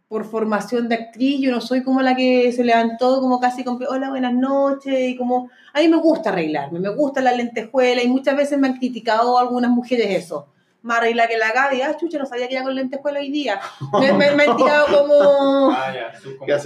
por 0.10 0.26
formación 0.26 0.90
de 0.90 0.96
actriz, 0.96 1.40
yo 1.40 1.52
no 1.52 1.62
soy 1.62 1.82
como 1.82 2.02
la 2.02 2.14
que 2.14 2.52
se 2.52 2.66
levantó 2.66 3.22
como 3.22 3.40
casi 3.40 3.64
con, 3.64 3.82
hola, 3.88 4.10
buenas 4.10 4.34
noches, 4.34 5.12
y 5.12 5.16
como, 5.16 5.50
a 5.74 5.80
mí 5.80 5.88
me 5.88 5.96
gusta 5.96 6.32
arreglarme, 6.32 6.82
me 6.82 6.90
gusta 6.90 7.22
la 7.22 7.32
lentejuela, 7.32 8.04
y 8.04 8.10
muchas 8.10 8.36
veces 8.36 8.60
me 8.60 8.68
han 8.68 8.78
criticado 8.78 9.40
algunas 9.40 9.72
mujeres 9.72 10.26
eso. 10.26 10.48
Más 10.86 10.98
arregla 11.00 11.28
que 11.28 11.36
la 11.38 11.52
Gaby, 11.52 11.82
ah, 11.82 11.98
chucha, 11.98 12.20
no 12.20 12.26
sabía 12.28 12.48
que 12.48 12.54
era 12.56 12.64
con 12.64 12.76
lentejuela 12.76 13.20
hoy 13.20 13.32
día. 13.32 13.60
Me, 14.00 14.14
me- 14.14 14.32
me 14.36 14.44
han 14.44 14.56
tirado 14.56 14.86
como... 15.08 15.72
Ah, 15.72 15.92
ya. 15.94 16.14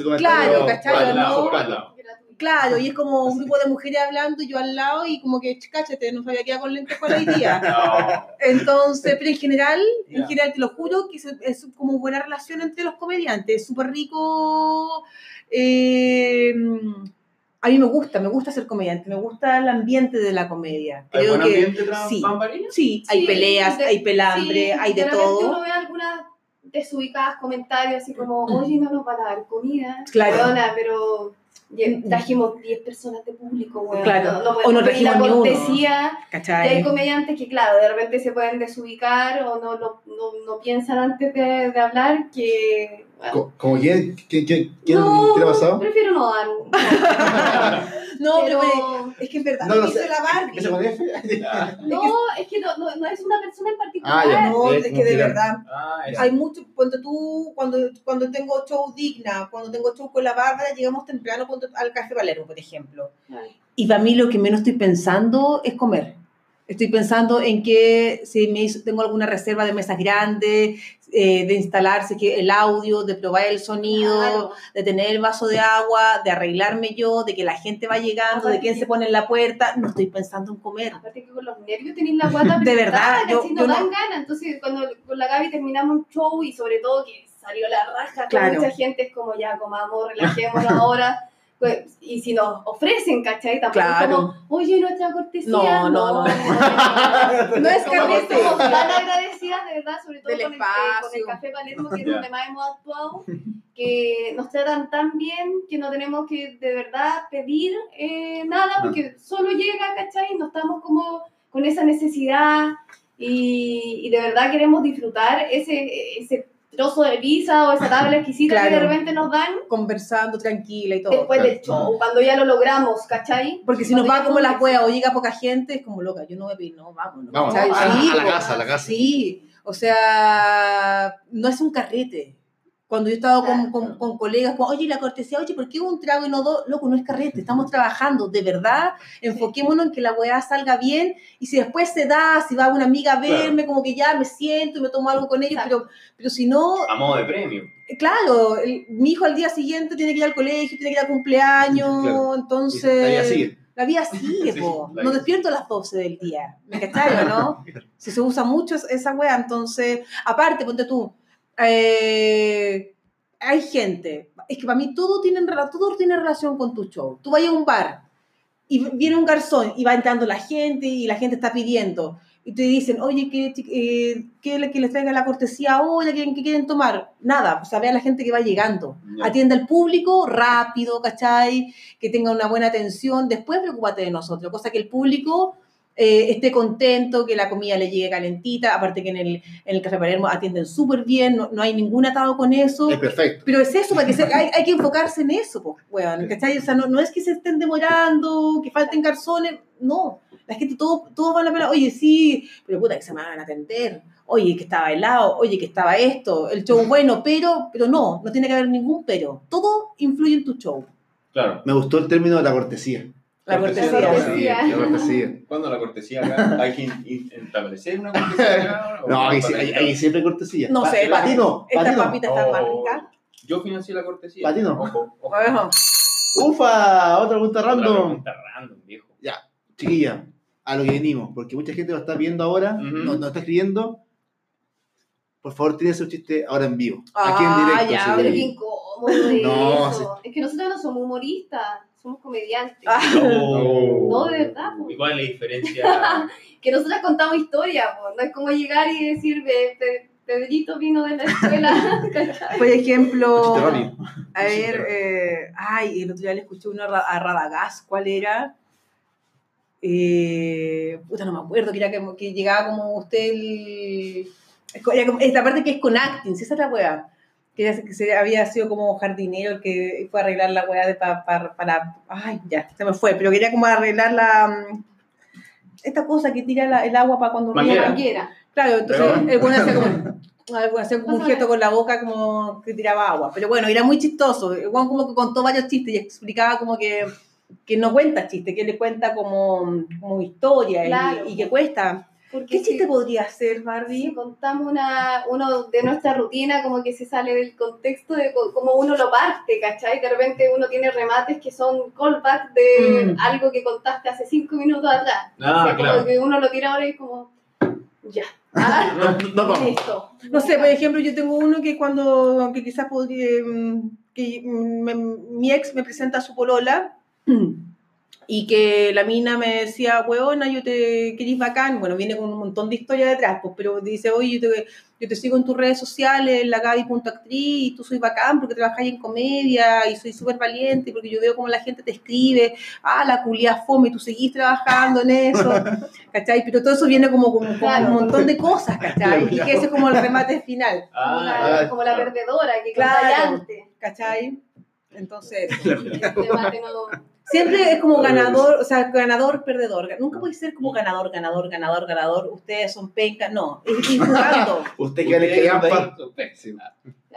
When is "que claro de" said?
37.38-37.89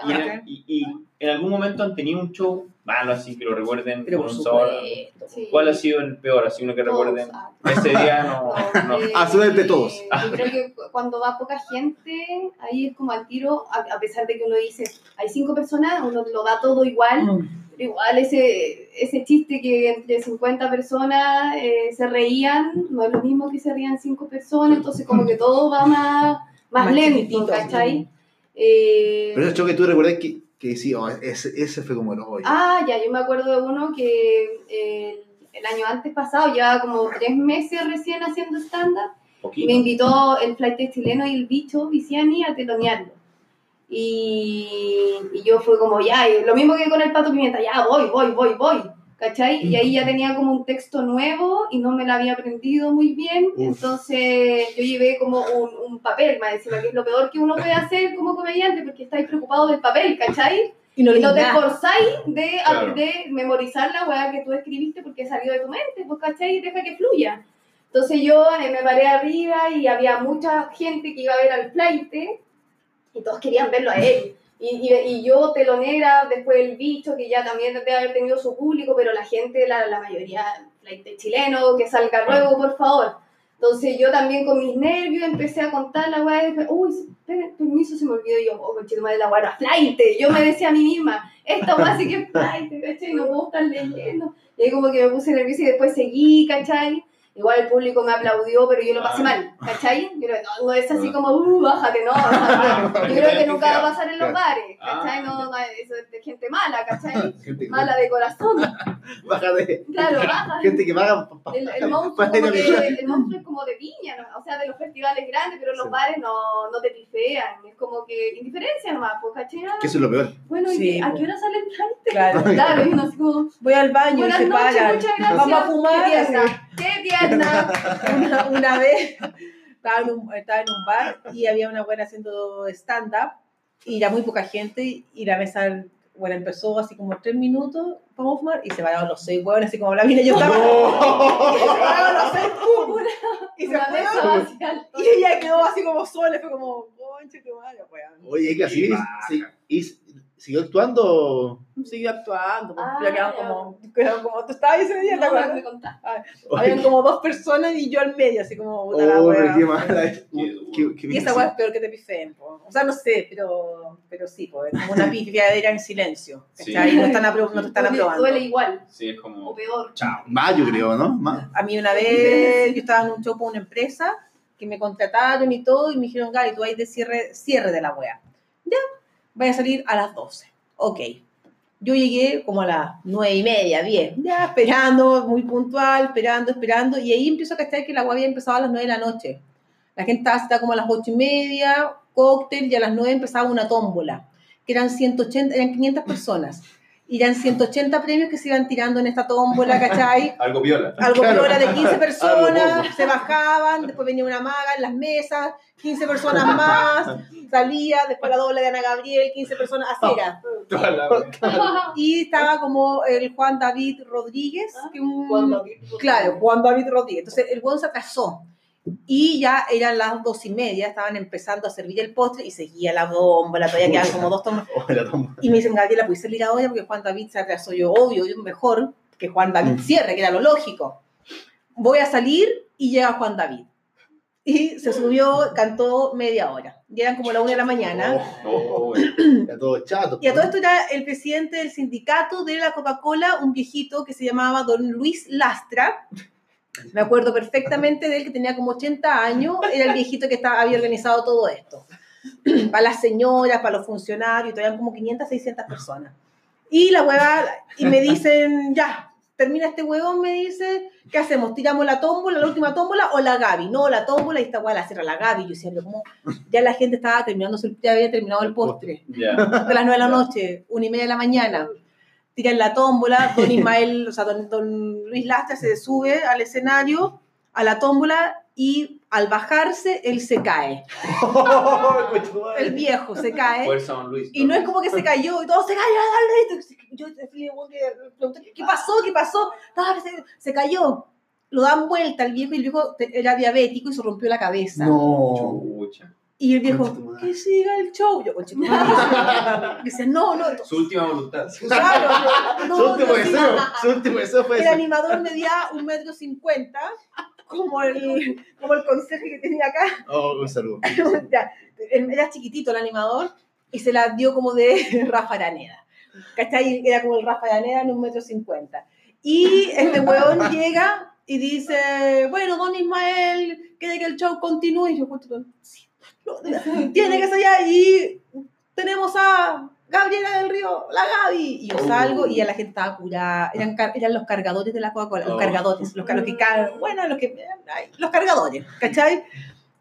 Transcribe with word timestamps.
Y 0.05 0.13
en, 0.13 0.43
y- 0.47 0.65
y 0.67 0.85
en 1.21 1.29
algún 1.31 1.51
momento 1.51 1.83
han 1.83 1.95
tenido 1.95 2.19
un 2.21 2.33
show 2.33 2.67
malo, 2.85 3.13
así 3.13 3.39
que 3.39 3.45
lo 3.45 3.55
recuerden 3.55 4.05
Pero 4.05 4.19
con 4.19 4.27
un 4.27 4.43
sabor. 4.43 4.69
supuesto. 4.71 5.27
Sí. 5.29 5.49
¿Cuál 5.51 5.69
ha 5.69 5.75
sido 5.75 6.01
el 6.01 6.17
peor? 6.17 6.47
Así 6.47 6.65
uno 6.65 6.75
que 6.75 6.83
Todos, 6.83 7.07
recuerden. 7.07 7.29
ah, 7.35 7.51
Ese 7.71 7.91
día 7.91 8.23
no. 8.25 8.55
no. 8.89 8.99
eh, 9.01 9.13
Absolutamente 9.15 9.65
todos. 9.65 10.03
Yo 10.25 10.33
creo 10.33 10.51
que 10.51 10.75
cu- 10.75 10.83
cuando 10.91 11.21
va 11.21 11.39
poca 11.39 11.59
gente, 11.71 12.13
ahí 12.59 12.87
es 12.89 12.97
como 12.97 13.13
al 13.13 13.27
tiro, 13.29 13.67
a, 13.71 13.95
a 13.95 14.01
pesar 14.01 14.27
de 14.27 14.39
que 14.39 14.45
uno 14.45 14.57
dice, 14.57 14.85
hay 15.17 15.29
cinco 15.29 15.55
personas, 15.55 16.03
uno 16.03 16.25
lo 16.33 16.43
da 16.43 16.59
todo 16.61 16.85
igual, 16.85 17.23
Mm. 17.25 17.62
Igual 17.85 18.19
ese, 18.19 18.91
ese 18.99 19.25
chiste 19.25 19.61
que 19.61 19.91
entre 19.91 20.23
50 20.23 20.71
personas 20.71 21.57
eh, 21.57 21.91
se 21.97 22.07
reían, 22.07 22.87
no 22.91 23.05
es 23.05 23.13
lo 23.13 23.23
mismo 23.23 23.51
que 23.51 23.59
se 23.59 23.73
rían 23.73 23.99
cinco 23.99 24.29
personas, 24.29 24.79
entonces 24.79 25.07
como 25.07 25.27
que 25.27 25.37
todo 25.37 25.71
va 25.71 25.87
más, 25.87 26.39
más, 26.71 26.87
Más 26.87 26.95
lento, 26.95 27.47
¿cachai? 27.47 28.09
Eh, 28.55 29.33
Pero 29.35 29.47
ese 29.47 29.57
show 29.57 29.67
que 29.67 29.75
tú 29.75 29.85
recuerdas 29.85 30.15
que, 30.21 30.43
que 30.59 30.77
sí, 30.77 30.95
oh, 30.95 31.09
ese, 31.09 31.51
ese 31.57 31.83
fue 31.83 31.97
como 31.97 32.13
el 32.13 32.21
hoyo. 32.21 32.45
Ah, 32.47 32.85
ya, 32.87 33.03
yo 33.03 33.11
me 33.11 33.19
acuerdo 33.19 33.61
de 33.61 33.67
uno 33.67 33.93
que 33.95 34.61
eh, 34.69 35.25
el 35.53 35.67
año 35.67 35.85
antes 35.87 36.13
pasado, 36.13 36.53
llevaba 36.53 36.81
como 36.81 37.11
tres 37.19 37.37
meses 37.37 37.81
recién 37.89 38.23
haciendo 38.23 38.59
stand-up, 38.59 39.13
me 39.57 39.73
invitó 39.73 40.39
el 40.39 40.57
flight 40.57 40.93
chileno 40.93 41.27
y 41.27 41.35
el 41.35 41.47
bicho 41.47 41.89
Viciani 41.89 42.45
a 42.45 42.55
telonearlo. 42.55 43.22
Y, 43.95 44.67
y 45.35 45.43
yo 45.43 45.61
fue 45.61 45.79
como, 45.79 46.01
ya, 46.01 46.29
y 46.29 46.45
lo 46.45 46.55
mismo 46.55 46.75
que 46.77 46.89
con 46.89 47.01
el 47.01 47.13
pato 47.13 47.31
pimienta, 47.31 47.61
ya, 47.63 47.87
voy, 47.87 48.09
voy, 48.11 48.31
voy, 48.33 48.55
voy. 48.55 48.83
¿Cachai? 49.17 49.65
Y 49.65 49.77
ahí 49.77 49.93
ya 49.93 50.05
tenía 50.05 50.35
como 50.35 50.51
un 50.51 50.65
texto 50.65 51.01
nuevo 51.03 51.67
y 51.71 51.79
no 51.79 51.93
me 51.93 52.05
lo 52.05 52.13
había 52.13 52.33
aprendido 52.33 52.93
muy 52.93 53.13
bien. 53.15 53.51
Uf. 53.57 53.69
Entonces 53.69 54.75
yo 54.77 54.83
llevé 54.83 55.17
como 55.21 55.39
un, 55.45 55.71
un 55.93 55.99
papel, 56.01 56.41
más 56.41 56.55
encima, 56.55 56.81
que 56.81 56.89
es 56.89 56.95
lo 56.95 57.05
peor 57.05 57.31
que 57.31 57.39
uno 57.39 57.55
puede 57.55 57.71
hacer 57.71 58.17
como 58.17 58.35
comediante, 58.35 58.83
porque 58.83 59.05
estáis 59.05 59.29
preocupado 59.29 59.69
del 59.69 59.79
papel, 59.81 60.19
¿cachai? 60.19 60.75
Y 60.97 61.05
no 61.05 61.15
Y 61.15 61.21
no 61.21 61.33
te 61.35 61.41
nada. 61.41 61.53
esforzáis 61.55 62.09
de, 62.27 62.51
Claro. 62.65 62.95
de 62.95 63.13
memorizar 63.31 63.93
la 63.93 64.09
weá 64.09 64.33
que 64.33 64.41
tú 64.45 64.53
escribiste 64.55 65.05
porque 65.05 65.25
salió 65.25 65.53
de 65.53 65.61
tu 65.61 65.69
mente, 65.69 66.05
pues, 66.09 66.19
¿cachai? 66.21 66.61
Deja 66.61 66.83
que 66.83 66.97
fluya. 66.97 67.45
Entonces 67.93 68.21
yo 68.23 68.45
eh, 68.61 68.71
me 68.73 68.83
paré 68.83 69.07
arriba 69.07 69.71
y 69.73 69.87
había 69.87 70.19
mucha 70.19 70.69
gente 70.75 71.15
que 71.15 71.21
iba 71.23 71.35
a 71.35 71.43
ver 71.43 71.53
al 71.53 71.71
flight 71.71 72.11
y 73.15 73.23
todos 73.23 73.41
querían 73.41 73.71
verlo 73.71 73.91
a 73.91 73.95
él. 73.95 74.37
Y, 74.59 74.77
y, 74.77 74.95
y 74.95 75.25
yo 75.25 75.53
telonera, 75.53 76.29
después 76.29 76.59
el 76.59 76.77
bicho, 76.77 77.17
que 77.17 77.29
ya 77.29 77.45
también 77.45 77.75
debe 77.75 77.95
haber 77.95 78.13
tenido 78.13 78.39
su 78.39 78.57
público, 78.57 78.95
pero 78.97 79.13
la 79.13 79.25
gente, 79.25 79.67
la, 79.67 79.87
la 79.89 80.01
mayoría, 80.01 80.45
flight 80.81 81.17
chileno, 81.17 81.77
que 81.77 81.89
salga 81.89 82.25
luego, 82.27 82.57
por 82.57 82.77
favor. 82.77 83.17
Entonces 83.55 83.97
yo 83.97 84.11
también 84.11 84.45
con 84.45 84.59
mis 84.59 84.77
nervios 84.77 85.25
empecé 85.25 85.61
a 85.61 85.71
contar 85.71 86.09
la 86.11 86.25
weá 86.25 86.43
y 86.43 86.53
después, 86.53 86.69
uy, 86.69 87.17
permiso, 87.27 87.97
se 87.97 88.05
me 88.05 88.13
olvidó 88.13 88.39
y 88.39 88.47
yo, 88.47 88.61
oh, 88.61 88.75
conchetumare, 88.75 89.19
la 89.19 89.29
weá 89.29 89.57
flight. 89.57 90.01
Yo 90.19 90.31
me 90.31 90.43
decía 90.43 90.71
a 90.71 90.73
mí 90.73 90.83
misma, 90.83 91.33
esta 91.45 91.77
weá 91.77 91.97
sí 91.97 92.09
que 92.09 92.17
es 92.17 92.31
flight, 92.31 92.73
¿cachai? 92.85 93.15
No 93.15 93.29
puedo 93.29 93.47
estar 93.47 93.63
leyendo. 93.63 94.35
Y 94.57 94.63
ahí 94.63 94.71
como 94.71 94.91
que 94.91 95.05
me 95.05 95.11
puse 95.11 95.33
nerviosa 95.33 95.63
y 95.63 95.67
después 95.67 95.95
seguí, 95.95 96.47
¿cachai? 96.49 97.05
Igual 97.35 97.61
el 97.61 97.69
público 97.69 98.03
me 98.03 98.13
aplaudió, 98.13 98.69
pero 98.69 98.83
yo 98.83 98.93
lo 98.93 99.03
pasé 99.03 99.23
Ah. 99.23 99.25
mal, 99.25 99.57
¿cachai? 99.65 100.11
No, 100.17 100.67
no 100.67 100.73
es 100.75 100.91
así 100.91 101.11
como, 101.11 101.31
uh, 101.31 101.63
bájate, 101.63 102.05
no. 102.05 102.13
bájate. 102.13 103.09
Yo 103.15 103.23
creo 103.23 103.39
que 103.39 103.47
nunca 103.47 103.71
va 103.73 103.79
a 103.79 103.91
pasar 103.91 104.09
en 104.13 104.19
los 104.19 104.33
bares, 104.35 104.79
¿cachai? 104.79 105.19
Ah. 105.21 105.23
No, 105.25 105.45
no, 105.51 105.57
eso 105.57 105.95
es 105.95 106.11
de 106.11 106.21
gente 106.23 106.51
mala, 106.51 106.85
¿cachai? 106.85 107.35
Mala 107.71 107.97
de 107.97 108.09
corazón, 108.11 108.57
Bájate. 109.25 109.85
claro, 109.93 110.19
baja. 110.19 110.59
Gente 110.61 110.85
que 110.87 110.95
paga 110.95 111.29
pa- 111.29 111.39
pa- 111.43 111.53
El, 111.57 111.69
el 111.69 111.89
monstruo 111.89 112.15
como 112.17 112.29
a 112.29 112.53
que, 112.53 112.63
viajar. 112.63 112.85
el 112.85 113.09
monstruo 113.09 113.39
es 113.41 113.45
como 113.47 113.65
de 113.65 113.73
piña, 113.77 114.17
¿no? 114.17 114.39
o 114.39 114.43
sea, 114.45 114.59
de 114.59 114.67
los 114.69 114.77
festivales 114.77 115.27
grandes, 115.29 115.59
pero 115.59 115.73
en 115.73 115.79
los 115.79 115.87
Sí. 115.87 115.93
bares 115.93 116.19
no, 116.19 116.71
no 116.71 116.81
te 116.81 116.91
pifean, 116.91 117.65
es 117.67 117.75
como 117.77 118.05
que 118.05 118.35
indiferencia 118.37 118.93
nomás, 118.93 119.15
pues, 119.23 119.33
¿cachai? 119.35 119.65
Ah, 119.65 119.79
Que 119.81 119.87
eso 119.87 119.99
es 119.99 120.03
lo 120.03 120.11
peor. 120.11 120.33
Bueno, 120.47 120.71
¿y 120.71 120.77
Sí, 120.77 120.83
qué- 120.99 121.03
¿a 121.03 121.11
pues. 121.11 121.19
qué 121.21 121.25
hora 121.27 121.39
sale 121.39 121.59
el 121.59 121.65
flight? 121.75 121.93
Claro. 122.05 122.43
Claro, 122.45 122.85
y 122.85 122.89
uno 122.93 123.03
así 123.05 123.17
como, 123.17 123.49
Voy 123.61 123.73
al 123.73 123.91
baño 123.91 124.17
buenas 124.19 124.41
y 124.41 124.43
se 124.45 124.49
noches, 124.49 124.73
muchas 124.95 125.03
gracias. 125.19 125.37
Vamos 125.37 125.53
a 125.53 125.63
fumar. 125.63 126.05
Qué 126.77 126.89
qué 127.09 127.15
tierna. 127.29 127.73
una, 128.17 128.49
una 128.49 128.79
vez 128.79 129.17
estaba 129.83 130.01
en, 130.01 130.11
un, 130.11 130.35
estaba 130.35 130.61
en 130.61 130.69
un 130.69 130.85
bar 130.85 131.21
y 131.33 131.47
había 131.47 131.69
una 131.69 131.83
buena 131.83 132.05
haciendo 132.05 132.69
stand-up 132.69 133.33
y 133.85 133.97
era 133.97 134.11
muy 134.11 134.23
poca 134.23 134.45
gente 134.45 135.05
y 135.13 135.25
la 135.25 135.37
mesa, 135.39 135.85
bueno, 136.15 136.37
empezó 136.37 136.79
así 136.79 136.97
como 136.97 137.19
tres 137.21 137.35
minutos, 137.35 137.99
vamos 138.17 138.37
a 138.37 138.39
fumar 138.39 138.61
y 138.65 138.71
se 138.71 138.83
pararon 138.83 139.09
los 139.09 139.25
seis 139.25 139.45
huevones 139.45 139.69
así 139.69 139.79
como 139.79 139.95
la 139.95 140.05
mina 140.05 140.21
y 140.21 140.27
yo 140.27 140.35
estaba. 140.35 140.55
Y 141.57 141.59
se 141.59 141.67
pararon 141.67 142.15
los 142.15 142.33
seis 142.33 142.53
pum, 142.63 142.97
y 143.57 143.67
se 143.67 143.79
fueron 143.79 144.59
y 144.99 145.19
ella 145.19 145.41
quedó 145.41 145.65
así 145.65 145.83
como 145.83 146.07
sola, 146.07 146.39
fue 146.39 146.51
como, 146.51 146.87
conche 146.97 147.41
tu 147.41 147.57
madre, 147.57 147.81
weón. 147.91 148.33
Oye, 148.33 148.57
que 148.57 148.65
así. 148.65 148.89
Qué 148.89 148.97
sí, 149.29 149.45
¿Y 149.69 149.83
siguió 150.43 150.63
actuando? 150.63 151.61
Siguió 151.85 152.11
actuando, 152.11 152.75
Ah, 152.77 152.99
ya 153.03 153.13
quedaban 153.13 153.35
ya. 153.39 153.49
como, 153.49 153.79
quedaban 153.95 154.23
como, 154.25 154.45
tú 154.45 154.53
estabas 154.53 154.81
ese 154.81 154.99
día, 155.01 155.13
¿te 155.15 155.21
No, 155.21 155.27
acuerdas? 155.27 155.49
no 155.49 155.55
me 155.55 155.63
contaste. 155.63 156.09
Habían 156.57 156.83
como 156.83 157.03
dos 157.03 157.21
personas 157.23 157.75
y 157.77 157.89
yo 157.91 158.01
al 158.01 158.17
medio, 158.17 158.43
así 158.43 158.57
como, 158.57 158.91
puta 158.91 159.07
la 159.07 159.21
Oh, 159.21 159.29
wea. 159.29 159.55
qué 159.57 159.65
mala. 159.65 160.03
Qué- 160.75 160.95
qué 160.97 161.07
Y 161.09 161.17
esa 161.17 161.33
weá 161.35 161.47
es 161.47 161.55
peor 161.55 161.73
que 161.73 161.79
te 161.81 161.89
pifeen, 161.89 162.35
po. 162.35 162.61
O 162.67 162.73
sea, 162.73 162.83
no 162.85 162.93
sé, 162.93 163.27
pero, 163.31 163.99
pero 164.09 164.27
sí, 164.27 164.49
po, 164.49 164.65
es 164.67 164.73
como 164.73 164.93
una 164.95 165.09
pifiadera 165.11 165.71
en 165.71 165.79
silencio. 165.79 166.47
Sí. 166.55 166.73
¿cachai? 166.73 166.97
No, 166.97 167.05
están 167.05 167.25
apro- 167.25 167.53
no 167.53 167.61
te 167.61 167.69
están 167.69 167.87
aprobando. 167.87 168.21
Duele 168.23 168.41
igual, 168.41 168.85
Sí, 168.89 169.11
es 169.11 169.19
o 169.19 169.23
como. 169.23 169.55
peor. 169.55 169.95
Chao. 169.95 170.23
Más, 170.27 170.57
yo 170.57 170.65
creo, 170.69 170.97
¿no? 170.97 171.11
Más. 171.15 171.49
A 171.55 171.63
mí 171.63 171.79
una 171.79 171.93
vez 171.95 172.75
yo 172.75 172.81
estaba 172.81 173.07
en 173.07 173.13
un 173.15 173.23
show 173.23 173.39
con 173.39 173.51
una 173.51 173.59
empresa 173.59 174.13
que 174.59 174.67
me 174.67 174.79
contrataron 174.79 175.51
y 175.53 175.63
todo 175.65 175.91
y 175.93 175.97
me 175.97 176.03
dijeron, 176.07 176.33
Gary, 176.33 176.55
tú 176.55 176.63
hay 176.65 176.75
de 176.75 176.87
cierre, 176.87 177.33
cierre 177.35 177.71
de 177.73 177.81
la 177.81 177.95
wea. 177.95 178.21
Ya, 178.65 178.77
voy 179.43 179.51
a 179.51 179.55
salir 179.55 179.85
a 179.87 179.97
las 179.97 180.15
12. 180.15 180.47
Ok. 180.77 181.01
Yo 181.81 181.95
llegué 181.95 182.45
como 182.45 182.63
a 182.63 182.67
las 182.67 182.91
nueve 183.03 183.35
y 183.35 183.43
media, 183.43 183.83
diez, 183.83 184.15
ya 184.17 184.45
esperando, 184.45 185.27
muy 185.27 185.43
puntual, 185.43 186.05
esperando, 186.05 186.53
esperando, 186.53 186.97
y 186.97 187.13
ahí 187.13 187.27
empiezo 187.27 187.55
a 187.55 187.57
cachar 187.57 187.85
que 187.85 187.93
la 187.93 188.03
wea 188.03 188.13
había 188.13 188.27
empezado 188.27 188.59
a 188.59 188.61
las 188.61 188.71
nueve 188.71 188.87
de 188.87 188.93
la 188.93 188.99
noche. 188.99 189.41
La 189.97 190.05
gente 190.05 190.21
estaba 190.21 190.39
sentada 190.39 190.61
como 190.61 190.75
a 190.75 190.77
las 190.77 190.87
ocho 190.89 191.11
y 191.11 191.17
media, 191.17 191.93
cóctel, 192.15 192.71
y 192.71 192.77
a 192.77 192.81
las 192.81 192.93
nueve 192.93 193.11
empezaba 193.11 193.51
una 193.51 193.67
tómbola, 193.67 194.29
que 194.65 194.73
eran 194.73 194.91
180, 194.91 195.57
eran 195.57 195.73
500 195.73 196.05
personas. 196.05 196.63
Eran 197.15 197.35
180 197.35 198.03
premios 198.03 198.31
que 198.31 198.39
se 198.39 198.49
iban 198.49 198.67
tirando 198.69 198.99
en 198.99 199.07
esta 199.07 199.27
tómbola, 199.27 199.79
¿cachai? 199.79 200.35
Algo 200.39 200.61
viola. 200.63 200.95
algo 200.99 201.21
Claro. 201.21 201.41
piola 201.41 201.59
de 201.59 201.67
15 201.67 201.81
Algo 201.89 202.01
personas, 202.01 202.97
se 202.97 203.05
bajaban, 203.07 203.87
después 203.87 204.07
venía 204.07 204.25
una 204.25 204.41
maga 204.41 204.75
en 204.77 204.83
las 204.83 204.95
mesas, 204.95 205.53
15 205.83 206.07
personas 206.07 206.47
más, 206.47 207.07
salía, 207.51 207.99
después 208.09 208.31
la 208.31 208.37
doble 208.39 208.61
de 208.63 208.69
Ana 208.69 208.81
Gabriel, 208.81 209.31
15 209.35 209.57
personas, 209.57 209.89
así 209.91 210.13
era. 210.17 210.41
Y 211.97 212.23
estaba 212.23 212.61
como 212.61 213.05
el 213.05 213.35
Juan 213.35 213.59
David 213.59 214.03
Rodríguez, 214.07 214.73
que 214.93 215.01
un- 215.01 215.29
Cuando- 215.29 215.65
claro, 215.99 216.39
Juan 216.41 216.63
David 216.63 216.87
Rodríguez. 216.89 217.21
Entonces 217.25 217.47
el 217.51 217.61
buen 217.61 217.79
se 217.79 217.87
atrasó. 217.87 218.43
Y 219.07 219.41
ya 219.41 219.65
eran 219.73 219.97
las 219.99 220.23
dos 220.25 220.45
y 220.45 220.51
media, 220.51 220.89
estaban 220.89 221.17
empezando 221.17 221.69
a 221.69 221.71
servir 221.71 222.01
el 222.01 222.13
postre 222.13 222.45
y 222.45 222.51
seguía 222.51 222.93
la 222.93 223.05
bomba, 223.05 223.61
todavía 223.67 223.91
quedaban 223.91 224.11
como 224.13 224.29
dos 224.29 224.43
tomas. 224.43 224.67
Oh, 224.75 224.85
la 224.93 225.09
toma. 225.09 225.37
Y 225.41 225.51
me 225.51 225.59
dicen, 225.59 225.75
Gabriela, 225.75 226.05
¿puedes 226.07 226.23
salir 226.23 226.43
ahora? 226.43 226.69
Porque 226.69 226.83
Juan 226.85 227.03
David 227.03 227.29
se 227.31 227.39
atrasó. 227.39 227.73
Yo, 227.73 227.93
obvio, 227.93 228.27
yo 228.27 228.37
mejor 228.43 228.93
que 229.19 229.29
Juan 229.29 229.53
David 229.53 229.73
Mm. 229.75 229.79
cierre, 229.79 230.15
que 230.17 230.21
era 230.23 230.31
lo 230.33 230.41
lógico. 230.41 231.01
Voy 231.77 231.99
a 232.01 232.07
salir 232.07 232.49
y 232.77 232.91
llega 232.91 233.13
Juan 233.15 233.37
David. 233.37 233.67
Y 234.45 234.81
se 234.81 234.93
subió, 234.93 235.53
cantó 235.55 236.15
media 236.15 236.51
hora. 236.51 236.83
Y 236.93 237.01
eran 237.03 237.15
como 237.15 237.31
la 237.31 237.41
una 237.41 237.53
de 237.53 237.57
la 237.59 237.65
mañana. 237.65 238.21
Oh, 238.45 238.93
Ya 239.47 239.57
todo 239.57 239.79
chato. 239.85 240.19
Y 240.21 240.27
a 240.27 240.35
todo 240.35 240.43
esto 240.43 240.57
era 240.57 240.87
el 240.87 241.05
presidente 241.05 241.59
del 241.59 241.71
sindicato 241.71 242.43
de 242.45 242.57
la 242.57 242.73
Coca-Cola, 242.73 243.37
un 243.43 243.53
viejito 243.53 244.05
que 244.05 244.13
se 244.13 244.25
llamaba 244.25 244.65
don 244.65 244.91
Luis 244.91 245.27
Lastra. 245.29 246.09
Me 246.93 247.01
acuerdo 247.01 247.35
perfectamente 247.35 248.09
de 248.09 248.17
él, 248.19 248.25
que 248.25 248.31
tenía 248.31 248.57
como 248.57 248.73
80 248.73 249.25
años. 249.25 249.57
Era 249.73 249.87
el 249.87 249.93
viejito 249.93 250.29
que 250.29 250.37
estaba, 250.37 250.61
había 250.61 250.77
organizado 250.79 251.23
todo 251.25 251.49
esto. 251.49 251.87
Para 252.71 252.83
las 252.85 253.01
señoras, 253.01 253.59
para 253.59 253.79
los 253.79 253.87
funcionarios, 253.87 254.55
todavía 254.55 254.79
como 254.79 254.93
500, 254.93 255.29
600 255.29 255.65
personas. 255.67 256.13
Y 256.71 256.91
la 256.91 257.03
hueva, 257.03 257.45
y 257.77 257.85
me 257.85 258.01
dicen, 258.01 258.75
ya, 258.75 259.13
termina 259.37 259.67
este 259.67 259.83
huevón, 259.83 260.21
me 260.21 260.33
dice, 260.33 260.91
¿qué 261.11 261.19
hacemos? 261.19 261.55
¿Tiramos 261.55 261.85
la 261.85 262.01
tómbola, 262.01 262.39
la 262.39 262.47
última 262.47 262.73
tómbola 262.73 263.11
o 263.13 263.21
la 263.21 263.37
Gaby? 263.37 263.69
No, 263.69 263.89
la 263.91 264.07
tómbola 264.07 264.41
y 264.41 264.45
esta 264.45 264.61
hueá 264.61 264.73
la 264.75 264.87
cierra 264.87 265.03
la 265.03 265.17
Gaby. 265.17 265.53
Yo 265.53 265.71
pero 265.71 265.83
¿cómo? 265.85 266.03
Ya 266.51 266.63
la 266.63 266.75
gente 266.75 266.97
estaba 266.97 267.25
terminando, 267.25 267.59
ya 267.83 267.93
había 267.93 268.11
terminado 268.11 268.43
el 268.45 268.55
postre 268.55 269.03
Ya. 269.09 269.33
de 269.35 269.75
las 269.75 269.85
9 269.85 269.93
de 269.93 269.99
la 269.99 270.09
noche, 270.09 270.65
una 270.69 270.87
y 270.87 270.91
media 270.91 271.05
de 271.05 271.09
la 271.09 271.17
mañana. 271.17 271.69
Tiran 272.35 272.59
la 272.59 272.75
tómbola, 272.75 273.35
don 273.37 273.51
Ismael, 273.51 274.09
o 274.09 274.13
sea, 274.13 274.25
don, 274.25 274.49
don 274.49 275.05
Luis 275.07 275.27
Lastra 275.27 275.57
se 275.57 275.77
sube 275.77 276.25
al 276.25 276.41
escenario, 276.41 277.21
a 277.53 277.65
la 277.65 277.79
tómbola, 277.79 278.43
y 278.55 279.01
al 279.11 279.29
bajarse 279.29 280.01
él 280.05 280.21
se 280.21 280.43
cae. 280.43 280.85
El 282.59 282.73
viejo 282.73 283.15
se 283.17 283.33
cae. 283.33 283.65
Fuerza, 283.65 283.95
don 283.95 284.11
Luis. 284.11 284.31
Y 284.33 284.45
no 284.45 284.55
es 284.55 284.65
como 284.65 284.81
que 284.81 284.91
se 284.91 285.03
cayó 285.03 285.43
y 285.43 285.47
todo 285.47 285.67
se 285.67 285.75
cayó. 285.75 286.61
Yo 286.93 287.09
le 287.09 287.27
pregunté, 288.19 288.53
¿qué 288.55 288.65
pasó? 288.65 288.93
¿Qué 289.05 289.13
pasó? 289.13 289.51
Se, 290.03 290.25
se 290.39 290.53
cayó. 290.53 291.07
Lo 291.51 291.63
dan 291.63 291.89
vuelta 291.89 292.25
al 292.25 292.33
viejo 292.33 292.53
y 292.53 292.57
el 292.57 292.63
viejo 292.63 292.97
era 292.99 293.37
diabético 293.37 293.91
y 293.91 293.93
se 293.95 294.03
rompió 294.03 294.29
la 294.29 294.39
cabeza. 294.39 294.87
No. 294.87 295.35
Chucha. 295.37 296.15
Y 296.39 296.55
el 296.57 296.61
viejo, 296.61 297.17
que 297.21 297.35
siga 297.35 297.77
el 297.79 297.93
show. 297.93 298.25
Yo, 298.25 298.33
madre. 298.57 299.83
Dice, 299.85 300.07
no, 300.07 300.35
no. 300.35 300.45
Su 300.65 300.79
última 300.79 301.07
voluntad. 301.07 301.47
Claro, 301.69 302.67
no, 302.67 302.77
su 302.77 302.85
último 302.91 303.09
no, 303.09 303.15
deseo. 303.15 303.57
Su 303.81 303.89
último 303.91 304.19
deseo 304.19 304.45
fue 304.45 304.59
El 304.61 304.67
animador 304.67 305.21
medía 305.21 305.51
un 305.73 305.85
metro 305.85 306.13
cincuenta, 306.13 306.81
como 307.47 307.81
el, 307.83 308.45
como 308.61 308.75
el 308.75 308.85
conserje 308.85 309.31
que 309.31 309.39
tenía 309.39 309.67
acá. 309.67 310.05
Oh, 310.09 310.41
un 310.41 310.49
saludo. 310.49 310.81
Era 311.91 312.31
chiquitito 312.31 312.73
el 312.73 312.79
animador 312.79 313.31
y 313.71 313.79
se 313.79 313.93
la 313.93 314.09
dio 314.11 314.35
como 314.35 314.53
de 314.53 315.07
Rafa 315.09 315.35
Araneda. 315.35 315.87
¿Cachai? 316.37 316.83
Era 316.85 317.03
como 317.03 317.19
el 317.19 317.25
Rafa 317.25 317.47
Araneda 317.47 317.83
en 317.83 317.91
un 317.93 318.01
metro 318.01 318.21
cincuenta. 318.21 318.87
Y 319.23 319.71
este 319.73 320.01
weón 320.01 320.51
llega 320.51 321.15
y 321.25 321.39
dice, 321.39 322.27
bueno, 322.31 322.57
don 322.57 322.75
Ismael, 322.75 323.77
quiere 323.79 323.99
que 324.01 324.07
el 324.07 324.17
show 324.17 324.41
continúe. 324.41 324.89
Y 324.89 324.99
yo, 324.99 325.09
"Puta, 325.09 325.29
sí, 325.61 325.82
tiene 326.93 327.21
que 327.21 327.29
ser 327.29 327.41
ya. 327.41 327.67
Y 327.67 328.21
tenemos 328.75 329.13
a 329.17 329.69
Gabriela 329.89 330.39
del 330.39 330.51
Río, 330.51 330.87
la 330.91 331.03
Gaby. 331.07 331.59
Y 331.63 331.69
yo 331.69 331.79
salgo 331.87 332.27
y 332.27 332.37
ya 332.37 332.45
la 332.45 332.55
gente 332.55 332.71
estaba 332.71 332.97
curada. 332.97 333.51
Eran, 333.55 333.77
eran 333.95 334.15
los 334.15 334.25
cargadores 334.25 334.73
de 334.73 334.81
la 334.81 334.93
Coca-Cola, 334.93 335.25
los 335.25 335.35
Oh. 335.35 335.39
cargadores, 335.39 335.95
los, 335.95 336.09
los 336.09 336.25
que 336.25 336.37
cargan, 336.37 336.79
bueno, 336.81 337.07
los 337.09 337.19
que, 337.19 337.37
los 337.99 338.11
cargadores, 338.11 338.65
¿cachai? 338.81 339.25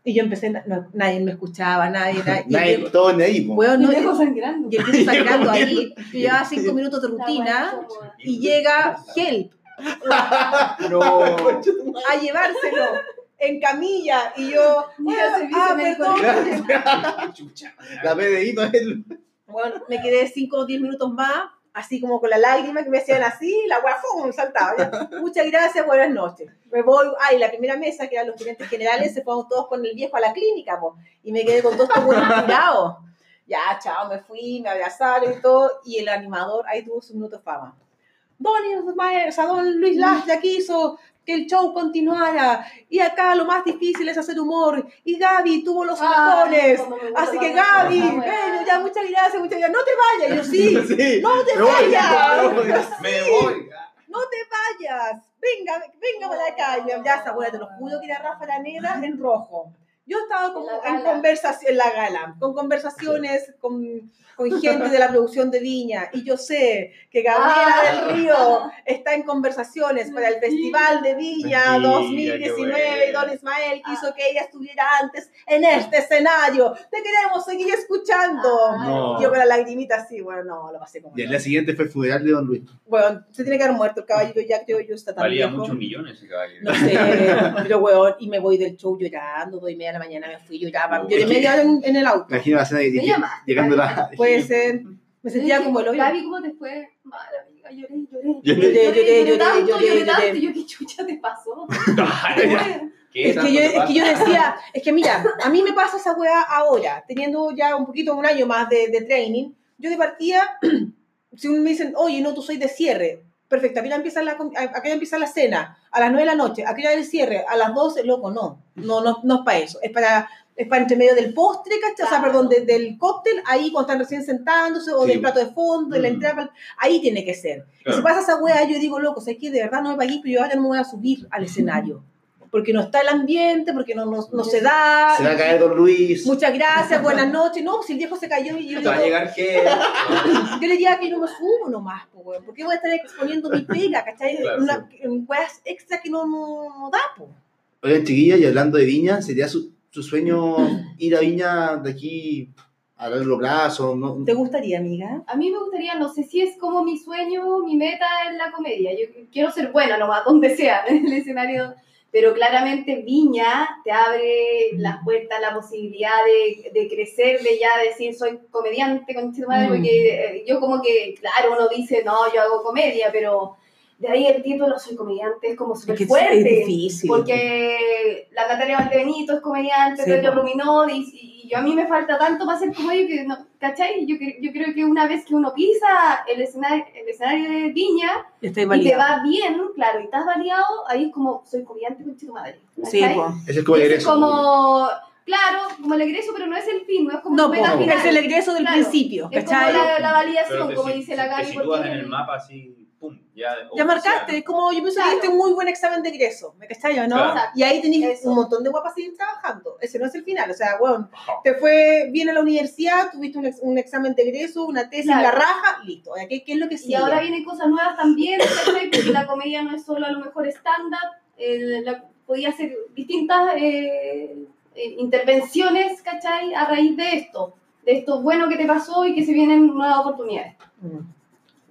Y 0.04 0.16
yo 0.16 0.24
empecé, 0.24 0.50
no, 0.50 0.88
nadie 0.94 1.20
me 1.20 1.32
escuchaba, 1.32 1.88
nadie, 1.90 2.24
nadie. 2.26 2.44
y 2.48 2.52
Nadie, 2.54 2.74
el- 2.76 2.92
todo 2.92 3.12
en 3.12 3.22
ahí, 3.22 3.42
po. 3.42 3.54
weón, 3.54 3.82
Y 3.84 3.86
no, 3.86 3.92
dejo 3.92 4.16
sangrando. 4.18 4.68
y 4.72 4.76
el 4.78 4.84
viejo 4.84 5.12
sangrando 5.12 5.52
ahí. 5.52 5.94
Yo 5.96 6.20
llevaba 6.20 6.44
cinco 6.46 6.74
minutos 6.74 7.02
de 7.04 7.08
rutina 7.10 7.80
y 8.18 8.40
llega 8.40 8.98
Help 9.16 9.54
No. 10.90 11.02
a 11.02 12.16
llevárselo 12.22 12.84
en 13.42 13.60
camilla. 13.60 14.34
Y 14.38 14.52
yo, 14.52 14.86
ah, 15.10 15.38
servicio 15.38 15.62
ah, 15.62 15.76
perdón. 15.76 17.34
Chucha. 17.34 17.76
La 18.04 18.16
PDI 18.16 18.54
no 18.54 18.64
es. 18.64 18.84
Bueno, 19.48 19.84
me 19.90 20.02
quedé 20.02 20.28
5 20.28 20.56
o 20.56 20.66
10 20.66 20.80
minutos 20.80 21.12
más, 21.12 21.50
así 21.74 22.00
como 22.00 22.22
con 22.22 22.30
la 22.30 22.38
lágrima 22.38 22.84
que 22.84 22.90
me 22.90 23.00
hacían 23.00 23.22
así, 23.22 23.54
la 23.68 23.82
¡fum! 24.02 24.32
saltaba. 24.32 24.78
Ya. 24.78 25.20
Muchas 25.20 25.46
gracias, 25.52 25.86
buenas 25.86 26.10
noches. 26.10 26.50
Me 26.72 26.82
voy, 26.82 27.08
ay, 27.20 27.38
la 27.38 27.50
primera 27.50 27.76
mesa, 27.76 28.08
que 28.08 28.16
eran 28.16 28.28
los 28.28 28.38
gerentes 28.38 28.70
generales, 28.70 29.14
se 29.14 29.24
fueron 29.24 29.50
todos 29.50 29.68
con 29.68 29.86
el 29.86 29.94
viejo 29.94 30.16
a 30.16 30.22
la 30.22 30.32
clínica, 30.32 30.80
po, 30.80 30.96
y 31.22 31.34
me 31.34 31.44
quedé 31.44 31.62
con 31.62 31.76
todos 31.76 31.90
estos 31.90 32.06
buenos 32.06 32.46
tirados. 32.46 32.96
Ya, 33.46 33.78
chao, 33.84 34.08
me 34.08 34.20
fui, 34.20 34.62
me 34.62 34.70
abrazaron 34.70 35.34
y 35.34 35.42
todo, 35.42 35.82
y 35.84 35.98
el 35.98 36.08
animador 36.08 36.64
ahí 36.70 36.86
tuvo 36.86 37.02
su 37.02 37.14
minuto 37.14 37.42
fama. 37.42 37.78
Don 38.42 38.54
o 39.28 39.32
sea, 39.32 39.46
don 39.46 39.80
Luis 39.80 39.98
Lastra 39.98 40.40
quiso 40.40 40.98
que 41.26 41.34
el 41.36 41.46
show 41.46 41.72
continuara, 41.74 42.66
y 42.90 43.00
acá 43.00 43.36
lo 43.36 43.46
más 43.46 43.64
difícil 43.64 44.10
es 44.10 44.18
hacer 44.18 44.40
humor, 44.40 44.88
y 45.04 45.20
Gaby 45.20 45.64
tuvo 45.64 45.86
los 45.86 46.00
tapones, 46.00 46.82
Así 47.16 47.38
que 47.38 47.54
Gaby, 47.54 48.02
bueno, 48.02 48.66
ya 48.66 48.80
muchas 48.80 49.08
gracias, 49.08 49.40
muchas 49.40 49.60
gracias. 49.60 49.72
No 49.72 49.84
te 49.84 49.92
vayas, 50.26 50.38
yo 50.38 50.52
sí. 50.52 50.78
Sí. 50.88 51.22
No 51.22 51.44
te 51.46 51.56
Me 51.56 51.62
voy, 51.62 51.72
vayas. 51.74 53.02
me 53.02 53.22
voy. 53.22 53.24
Me 53.24 53.32
voy. 53.32 53.70
No 54.08 54.20
te 54.30 54.38
vayas. 54.50 55.22
Venga, 55.40 55.84
venga 56.00 56.28
para 56.28 56.48
acá. 56.48 56.84
Y 56.86 57.04
ya 57.06 57.16
esa 57.16 57.30
abuela, 57.30 57.52
te 57.52 57.58
lo 57.60 57.68
juro 57.78 58.00
que 58.00 58.08
era 58.08 58.20
Rafa 58.20 58.46
la 58.46 58.60
negra 58.60 59.00
en 59.02 59.20
rojo. 59.20 59.72
Yo 60.06 60.18
estaba 60.20 60.54
como 60.54 60.68
En 60.70 60.82
la 60.82 60.90
en 60.90 60.96
gala. 60.98 61.12
conversación, 61.14 61.72
en 61.72 61.78
la 61.78 61.92
gala, 61.92 62.36
con 62.40 62.54
conversaciones 62.54 63.54
con, 63.60 64.12
con 64.36 64.62
gente 64.62 64.90
de 64.90 65.00
la 65.00 65.10
producción 65.10 65.52
de 65.52 65.60
Viña. 65.60 66.10
Y 66.12 66.24
yo 66.24 66.38
sé 66.38 66.92
que 67.12 67.22
Gabriela 67.22 67.76
Ah. 67.78 68.08
del 68.08 68.16
Río 68.16 68.36
está 68.86 69.14
en 69.14 69.24
conversaciones 69.24 70.10
para 70.12 70.28
el 70.30 70.40
Festival 70.40 71.02
de 71.04 71.16
Viña 71.16 71.72
Mentira, 71.74 71.90
2019. 71.92 72.74
qué 72.74 73.10
Y. 73.10 73.12
Don 73.14 73.34
Ismael 73.34 73.82
quiso 73.86 74.14
que 74.16 74.30
ella 74.32 74.42
estuviera 74.42 74.84
antes 75.02 75.30
en 75.46 75.64
este 75.64 75.98
escenario. 76.00 76.74
Te 76.90 76.98
queremos 77.04 77.46
seguir 77.46 77.74
escuchando. 77.74 78.78
No. 78.78 79.20
Y 79.20 79.24
yo 79.24 79.30
con 79.30 79.38
la 79.38 79.46
lagrimita 79.46 79.96
así, 79.96 80.20
bueno, 80.22 80.44
no, 80.44 80.72
lo 80.72 80.80
pasé 80.80 81.02
como. 81.02 81.18
Y 81.18 81.22
al 81.24 81.30
día 81.30 81.40
siguiente 81.40 81.76
fue 81.76 81.86
el 81.86 81.92
funeral 81.92 82.24
de 82.26 82.32
Don 82.32 82.46
Luis. 82.48 82.64
Bueno, 82.88 83.24
se 83.32 83.44
tiene 83.44 83.58
que 83.58 83.64
haber 83.66 83.78
muerto 83.78 84.02
el 84.02 84.08
caballero, 84.08 84.42
ya 84.42 84.66
creo 84.66 84.80
yo 84.82 84.96
está 84.96 85.14
tan 85.14 85.24
Valía 85.24 85.48
muchos 85.48 85.76
millones 85.76 86.18
ese 86.18 86.28
caballero. 86.28 86.62
No 86.64 86.74
sé, 86.74 86.98
pero 87.64 87.80
weón, 87.80 88.16
y 88.20 88.28
me 88.28 88.40
voy 88.40 88.58
del 88.58 88.76
show 88.76 88.98
llorando, 89.00 89.60
doy 89.60 89.76
media 89.76 89.91
de 89.92 90.00
la 90.00 90.06
mañana, 90.06 90.28
me 90.28 90.40
fui 90.40 90.60
lloraba, 90.60 91.02
Uy. 91.04 91.12
lloré 91.12 91.26
media 91.28 91.54
hora 91.54 91.62
en, 91.64 91.80
en 91.84 91.96
el 91.96 92.06
auto. 92.08 92.28
Imagino 92.34 92.58
la 92.58 92.64
escena 92.64 92.80
de- 92.82 92.92
Me 92.92 93.06
llama. 93.06 93.44
llegando 93.46 93.76
la. 93.76 94.10
Puede 94.18 94.42
ser, 94.44 94.82
me 95.24 95.30
sentía 95.32 95.64
como 95.64 95.80
el 95.80 95.90
hoyo. 95.90 95.98
Gaby, 95.98 96.24
¿cómo 96.24 96.42
te 96.42 96.52
fue? 96.54 96.90
Mala 97.04 97.24
amiga, 97.48 97.70
lloré, 97.72 97.96
lloré. 98.12 98.40
Lloré, 98.44 98.74
lloré, 98.74 99.26
lloré, 99.26 99.38
tanto, 99.38 99.68
lloré, 99.68 99.88
lloré 99.88 100.00
lloré. 100.00 100.06
tanto. 100.06 100.36
Yo, 100.38 100.54
¿qué 100.54 100.66
chucha 100.66 101.06
te 101.06 101.16
pasó? 101.18 101.68
¿Qué 103.14 103.30
Es 103.30 103.38
que, 103.38 103.54
yo, 103.54 103.60
es 103.60 103.84
que 103.88 103.94
yo 103.94 104.06
decía, 104.06 104.56
es 104.74 104.82
que 104.84 104.94
mira, 104.94 105.24
a 105.44 105.50
mí 105.50 105.62
me 105.62 105.74
pasa 105.74 105.98
esa 105.98 106.14
weá 106.14 106.42
ahora, 106.44 107.04
teniendo 107.08 107.52
ya 107.52 107.76
un 107.76 107.86
poquito, 107.86 108.16
un 108.16 108.26
año 108.26 108.46
más 108.48 108.70
de, 108.70 108.88
de 108.88 109.02
training, 109.02 109.52
yo 109.78 109.90
de 109.90 109.98
partida, 109.98 110.58
si 111.36 111.50
me 111.50 111.70
dicen, 111.70 111.94
oye, 111.98 112.22
no, 112.22 112.34
tú 112.34 112.42
soy 112.42 112.56
de 112.58 112.70
cierre, 112.70 113.22
perfecto, 113.50 113.82
acá 113.82 113.90
ya 113.90 113.96
empieza 113.98 114.24
la, 114.24 114.32
acá 114.32 114.82
ya 114.86 114.94
empieza 114.94 115.18
la 115.20 115.28
cena, 115.28 115.78
a 115.92 116.00
las 116.00 116.10
9 116.12 116.22
de 116.22 116.26
la 116.26 116.36
noche, 116.36 116.66
acá 116.66 116.82
ya 116.82 116.94
el 116.94 117.06
cierre, 117.06 117.44
a 117.48 117.56
las 117.58 117.74
12, 117.74 118.04
loco, 118.04 118.32
no, 118.32 118.62
no, 118.76 119.02
no, 119.02 119.20
no 119.24 119.36
es 119.36 119.42
para 119.46 119.58
eso, 119.60 119.80
es 119.82 119.92
para, 119.92 120.30
es 120.56 120.68
para 120.68 120.82
entre 120.84 120.96
medio 120.98 121.16
del 121.16 121.34
postre, 121.34 121.76
¿cachai? 121.80 122.06
O 122.06 122.10
sea, 122.10 122.22
perdón, 122.22 122.48
de- 122.50 122.62
del 122.62 122.98
cóctel, 122.98 123.42
ahí 123.46 123.72
cuando 123.72 123.92
están 123.92 124.00
recién 124.00 124.24
sentándose, 124.24 124.92
o 124.94 125.04
Sí. 125.04 125.10
del 125.10 125.20
plato 125.22 125.40
de 125.40 125.48
fondo, 125.48 125.96
de 125.96 126.02
la 126.02 126.10
Mm. 126.10 126.14
entrada, 126.14 126.52
ahí 126.78 127.00
tiene 127.02 127.26
que 127.26 127.34
ser. 127.34 127.66
Y 127.86 127.92
si 127.94 128.02
pasa 128.02 128.22
esa 128.22 128.38
weá, 128.38 128.64
yo 128.68 128.80
digo, 128.80 129.00
loco, 129.00 129.22
sé 129.22 129.38
que 129.38 129.50
de 129.52 129.62
verdad 129.64 129.82
no 129.82 129.90
me 129.92 129.98
pagué, 129.98 130.20
pero 130.22 130.34
yo 130.36 130.42
ahora 130.44 130.56
no 130.56 130.62
me 130.64 130.68
voy 130.70 130.78
a 130.78 130.84
subir 130.84 131.28
al 131.32 131.44
escenario. 131.46 132.04
Porque 132.52 132.74
no 132.74 132.82
está 132.82 133.00
el 133.00 133.08
ambiente, 133.08 133.72
porque 133.72 133.96
no, 133.96 134.06
no, 134.06 134.28
no 134.32 134.44
se 134.44 134.60
da. 134.60 135.16
Se 135.16 135.24
va 135.24 135.32
a 135.32 135.38
caer 135.38 135.60
Don 135.60 135.76
Luis. 135.76 136.26
Muchas 136.28 136.54
gracias, 136.54 137.02
buenas 137.02 137.32
noches. 137.32 137.64
No, 137.64 137.82
si 137.82 137.94
el 137.94 137.98
viejo 137.98 138.18
se 138.18 138.28
cayó 138.28 138.58
y 138.58 138.68
yo, 138.68 138.82
Te 138.82 138.88
va 138.88 138.96
a 138.96 138.98
digo, 138.98 139.06
llegar 139.06 139.34
que. 139.34 139.64
yo 140.62 140.68
le 140.68 140.74
diría 140.74 141.00
que 141.00 141.10
no 141.10 141.20
me 141.20 141.28
subo 141.28 141.70
nomás, 141.70 142.06
po, 142.08 142.20
weón. 142.20 142.44
¿Por 142.44 142.54
qué 142.54 142.66
voy 142.66 142.74
a 142.74 142.76
estar 142.76 142.92
exponiendo 142.92 143.50
mi 143.50 143.62
pega, 143.62 144.04
cachai? 144.04 144.38
Claro, 144.38 144.62
Una, 144.62 144.90
weas 145.28 145.62
extra 145.64 146.02
que 146.02 146.10
no, 146.10 146.26
no, 146.26 146.68
no 146.78 146.90
da, 146.92 147.00
po. 147.18 147.30
Oigan, 147.84 148.04
chiquilla, 148.04 148.36
y 148.36 148.46
hablando 148.46 148.78
de 148.78 148.86
Viña, 148.86 149.22
¿sería 149.22 149.48
su, 149.48 149.72
su 149.90 150.04
sueño 150.04 150.58
ir 150.98 151.16
a 151.16 151.22
Viña 151.22 151.78
de 151.78 151.90
aquí 151.90 152.50
a 152.98 153.10
largo 153.10 153.38
plazo? 153.40 153.96
¿no? 153.96 154.24
¿Te 154.26 154.34
gustaría, 154.34 154.78
amiga? 154.78 155.24
A 155.26 155.36
mí 155.36 155.50
me 155.50 155.58
gustaría, 155.58 155.96
no 155.96 156.14
sé 156.14 156.24
si 156.24 156.42
es 156.42 156.58
como 156.58 156.84
mi 156.84 156.98
sueño, 156.98 157.60
mi 157.60 157.78
meta 157.78 158.06
en 158.30 158.38
la 158.38 158.52
comedia. 158.52 158.92
Yo 158.92 159.08
quiero 159.32 159.52
ser 159.52 159.72
buena 159.72 159.98
nomás, 159.98 160.26
donde 160.26 160.56
sea, 160.56 160.86
en 160.88 161.06
el 161.06 161.14
escenario. 161.14 161.74
Pero 162.12 162.34
claramente 162.34 163.04
Viña 163.06 163.70
te 163.86 163.92
abre 163.92 164.72
las 164.74 165.02
puertas, 165.04 165.40
la 165.40 165.54
posibilidad 165.54 166.18
de, 166.26 166.70
de 166.78 166.90
crecer, 166.90 167.40
de 167.42 167.58
ya 167.58 167.70
decir 167.88 168.14
soy 168.14 168.38
comediante, 168.52 169.16
con 169.16 169.32
madre, 169.48 169.68
Mm. 169.68 169.70
porque 169.70 170.10
eh, 170.26 170.44
yo 170.46 170.60
como 170.60 170.82
que, 170.82 171.16
claro, 171.20 171.54
uno 171.58 171.70
dice, 171.70 172.04
no, 172.04 172.18
yo 172.34 172.42
hago 172.42 172.64
comedia, 172.64 173.10
pero 173.14 173.56
de 173.98 174.10
ahí 174.10 174.28
el 174.28 174.44
título 174.44 174.78
soy 174.78 174.96
comediante 174.98 175.52
es 175.52 175.56
como 175.56 175.76
súper 175.76 176.06
fuerte. 176.06 176.38
es 176.40 176.44
difícil. 176.68 177.08
Porque 177.08 178.28
la 178.32 178.48
Natalia 178.48 178.80
Valdebenito 178.80 179.34
es 179.36 179.40
comediante, 179.42 180.04
Sí, 180.04 180.10
Pedro 180.10 180.34
po. 180.34 180.40
Ruminó, 180.42 180.90
y, 180.90 181.08
y 181.14 181.48
yo, 181.50 181.60
a 181.60 181.62
mí 181.62 181.74
me 181.76 181.88
falta 181.88 182.18
tanto 182.18 182.46
para 182.46 182.60
ser 182.60 182.74
ellos 182.92 183.08
que, 183.08 183.24
no, 183.24 183.38
¿cachai? 183.62 184.06
Yo, 184.08 184.16
yo 184.42 184.52
creo 184.52 184.74
que 184.74 184.84
una 184.84 185.08
vez 185.08 185.24
que 185.24 185.36
uno 185.36 185.54
pisa 185.54 186.26
el 186.28 186.42
escenario, 186.42 186.84
el 186.96 187.08
escenario 187.08 187.50
de 187.50 187.70
Viña 187.72 188.26
y 188.42 188.50
te 188.50 188.66
va 188.66 188.76
bien, 189.24 189.56
claro, 189.76 190.02
y 190.02 190.06
estás 190.06 190.26
validado, 190.26 190.66
ahí 190.90 191.06
es 191.06 191.12
como, 191.14 191.44
soy 191.46 191.64
comediante 191.64 192.04
con 192.04 192.18
tu 192.18 192.34
madre. 192.34 192.60
Sí, 192.84 193.00
¿cachai? 193.02 193.20
Ese 193.48 193.60
es 193.60 193.64
como 193.66 193.76
el 193.78 193.82
egreso. 193.84 194.12
como, 194.12 194.90
claro, 195.26 195.60
como 195.80 195.94
el 195.94 196.02
egreso, 196.02 196.32
pero 196.34 196.48
no 196.48 196.58
es 196.58 196.68
el 196.68 196.82
fin, 196.82 197.06
no 197.06 197.14
es 197.14 197.20
como 197.22 197.36
No, 197.36 197.48
po, 197.48 197.54
final. 197.54 197.90
es 197.98 198.06
el 198.06 198.18
egreso 198.18 198.54
del 198.54 198.64
Claro. 198.64 198.82
principio, 198.82 199.30
Es 199.32 199.46
como 199.46 199.58
¿cachai? 199.60 199.74
la, 199.74 200.00
la 200.00 200.12
validación, 200.12 200.74
como 200.76 200.88
si- 200.90 200.94
dice 200.96 201.16
la 201.16 201.28
Gaby. 201.28 201.56
en 201.86 201.92
el 201.94 202.08
mapa 202.08 202.36
así, 202.38 202.76
pum, 203.02 203.20
ya. 203.36 203.50
Marcaste, 203.84 204.38
es 204.38 204.44
como 204.46 204.72
yo 204.72 204.80
pienso 204.80 204.96
Claro. 204.96 205.10
que 205.10 205.16
hiciste 205.18 205.28
un 205.30 205.38
muy 205.38 205.52
buen 205.54 205.68
examen 205.68 206.02
de 206.04 206.10
egreso, 206.10 206.54
¿me 206.58 206.68
cachai? 206.68 206.96
¿no? 207.10 207.16
Claro. 207.16 207.42
Y 207.56 207.64
ahí 207.64 207.82
tenéis 207.82 208.06
Eso. 208.06 208.30
un 208.30 208.36
montón 208.36 208.64
de 208.64 208.70
guapas 208.70 208.94
seguir 208.94 209.18
trabajando. 209.18 209.78
Ese 209.82 210.00
no 210.00 210.06
es 210.06 210.16
el 210.16 210.24
final, 210.24 210.50
o 210.50 210.54
sea, 210.54 210.78
bueno, 210.80 211.10
te 211.44 211.56
fue 211.56 212.08
bien 212.12 212.30
a 212.30 212.34
la 212.34 212.42
universidad, 212.42 213.12
tuviste 213.12 213.38
un, 213.40 213.48
ex- 213.48 213.60
un 213.62 213.78
examen 213.78 214.14
de 214.16 214.22
egreso, 214.30 214.66
una 214.66 214.90
tesis, 214.90 215.08
Claro. 215.08 215.24
la 215.24 215.32
raja, 215.32 215.80
listo. 215.84 216.12
¿Qué, 216.30 216.44
qué 216.44 216.54
es 216.54 216.60
lo 216.60 216.70
que 216.70 216.78
sigue? 216.78 216.92
Y 216.92 216.96
ahora 216.96 217.20
vienen 217.20 217.44
cosas 217.44 217.68
nuevas 217.68 217.98
también, 217.98 218.40
¿cachai? 218.40 218.90
Porque 218.92 219.12
la 219.12 219.26
comedia 219.26 219.62
no 219.64 219.76
es 219.76 219.84
solo 219.84 220.06
a 220.06 220.12
lo 220.12 220.20
mejor 220.24 220.48
eh, 221.38 221.82
la- 221.84 222.06
podía 222.28 222.50
hacer 222.50 222.78
distintas 222.96 223.56
eh, 223.58 224.36
eh, 224.76 224.96
intervenciones, 225.00 226.02
¿cachai? 226.02 226.54
A 226.54 226.66
raíz 226.66 226.96
de 226.96 227.16
esto, 227.16 227.56
de 227.86 227.94
esto 227.98 228.22
bueno 228.22 228.48
que 228.48 228.58
te 228.58 228.66
pasó 228.66 229.06
y 229.06 229.16
que 229.16 229.26
se 229.26 229.34
vienen 229.34 229.68
nuevas 229.68 229.98
oportunidades. 230.00 230.54
Mm, 230.82 231.00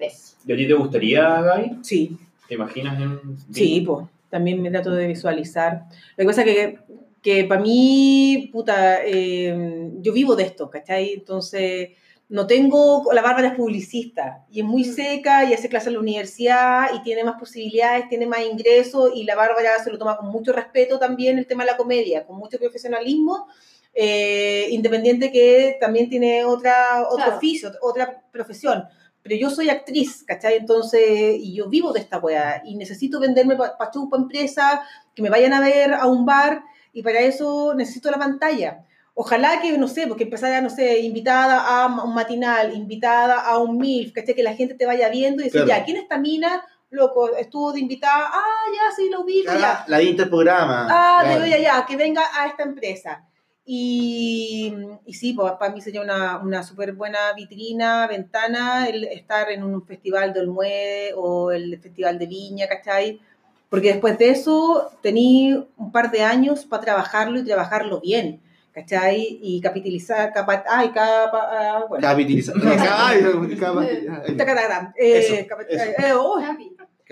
Eso. 0.00 0.36
¿Y 0.46 0.52
a 0.52 0.56
ti 0.56 0.66
te 0.66 0.74
gustaría, 0.74 1.40
Gaby? 1.42 1.78
Sí, 1.82 2.16
¿Te 2.48 2.54
imaginas 2.54 3.00
en.? 3.00 3.20
sí, 3.52 3.82
pues. 3.86 4.06
también 4.28 4.60
me 4.62 4.70
trato 4.70 4.90
de 4.92 5.06
visualizar. 5.06 5.84
Lo 6.16 6.22
que 6.22 6.26
pasa 6.26 6.42
es 6.42 6.46
que, 6.46 6.78
que 7.22 7.44
para 7.44 7.60
mí, 7.60 8.48
puta, 8.52 9.04
eh, 9.04 9.90
yo 10.00 10.12
vivo 10.12 10.34
de 10.36 10.44
esto, 10.44 10.70
¿cachai? 10.70 11.12
Entonces, 11.12 11.90
no 12.28 12.46
tengo, 12.46 13.04
la 13.12 13.22
Bárbara 13.22 13.48
es 13.48 13.54
publicista 13.54 14.44
y 14.50 14.60
es 14.60 14.64
muy 14.64 14.84
seca 14.84 15.44
y 15.44 15.52
hace 15.52 15.68
clases 15.68 15.88
en 15.88 15.94
la 15.94 16.00
universidad 16.00 16.86
y 16.94 17.02
tiene 17.02 17.24
más 17.24 17.38
posibilidades, 17.38 18.08
tiene 18.08 18.26
más 18.26 18.40
ingresos 18.48 19.10
y 19.14 19.24
la 19.24 19.34
Bárbara 19.34 19.82
se 19.82 19.90
lo 19.90 19.98
toma 19.98 20.16
con 20.16 20.28
mucho 20.28 20.52
respeto 20.52 20.98
también 20.98 21.38
el 21.38 21.46
tema 21.46 21.64
de 21.64 21.72
la 21.72 21.76
comedia, 21.76 22.24
con 22.24 22.36
mucho 22.38 22.56
profesionalismo, 22.58 23.48
eh, 23.92 24.68
independiente 24.70 25.32
que 25.32 25.76
también 25.80 26.08
tiene 26.08 26.44
otra, 26.44 27.02
otro 27.02 27.16
Claro. 27.24 27.36
oficio, 27.36 27.72
otra 27.82 28.22
profesión. 28.30 28.84
Pero 29.22 29.36
yo 29.36 29.50
soy 29.50 29.68
actriz, 29.68 30.24
¿cachai? 30.26 30.56
Entonces, 30.56 31.36
y 31.38 31.54
yo 31.54 31.68
vivo 31.68 31.92
de 31.92 32.00
esta 32.00 32.18
weá 32.18 32.62
y 32.64 32.76
necesito 32.76 33.20
venderme 33.20 33.56
para 33.56 33.76
pa 33.76 33.90
empresa, 34.16 34.82
que 35.14 35.22
me 35.22 35.28
vayan 35.30 35.52
a 35.52 35.60
ver 35.60 35.92
a 35.94 36.06
un 36.06 36.24
bar 36.24 36.62
y 36.92 37.02
para 37.02 37.20
eso 37.20 37.74
necesito 37.74 38.10
la 38.10 38.18
pantalla. 38.18 38.84
Ojalá 39.14 39.60
que, 39.60 39.76
no 39.76 39.88
sé, 39.88 40.06
porque 40.06 40.24
empezara, 40.24 40.60
no 40.62 40.70
sé, 40.70 41.00
invitada 41.00 41.82
a 41.82 41.86
un 41.86 42.14
matinal, 42.14 42.74
invitada 42.74 43.40
a 43.40 43.58
un 43.58 43.76
MILF, 43.76 44.12
¿cachai? 44.12 44.34
Que 44.34 44.42
la 44.42 44.54
gente 44.54 44.74
te 44.74 44.86
vaya 44.86 45.08
viendo 45.10 45.44
y 45.44 45.50
Claro. 45.50 45.66
ya, 45.66 45.84
¿quién 45.84 45.98
es 45.98 46.04
esta 46.04 46.18
mina? 46.18 46.64
Loco, 46.90 47.36
estuvo 47.36 47.72
de 47.72 47.80
invitada, 47.80 48.30
ah, 48.32 48.64
ya, 48.74 48.96
sí, 48.96 49.10
lo 49.10 49.24
ya. 49.28 49.72
Ah, 49.72 49.84
La 49.86 49.98
vi 49.98 50.08
interprograma. 50.08 50.86
Ah, 50.90 51.20
Claro. 51.22 51.42
de 51.42 51.50
ya, 51.50 51.58
ya, 51.58 51.86
que 51.86 51.96
venga 51.96 52.22
a 52.34 52.46
esta 52.46 52.62
empresa. 52.62 53.24
Y, 53.64 54.74
y 55.06 55.14
sí, 55.14 55.32
pues, 55.32 55.52
para 55.58 55.72
mí 55.72 55.80
sería 55.80 56.00
una, 56.00 56.38
una 56.38 56.62
súper 56.62 56.92
buena 56.94 57.32
vitrina, 57.36 58.06
ventana, 58.06 58.88
el 58.88 59.04
estar 59.04 59.50
en 59.50 59.62
un 59.62 59.86
festival 59.86 60.32
de 60.32 60.40
Olmué 60.40 61.10
o 61.14 61.52
el 61.52 61.78
festival 61.80 62.18
de 62.18 62.26
Viña, 62.26 62.66
¿cachai? 62.68 63.20
Porque 63.68 63.88
después 63.92 64.18
de 64.18 64.30
eso 64.30 64.90
tení 65.02 65.54
un 65.76 65.92
par 65.92 66.10
de 66.10 66.22
años 66.22 66.64
para 66.64 66.82
trabajarlo 66.82 67.38
y 67.38 67.44
trabajarlo 67.44 68.00
bien, 68.00 68.40
¿cachai? 68.72 69.38
Y 69.40 69.60
capitalizar, 69.60 70.32
capa, 70.32 70.64
ay, 70.68 70.88
capa, 70.88 71.48
ah, 71.52 71.84
bueno. 71.88 72.02
Capitaliza- 72.60 72.98
Ay, 73.12 73.20
Eso, 74.96 75.34
eh. 76.40 76.66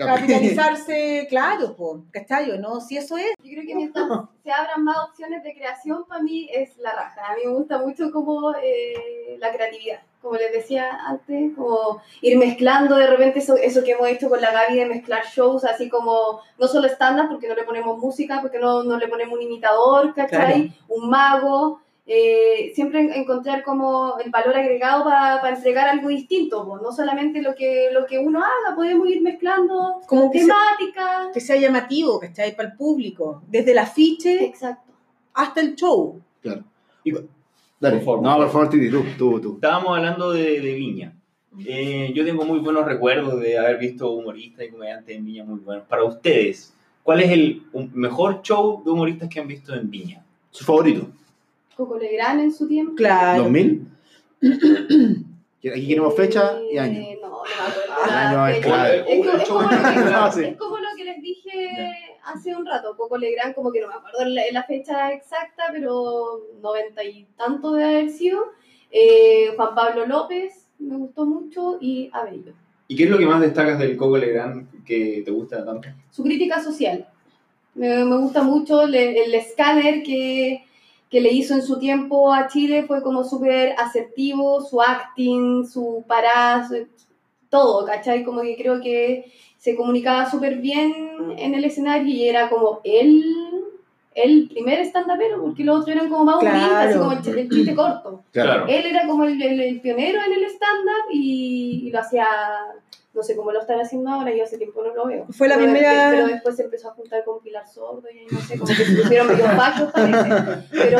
Capitalizarse, 0.05 1.27
claro, 1.29 1.75
pues, 1.75 2.01
¿cachai? 2.11 2.57
¿No? 2.59 2.79
Si 2.81 2.97
eso 2.97 3.17
es, 3.17 3.33
Yo 3.43 3.51
creo 3.51 3.65
que 3.65 3.75
mientras 3.75 4.07
se 4.43 4.51
abran 4.51 4.83
más 4.83 4.97
opciones 5.09 5.43
de 5.43 5.53
creación, 5.53 6.05
para 6.07 6.23
mí 6.23 6.49
es 6.53 6.77
la 6.77 6.93
raja. 6.93 7.21
A 7.31 7.35
mí 7.35 7.41
me 7.45 7.51
gusta 7.51 7.77
mucho 7.79 8.11
como 8.11 8.53
eh, 8.61 9.37
la 9.39 9.51
creatividad. 9.51 10.01
Como 10.21 10.35
les 10.35 10.51
decía 10.51 10.99
antes, 11.07 11.53
como 11.55 12.01
ir 12.21 12.37
mezclando 12.37 12.97
de 12.97 13.07
repente 13.07 13.39
eso, 13.39 13.55
eso 13.55 13.83
que 13.83 13.91
hemos 13.91 14.07
hecho 14.09 14.27
con 14.27 14.41
la 14.41 14.51
Gaby 14.51 14.75
de 14.75 14.85
mezclar 14.85 15.23
shows, 15.25 15.63
así 15.63 15.87
como 15.87 16.41
no 16.57 16.67
solo 16.67 16.87
estándar, 16.87 17.29
porque 17.29 17.47
no 17.47 17.55
le 17.55 17.63
ponemos 17.63 17.97
música, 17.97 18.41
porque 18.41 18.59
no, 18.59 18.83
no 18.83 18.97
le 18.97 19.07
ponemos 19.07 19.35
un 19.35 19.43
imitador, 19.43 20.13
¿cachai? 20.13 20.73
Un 20.89 21.09
mago. 21.09 21.81
Eh, 22.11 22.71
siempre 22.73 23.01
en- 23.01 23.13
encontrar 23.13 23.63
como 23.63 24.17
el 24.23 24.31
valor 24.31 24.57
agregado 24.57 25.03
para 25.03 25.49
entregar 25.55 25.87
algo 25.87 26.09
distinto, 26.09 26.65
po. 26.65 26.79
no 26.79 26.91
solamente 26.91 27.39
lo 27.41 27.53
que, 27.53 27.89
lo 27.93 28.05
que 28.07 28.17
uno 28.17 28.39
haga, 28.39 28.75
podemos 28.75 29.07
ir 29.07 29.21
mezclando 29.21 30.01
como 30.07 30.31
que 30.31 30.39
temáticas. 30.39 31.27
que 31.33 31.39
sea 31.39 31.57
llamativo, 31.57 32.19
¿cachai? 32.19 32.55
Para 32.55 32.69
el 32.69 32.75
público. 32.75 33.43
Desde 33.47 33.71
el 33.73 33.77
afiche 33.77 34.43
Exacto. 34.43 34.91
hasta 35.35 35.61
el 35.61 35.75
show. 35.75 36.19
Claro. 36.41 36.63
Y- 37.03 37.13
Dale. 37.79 37.97
Por 37.97 38.05
favor. 38.05 38.21
No, 38.23 38.35
por 38.37 38.49
favor, 38.49 38.69
Titi, 38.69 38.89
tú, 38.89 39.03
tú, 39.17 39.39
tú. 39.39 39.53
Estábamos 39.55 39.95
hablando 39.95 40.31
de, 40.31 40.59
de 40.59 40.73
Viña. 40.73 41.13
Eh, 41.65 42.11
yo 42.13 42.25
tengo 42.25 42.43
muy 42.43 42.59
buenos 42.59 42.85
recuerdos 42.85 43.39
de 43.39 43.57
haber 43.57 43.77
visto 43.77 44.11
humoristas 44.11 44.65
y 44.65 44.69
comediantes 44.71 45.15
en 45.15 45.25
Viña 45.25 45.43
muy 45.45 45.59
buenos. 45.59 45.85
Para 45.87 46.03
ustedes, 46.03 46.73
¿cuál 47.03 47.21
es 47.21 47.31
el 47.31 47.61
mejor 47.93 48.41
show 48.41 48.81
de 48.83 48.91
humoristas 48.91 49.29
que 49.29 49.39
han 49.39 49.47
visto 49.47 49.73
en 49.75 49.89
Viña? 49.89 50.23
Su 50.51 50.65
favorito. 50.65 51.07
Coco 51.79 51.97
Legrand 51.97 52.41
en 52.41 52.51
su 52.51 52.67
tiempo. 52.67 52.95
Claro. 52.95 53.45
¿2000? 53.49 53.85
Aquí 55.73 55.87
queremos 55.87 56.13
fecha 56.13 56.59
y 56.69 56.75
Eh, 56.75 56.79
año. 56.79 57.01
No, 57.21 57.29
no 57.29 57.43
me 57.43 57.49
acuerdo. 57.49 57.93
Ah, 58.03 58.51
es 58.51 58.65
clave. 58.65 58.97
Es, 59.07 59.25
es 59.25 59.47
como 59.47 59.61
lo 59.61 59.69
que, 59.69 59.75
es 60.49 60.57
como 60.57 60.77
lo 60.77 60.87
que 60.97 61.03
les 61.05 61.21
dije 61.21 62.17
hace 62.25 62.53
un 62.53 62.65
rato. 62.65 62.97
Coco 62.97 63.17
Legrand, 63.17 63.55
como 63.55 63.71
que 63.71 63.79
no 63.79 63.87
me 63.87 63.93
acuerdo 63.93 64.25
la, 64.25 64.41
la 64.51 64.63
fecha 64.63 65.13
exacta, 65.13 65.63
pero 65.71 66.41
noventa 66.61 67.01
y 67.01 67.25
tanto 67.37 67.71
de 67.73 67.83
haber 67.85 68.09
sido. 68.09 68.39
Eh, 68.91 69.53
Juan 69.55 69.73
Pablo 69.73 70.05
López, 70.05 70.67
me 70.79 70.97
gustó 70.97 71.25
mucho, 71.25 71.77
y 71.79 72.09
Abello. 72.11 72.51
¿Y 72.89 72.95
qué 72.97 73.03
es 73.05 73.09
lo 73.09 73.17
que 73.17 73.25
más 73.25 73.39
destacas 73.39 73.79
del 73.79 73.95
Coco 73.95 74.17
Legrand 74.17 74.83
que 74.83 75.21
te 75.23 75.31
gusta 75.31 75.63
tanto? 75.63 75.87
su 76.11 76.23
crítica 76.23 76.61
social. 76.61 77.07
Me, 77.75 78.03
me 78.03 78.17
gusta 78.17 78.43
mucho 78.43 78.81
el, 78.81 78.95
el 78.95 79.33
escáner 79.33 80.03
que, 80.03 80.65
que 81.09 81.21
le 81.21 81.31
hizo 81.33 81.53
en 81.55 81.61
su 81.63 81.79
tiempo 81.79 82.31
a 82.33 82.47
Chile, 82.47 82.83
fue 82.83 83.01
como 83.01 83.23
súper 83.23 83.73
asertivo, 83.79 84.61
su 84.61 84.81
acting, 84.81 85.65
su 85.65 86.03
parada, 86.07 86.67
su- 86.67 86.87
todo, 87.49 87.83
¿cachai? 87.85 88.23
Como 88.23 88.41
que 88.41 88.55
creo 88.55 88.79
que 88.79 89.31
se 89.57 89.75
comunicaba 89.75 90.29
súper 90.29 90.57
bien 90.57 90.93
en 91.37 91.55
el 91.55 91.63
escenario 91.65 92.07
y 92.13 92.29
era 92.29 92.47
como 92.49 92.79
él, 92.83 93.25
el 94.13 94.47
primer 94.49 94.79
stand-upero, 94.85 95.41
porque 95.41 95.63
los 95.63 95.81
otros 95.81 95.95
eran 95.95 96.09
como 96.09 96.25
más 96.25 96.39
Claro. 96.39 96.75
así 96.89 96.99
como 96.99 97.11
el, 97.13 97.39
el 97.39 97.49
chiste 97.49 97.73
corto. 97.75 98.23
Claro. 98.31 98.67
Él 98.67 98.85
era 98.85 99.07
como 99.07 99.23
el, 99.23 99.41
el- 99.41 99.59
el 99.61 99.81
pionero 99.81 100.19
en 100.25 100.33
el 100.33 100.43
stand-up 100.45 101.09
y, 101.11 101.87
y 101.87 101.91
lo 101.91 101.99
hacía, 101.99 102.27
no 103.13 103.23
sé 103.23 103.35
cómo 103.35 103.51
lo 103.51 103.59
están 103.59 103.79
haciendo 103.79 104.09
ahora, 104.11 104.31
yo 104.35 104.43
hace 104.43 104.57
tiempo 104.57 104.83
no 104.83 104.93
lo 104.93 105.07
veo. 105.07 105.25
Fue 105.31 105.47
la 105.47 105.55
Pero 105.55 105.71
primera- 105.71 105.89
después- 105.93 106.11
pero 106.15 106.27
después 106.27 106.55
se 106.55 106.63
empezó 106.63 106.89
a 106.89 106.93
juntar 106.93 107.23
con 107.25 107.41
Pilar 107.41 107.67
Sordo 107.67 108.03
y 108.11 108.31
no 108.33 108.39
sé, 108.41 108.57
como 108.59 108.67
que 108.69 108.75
se 108.85 109.01
pusieron 109.01 109.27
medio 109.27 109.45
fachos 109.45 109.91
parece. 109.91 110.29
Pero, 110.71 110.99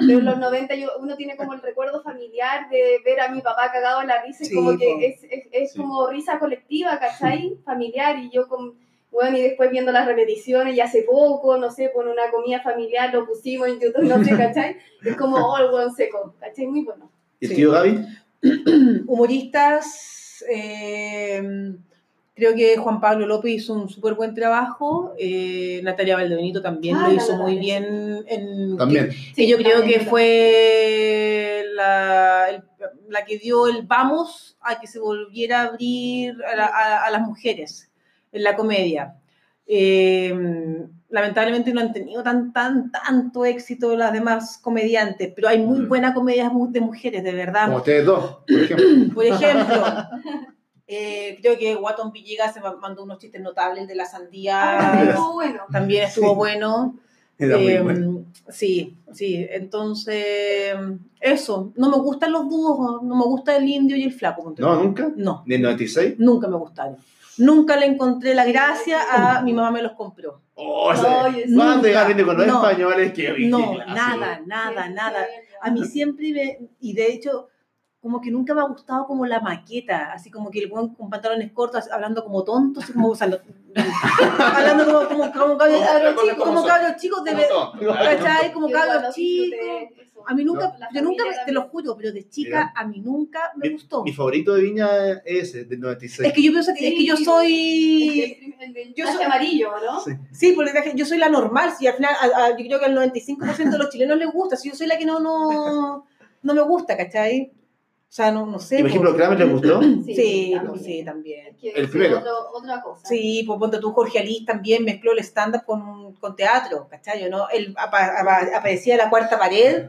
pero 0.00 0.18
en 0.18 0.24
los 0.24 0.38
90 0.38 0.74
yo, 0.76 0.88
uno 0.98 1.14
tiene 1.16 1.36
como 1.36 1.52
el 1.52 1.60
recuerdo 1.60 2.02
familiar 2.02 2.68
de 2.70 3.00
ver 3.04 3.20
a 3.20 3.28
mi 3.28 3.42
papá 3.42 3.70
cagado 3.72 4.00
en 4.00 4.08
la 4.08 4.22
risa 4.22 4.44
y 4.44 4.46
Sí, 4.46 4.54
como 4.54 4.76
que 4.78 5.06
es, 5.06 5.22
es, 5.24 5.44
es 5.52 5.72
Sí. 5.72 5.78
como 5.78 6.06
risa 6.08 6.38
colectiva, 6.38 6.98
¿cachai? 6.98 7.58
Familiar 7.64 8.18
y 8.18 8.30
yo 8.30 8.48
con... 8.48 8.80
Bueno, 9.10 9.36
y 9.36 9.42
después 9.42 9.70
viendo 9.70 9.92
las 9.92 10.06
repeticiones 10.06 10.74
y 10.74 10.80
hace 10.80 11.02
poco, 11.02 11.58
no 11.58 11.70
sé, 11.70 11.92
con 11.92 12.08
una 12.08 12.30
comida 12.30 12.62
familiar 12.62 13.12
lo 13.12 13.26
pusimos 13.26 13.68
en 13.68 13.78
YouTube, 13.78 14.04
no 14.04 14.24
sé, 14.24 14.34
¿cachai? 14.38 14.78
Es 15.04 15.16
como, 15.16 15.36
oh, 15.36 15.58
el 15.58 15.70
buen 15.70 15.92
seco, 15.92 16.34
¿cachai? 16.40 16.66
Muy 16.66 16.82
bueno. 16.82 17.10
¿Y 17.38 17.44
el 17.44 17.50
Sí. 17.50 17.56
tío 17.56 17.72
Gaby? 17.72 18.06
Humoristas, 19.06 20.21
eh, 20.50 21.74
creo 22.34 22.54
que 22.54 22.76
Juan 22.76 23.00
Pablo 23.00 23.26
López 23.26 23.52
hizo 23.52 23.74
un 23.74 23.88
súper 23.88 24.14
buen 24.14 24.34
trabajo. 24.34 25.12
eh, 25.18 25.80
Natalia 25.84 26.16
Valdebenito 26.16 26.62
también 26.62 26.96
Ah, 26.96 27.02
lo 27.02 27.08
la 27.08 27.14
hizo 27.14 27.36
muy 27.36 27.58
bien. 27.58 28.24
En, 28.26 28.76
También. 28.76 29.10
que 29.36 29.46
yo 29.46 29.56
creo 29.58 29.78
también, 29.80 30.00
que 30.00 30.06
fue 30.06 31.64
la, 31.74 32.48
el- 32.50 32.62
la 33.08 33.24
que 33.24 33.38
dio 33.38 33.66
el 33.68 33.82
vamos 33.82 34.56
a 34.60 34.80
que 34.80 34.86
se 34.86 34.98
volviera 34.98 35.60
a 35.60 35.64
abrir 35.68 36.34
a, 36.50 36.56
la- 36.56 36.66
a- 36.66 37.04
a 37.06 37.10
las 37.10 37.20
mujeres 37.22 37.90
en 38.32 38.42
la 38.42 38.56
comedia. 38.56 39.14
Eh, 39.66 40.34
lamentablemente 41.12 41.72
no 41.72 41.80
han 41.80 41.92
tenido 41.92 42.22
tan, 42.24 42.52
tan, 42.52 42.90
tanto 42.90 43.44
éxito 43.44 43.94
las 43.96 44.12
demás 44.12 44.58
comediantes, 44.58 45.30
pero 45.36 45.48
hay 45.48 45.58
muy 45.58 45.80
Mm. 45.80 45.88
buenas 45.88 46.14
comedias 46.14 46.50
de 46.70 46.80
mujeres, 46.80 47.22
de 47.22 47.32
verdad. 47.32 47.66
Como 47.66 47.76
ustedes 47.76 48.04
dos, 48.04 48.38
por 48.48 48.58
ejemplo. 48.62 49.14
Por 49.14 49.24
ejemplo, 49.26 49.84
eh, 50.86 51.38
creo 51.40 51.56
que 51.58 51.76
Watton 51.76 52.12
Villegas 52.12 52.54
se 52.54 52.60
ma- 52.60 52.76
mandó 52.76 53.04
unos 53.04 53.18
chistes 53.18 53.40
notables 53.40 53.86
de 53.86 53.94
la 53.94 54.06
sandía. 54.06 54.58
Ah, 54.62 55.02
estuvo 55.04 55.34
bueno. 55.34 55.60
También 55.70 56.04
estuvo 56.04 56.30
Sí. 56.30 56.34
bueno. 56.36 56.96
Era 57.38 57.56
muy 57.58 57.72
Eh, 57.72 57.80
bueno. 57.82 58.24
Sí, 58.48 58.96
sí. 59.12 59.46
Entonces, 59.50 60.74
eso. 61.20 61.72
No 61.76 61.90
me 61.90 61.96
gustan 61.96 62.32
los 62.32 62.48
dúos. 62.48 63.02
No 63.02 63.16
me 63.16 63.24
gusta 63.24 63.56
el 63.56 63.68
indio 63.68 63.96
y 63.96 64.04
el 64.04 64.12
flaco. 64.12 64.54
No, 64.58 64.76
tú. 64.78 64.84
nunca. 64.84 65.10
No, 65.16 65.42
¿Ni 65.46 65.56
el 65.56 65.62
96? 65.62 66.14
nunca 66.18 66.48
me 66.48 66.56
gustaron. 66.56 66.96
Nunca 67.38 67.76
le 67.76 67.86
encontré 67.86 68.34
la 68.34 68.44
gracia 68.44 68.98
a 69.10 69.40
mi 69.42 69.54
mamá 69.54 69.70
me 69.70 69.82
los 69.82 69.92
compró. 69.92 70.40
Oh, 70.54 70.92
ese- 70.92 71.06
Oye, 71.06 71.46
sí. 71.48 71.54
Cuando 71.56 71.88
viendo 72.06 72.26
con 72.26 72.36
los 72.36 72.46
No. 72.46 72.62
españoles, 72.66 73.12
qué 73.14 73.32
No, 73.48 73.76
nada, 73.78 74.40
nada, 74.46 74.88
nada. 74.88 75.26
A 75.62 75.70
mí 75.70 75.84
siempre 75.84 76.32
me, 76.32 76.58
y 76.80 76.92
de 76.94 77.06
hecho, 77.06 77.48
como 78.02 78.20
que 78.20 78.30
nunca 78.32 78.52
me 78.52 78.60
ha 78.60 78.64
gustado 78.64 79.06
como 79.06 79.24
la 79.26 79.38
maqueta, 79.40 80.12
así 80.12 80.28
como 80.30 80.50
que 80.50 80.58
el 80.58 80.66
buen 80.68 80.88
con 80.94 81.08
pantalones 81.08 81.52
cortos, 81.52 81.88
hablando 81.90 82.24
como 82.24 82.42
tonto, 82.42 82.80
así 82.80 82.92
como, 82.92 83.10
o 83.10 83.14
sea, 83.14 83.28
lo- 83.28 83.38
hablando 84.38 84.84
como, 85.08 85.08
como, 85.08 85.32
como 85.32 85.56
cabros 85.58 86.14
chicos, 86.22 86.44
como 86.44 86.64
cabros 86.64 86.96
chicos, 86.96 87.24
de, 87.24 87.32
¿cachai? 87.86 88.52
Como 88.52 88.68
cabros 88.70 89.02
los 89.02 89.14
chicos. 89.14 89.58
A 90.24 90.34
mí 90.34 90.44
nunca, 90.44 90.72
La 90.78 90.88
yo 90.94 91.02
nunca, 91.02 91.24
te 91.44 91.50
lo 91.50 91.62
juro, 91.68 91.96
pero 91.96 92.12
de 92.12 92.28
chica 92.28 92.72
a 92.76 92.84
mí 92.86 93.00
nunca 93.00 93.52
me 93.56 93.68
Mi- 93.68 93.74
gustó. 93.74 94.04
Mi 94.04 94.12
favorito 94.12 94.54
de 94.54 94.62
Viña 94.62 94.88
es 95.24 95.48
ese, 95.50 95.64
del 95.64 95.80
96. 95.80 96.28
Es 96.28 96.32
que 96.34 96.42
yo 96.42 96.52
pienso 96.52 96.72
que, 96.78 96.88
es 96.88 96.94
que 96.94 97.04
yo 97.04 97.16
Sí. 97.16 97.24
soy... 97.24 98.20
El, 98.22 98.54
el, 98.70 98.76
el 98.76 98.94
yo 98.94 99.06
soy- 99.10 99.22
amarillo, 99.24 99.70
¿no? 99.84 100.00
Sí. 100.00 100.12
Sí, 100.32 100.52
porque 100.54 100.70
traje- 100.70 100.92
yo 100.94 101.04
soy 101.04 101.18
la 101.18 101.28
normal, 101.28 101.72
sí, 101.76 101.88
al 101.88 101.94
final 101.94 102.14
a- 102.20 102.44
a- 102.44 102.50
yo 102.50 102.64
creo 102.66 102.78
que 102.78 102.84
al 102.86 102.94
95% 102.96 103.70
de 103.70 103.78
los 103.78 103.90
chilenos 103.90 104.16
les 104.16 104.30
gusta, 104.32 104.56
si 104.56 104.68
yo 104.68 104.76
soy 104.76 104.86
la 104.86 104.96
que 104.96 105.06
no, 105.06 105.18
no, 105.18 106.06
no 106.42 106.54
me 106.54 106.60
gusta, 106.62 106.96
¿cachai? 106.96 107.50
O 108.12 108.14
sea, 108.14 108.30
no, 108.30 108.44
no 108.44 108.58
sé. 108.58 108.80
Y 108.80 108.82
por 108.82 108.90
ejemplo, 108.90 109.16
Kramer 109.16 109.38
le 109.38 109.44
gustó. 109.46 109.80
Sí, 110.04 110.52
también. 110.54 110.84
sí, 110.84 111.02
también. 111.02 111.56
El 111.62 111.88
primero. 111.88 112.18
otro- 112.18 112.50
otra 112.52 112.82
cosa. 112.82 113.06
Sí, 113.08 113.42
pues 113.46 113.58
ponte 113.58 113.78
tú, 113.78 113.90
Jorge 113.92 114.18
Alís 114.18 114.44
también 114.44 114.84
mezcló 114.84 115.12
el 115.12 115.20
stand-up 115.20 115.64
con, 115.64 116.12
con 116.16 116.36
teatro, 116.36 116.86
¿cachai? 116.90 117.30
¿no? 117.30 117.48
Él 117.48 117.74
apa- 117.78 118.20
apa- 118.20 118.54
aparecía 118.54 118.96
en 118.96 118.98
la 118.98 119.08
cuarta 119.08 119.38
pared 119.38 119.86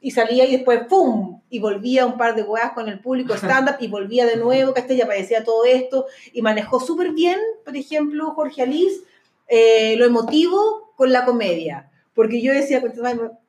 y 0.00 0.10
salía 0.10 0.46
y 0.46 0.52
después 0.56 0.84
¡pum! 0.88 1.42
Y 1.50 1.58
volvía 1.58 2.06
un 2.06 2.16
par 2.16 2.34
de 2.34 2.44
weas 2.44 2.72
con 2.72 2.88
el 2.88 2.98
público 2.98 3.34
stand-up 3.68 3.76
y 3.80 3.88
volvía 3.88 4.24
de 4.24 4.38
nuevo, 4.38 4.72
¿cachai? 4.72 4.96
Y 4.96 5.02
aparecía 5.02 5.44
todo 5.44 5.66
esto 5.66 6.06
y 6.32 6.40
manejó 6.40 6.80
súper 6.80 7.10
bien, 7.10 7.38
por 7.62 7.76
ejemplo, 7.76 8.30
Jorge 8.30 8.62
Alís, 8.62 9.02
eh, 9.48 9.96
lo 9.98 10.06
emotivo 10.06 10.94
con 10.96 11.12
la 11.12 11.26
comedia. 11.26 11.90
Porque 12.16 12.40
yo 12.42 12.52
decía, 12.52 12.82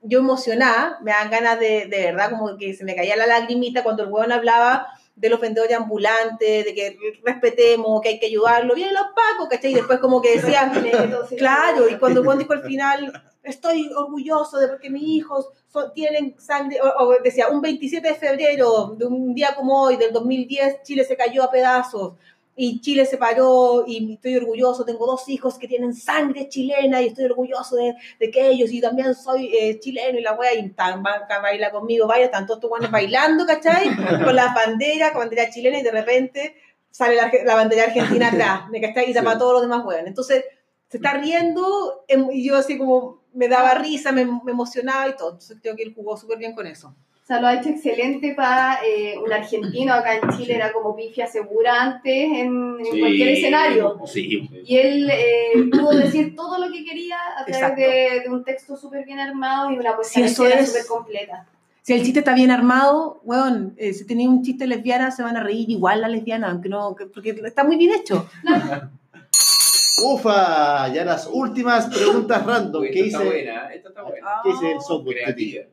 yo 0.04 0.20
emocionada, 0.20 1.00
me 1.02 1.12
dan 1.12 1.32
ganas 1.32 1.60
de, 1.60 1.88
de 1.88 2.12
verdad, 2.12 2.30
como 2.30 2.56
que 2.58 2.74
se 2.76 2.84
me 2.84 2.96
caía 2.96 3.16
la 3.16 3.26
lagrimita 3.26 3.82
cuando 3.82 4.04
el 4.04 4.10
weón 4.12 4.32
hablaba 4.32 4.86
de 5.16 5.30
los 5.30 5.40
vendedores 5.40 5.76
ambulantes, 5.76 6.66
de 6.66 6.76
que 6.76 6.98
respetemos, 7.24 8.02
que 8.02 8.10
hay 8.10 8.20
que 8.20 8.28
ayudarlo, 8.28 8.76
vienen 8.76 8.94
los 8.94 9.08
pacos, 9.16 9.48
¿cachai? 9.50 9.72
Y 9.72 9.76
después 9.76 10.00
como 10.00 10.22
que 10.22 10.40
decían, 10.40 10.72
claro, 11.38 11.90
y 11.90 11.96
cuando 11.98 12.24
Juan 12.24 12.38
dijo 12.38 12.54
al 12.54 12.62
final, 12.64 13.12
estoy 13.42 13.90
orgulloso 13.96 14.58
de 14.58 14.68
porque 14.68 14.90
mis 14.90 15.04
hijos 15.04 15.48
son- 15.70 15.94
tienen 15.94 16.36
sangre, 16.38 16.78
o, 16.82 17.06
o 17.06 17.16
decía, 17.24 17.48
un 17.48 17.62
27 17.62 18.06
de 18.06 18.16
febrero, 18.16 18.96
de 18.98 19.06
un 19.06 19.34
día 19.34 19.56
como 19.56 19.82
hoy, 19.82 19.96
del 19.96 20.12
2010, 20.12 20.84
Chile 20.84 21.04
se 21.06 21.16
cayó 21.16 21.44
a 21.44 21.52
pedazos, 21.52 22.14
y 22.60 22.82
Chile 22.82 23.06
se 23.06 23.18
paró, 23.18 23.84
y 23.86 24.14
estoy 24.14 24.36
orgulloso, 24.36 24.84
tengo 24.84 25.06
dos 25.06 25.30
hijos 25.30 25.60
que 25.60 25.68
tienen 25.68 25.94
sangre 25.94 26.50
chilena, 26.50 27.02
y 27.04 27.08
estoy 27.08 27.26
orgulloso 27.26 27.76
de, 27.76 27.94
de 28.20 28.32
que 28.32 28.50
ellos, 28.50 28.72
y 28.72 28.82
también 28.82 29.14
soy 29.14 29.56
eh, 29.56 29.80
chileno, 29.80 30.18
y 30.18 30.24
la 30.24 30.34
wea, 30.34 30.56
y 30.56 30.68
tan, 30.72 31.04
baila 31.04 31.70
conmigo, 31.70 32.08
vaya, 32.08 32.26
están 32.26 32.48
todos 32.48 32.60
estos 32.64 32.92
bailando, 32.92 33.46
¿cachai? 33.46 33.96
Con 34.26 34.36
la 34.36 34.56
bandera, 34.56 35.12
con 35.14 35.20
bandera 35.22 35.52
chilena, 35.52 35.78
y 35.80 35.84
de 35.84 35.92
repente 35.92 36.56
sale 36.90 37.16
la, 37.16 37.32
la 37.46 37.54
bandera 37.54 37.84
argentina 37.84 38.28
atrás, 38.34 38.70
¿me 38.72 38.82
cachai? 38.82 39.12
Y 39.12 39.14
tapa 39.14 39.34
Sí. 39.34 39.38
todos 39.38 39.54
los 39.54 39.62
demás 39.62 39.86
weones. 39.86 40.08
Entonces, 40.08 40.44
se 40.90 40.98
está 40.98 41.14
riendo, 41.14 42.06
em, 42.08 42.28
y 42.32 42.44
yo 42.44 42.58
así 42.58 42.76
como, 42.78 43.22
me 43.34 43.48
daba 43.48 43.76
risa, 43.76 44.12
me, 44.12 44.26
me 44.26 44.52
emocionaba 44.52 45.08
y 45.08 45.16
todo. 45.16 45.34
Entonces 45.34 45.60
creo 45.62 45.76
que 45.76 45.84
él 45.84 45.94
jugó 45.94 46.18
súper 46.18 46.40
bien 46.40 46.56
con 46.56 46.66
eso. 46.66 46.96
O 47.28 47.30
sea, 47.30 47.42
lo 47.42 47.48
ha 47.48 47.56
hecho 47.56 47.68
excelente 47.68 48.34
para 48.36 48.80
eh, 48.88 49.16
un 49.18 49.34
argentino. 49.34 49.94
Acá 49.94 50.16
en 50.16 50.30
Chile 50.38 50.56
era 50.56 50.72
como 50.72 50.96
pifia 50.96 51.28
segura 51.28 51.82
antes 51.82 52.14
en, 52.14 52.78
en 52.80 52.86
Sí. 52.90 53.00
cualquier 53.02 53.28
escenario. 53.28 54.00
Sí. 54.06 54.50
Y 54.66 54.78
él 54.78 55.10
eh, 55.12 55.64
pudo 55.70 55.90
decir 55.90 56.38
todo 56.38 56.58
lo 56.58 56.72
que 56.72 56.86
quería 56.86 57.18
a 57.38 57.44
través 57.44 57.76
de, 57.76 58.22
de 58.22 58.30
un 58.30 58.46
texto 58.46 58.78
súper 58.78 59.04
bien 59.04 59.20
armado 59.20 59.70
y 59.72 59.78
una 59.78 59.94
puesta 59.94 60.14
Sí, 60.14 60.24
es. 60.24 60.36
súper 60.38 60.86
completa. 60.88 61.46
Si 61.82 61.92
el 61.94 62.02
chiste 62.04 62.20
está 62.20 62.34
bien 62.34 62.50
armado, 62.50 63.20
weón, 63.26 63.74
eh, 63.76 63.92
si 63.92 64.08
tenía 64.08 64.30
un 64.30 64.42
chiste 64.42 64.66
lesbiana, 64.66 65.12
se 65.12 65.22
van 65.22 65.36
a 65.36 65.44
reír 65.44 65.70
igual 65.70 66.00
la 66.00 66.08
lesbiana, 66.08 66.50
aunque 66.50 66.70
no, 66.70 66.96
que- 66.96 67.08
porque 67.08 67.32
está 67.44 67.66
muy 67.66 67.76
bien 67.76 67.92
hecho. 67.94 68.26
Ufa, 70.02 70.88
ya 70.94 71.04
las 71.04 71.28
últimas 71.32 71.88
preguntas 71.88 72.46
random. 72.46 72.84
Uy, 72.84 72.92
¿Qué 72.92 73.00
está 73.08 73.20
dice, 73.20 73.30
buena, 73.30 73.74
esta 73.74 73.90
está 73.90 74.04
buena. 74.04 74.28
¿qué 74.44 74.50
dice 74.52 74.72
el 74.72 74.80
software? 74.82 75.18
Creativa. 75.24 75.64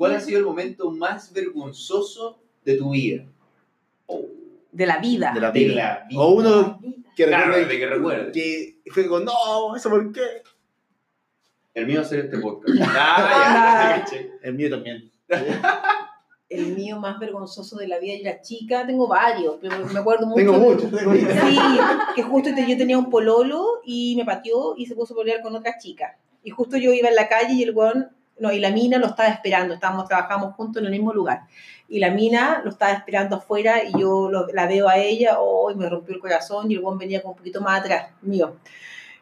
¿Cuál 0.00 0.14
ha 0.14 0.20
sido 0.20 0.38
el 0.38 0.46
momento 0.46 0.90
más 0.90 1.30
vergonzoso 1.30 2.38
de 2.64 2.76
tu 2.76 2.92
vida? 2.92 3.22
Oh, 4.06 4.24
De 4.72 4.86
la 4.86 4.96
vida. 4.96 5.30
De 5.34 5.40
la 5.42 5.50
de 5.50 5.60
vida. 5.60 5.74
la 5.74 6.06
vida. 6.08 6.20
O 6.22 6.28
uno 6.36 6.80
que 7.14 7.26
Claro, 7.26 7.48
recuerde 7.52 7.68
de 7.74 7.78
que 7.78 7.86
recuerdes. 7.86 8.32
que 8.32 8.78
fue 8.92 9.06
como, 9.06 9.20
no, 9.20 9.76
¿eso 9.76 9.90
por 9.90 10.10
qué? 10.10 10.22
El 11.74 11.86
mío 11.86 12.00
hacer 12.00 12.20
este 12.20 12.38
podcast. 12.38 12.78
Ah, 12.96 13.92
ya, 13.98 14.02
caché. 14.04 14.30
El 14.42 14.54
mío 14.54 14.70
también. 14.70 15.10
El 16.48 16.74
mío 16.74 16.98
más 16.98 17.18
vergonzoso 17.20 17.76
de 17.76 17.86
la 17.86 17.98
vida 17.98 18.14
y 18.14 18.22
la 18.22 18.40
chica, 18.40 18.86
tengo 18.86 19.06
varios, 19.06 19.58
pero 19.60 19.84
me 19.86 19.98
acuerdo 20.00 20.24
mucho. 20.26 20.38
Tengo 20.40 20.54
muchos, 20.54 20.90
tengo 20.90 21.10
muchos. 21.10 21.28
Sí, 21.30 21.58
que 22.16 22.22
justo 22.22 22.54
te- 22.54 22.66
yo 22.66 22.76
tenía 22.78 22.96
un 22.96 23.10
pololo 23.10 23.82
y 23.84 24.16
me 24.16 24.24
pateó 24.24 24.74
y 24.78 24.86
se 24.86 24.94
puso 24.96 25.12
a 25.12 25.18
pelear 25.18 25.42
con 25.42 25.54
otra 25.54 25.76
chica. 25.76 26.18
Y 26.42 26.48
justo 26.48 26.78
yo 26.78 26.90
iba 26.94 27.08
en 27.10 27.14
la 27.16 27.28
calle 27.28 27.52
y 27.52 27.62
el 27.64 27.72
weón, 27.72 28.08
no, 28.40 28.50
y 28.52 28.58
la 28.58 28.70
mina 28.70 28.98
lo 28.98 29.06
estaba 29.06 29.28
esperando, 29.28 29.74
estábamos, 29.74 30.08
trabajamos 30.08 30.54
juntos 30.54 30.80
en 30.80 30.86
el 30.86 30.92
mismo 30.92 31.12
lugar. 31.12 31.42
Y 31.88 31.98
la 32.00 32.10
mina 32.10 32.60
lo 32.64 32.70
estaba 32.70 32.92
esperando 32.92 33.36
afuera 33.36 33.84
y 33.84 33.92
yo 34.00 34.30
lo- 34.30 34.46
la 34.48 34.66
veo 34.66 34.88
a 34.88 34.96
ella, 34.96 35.36
oh, 35.38 35.70
y 35.70 35.74
me 35.76 35.88
rompió 35.88 36.14
el 36.14 36.20
corazón 36.20 36.70
y 36.70 36.74
el 36.74 36.80
weón 36.80 36.98
venía 36.98 37.22
con 37.22 37.32
un 37.32 37.36
poquito 37.36 37.60
más 37.60 37.80
atrás 37.80 38.08
mío. 38.22 38.56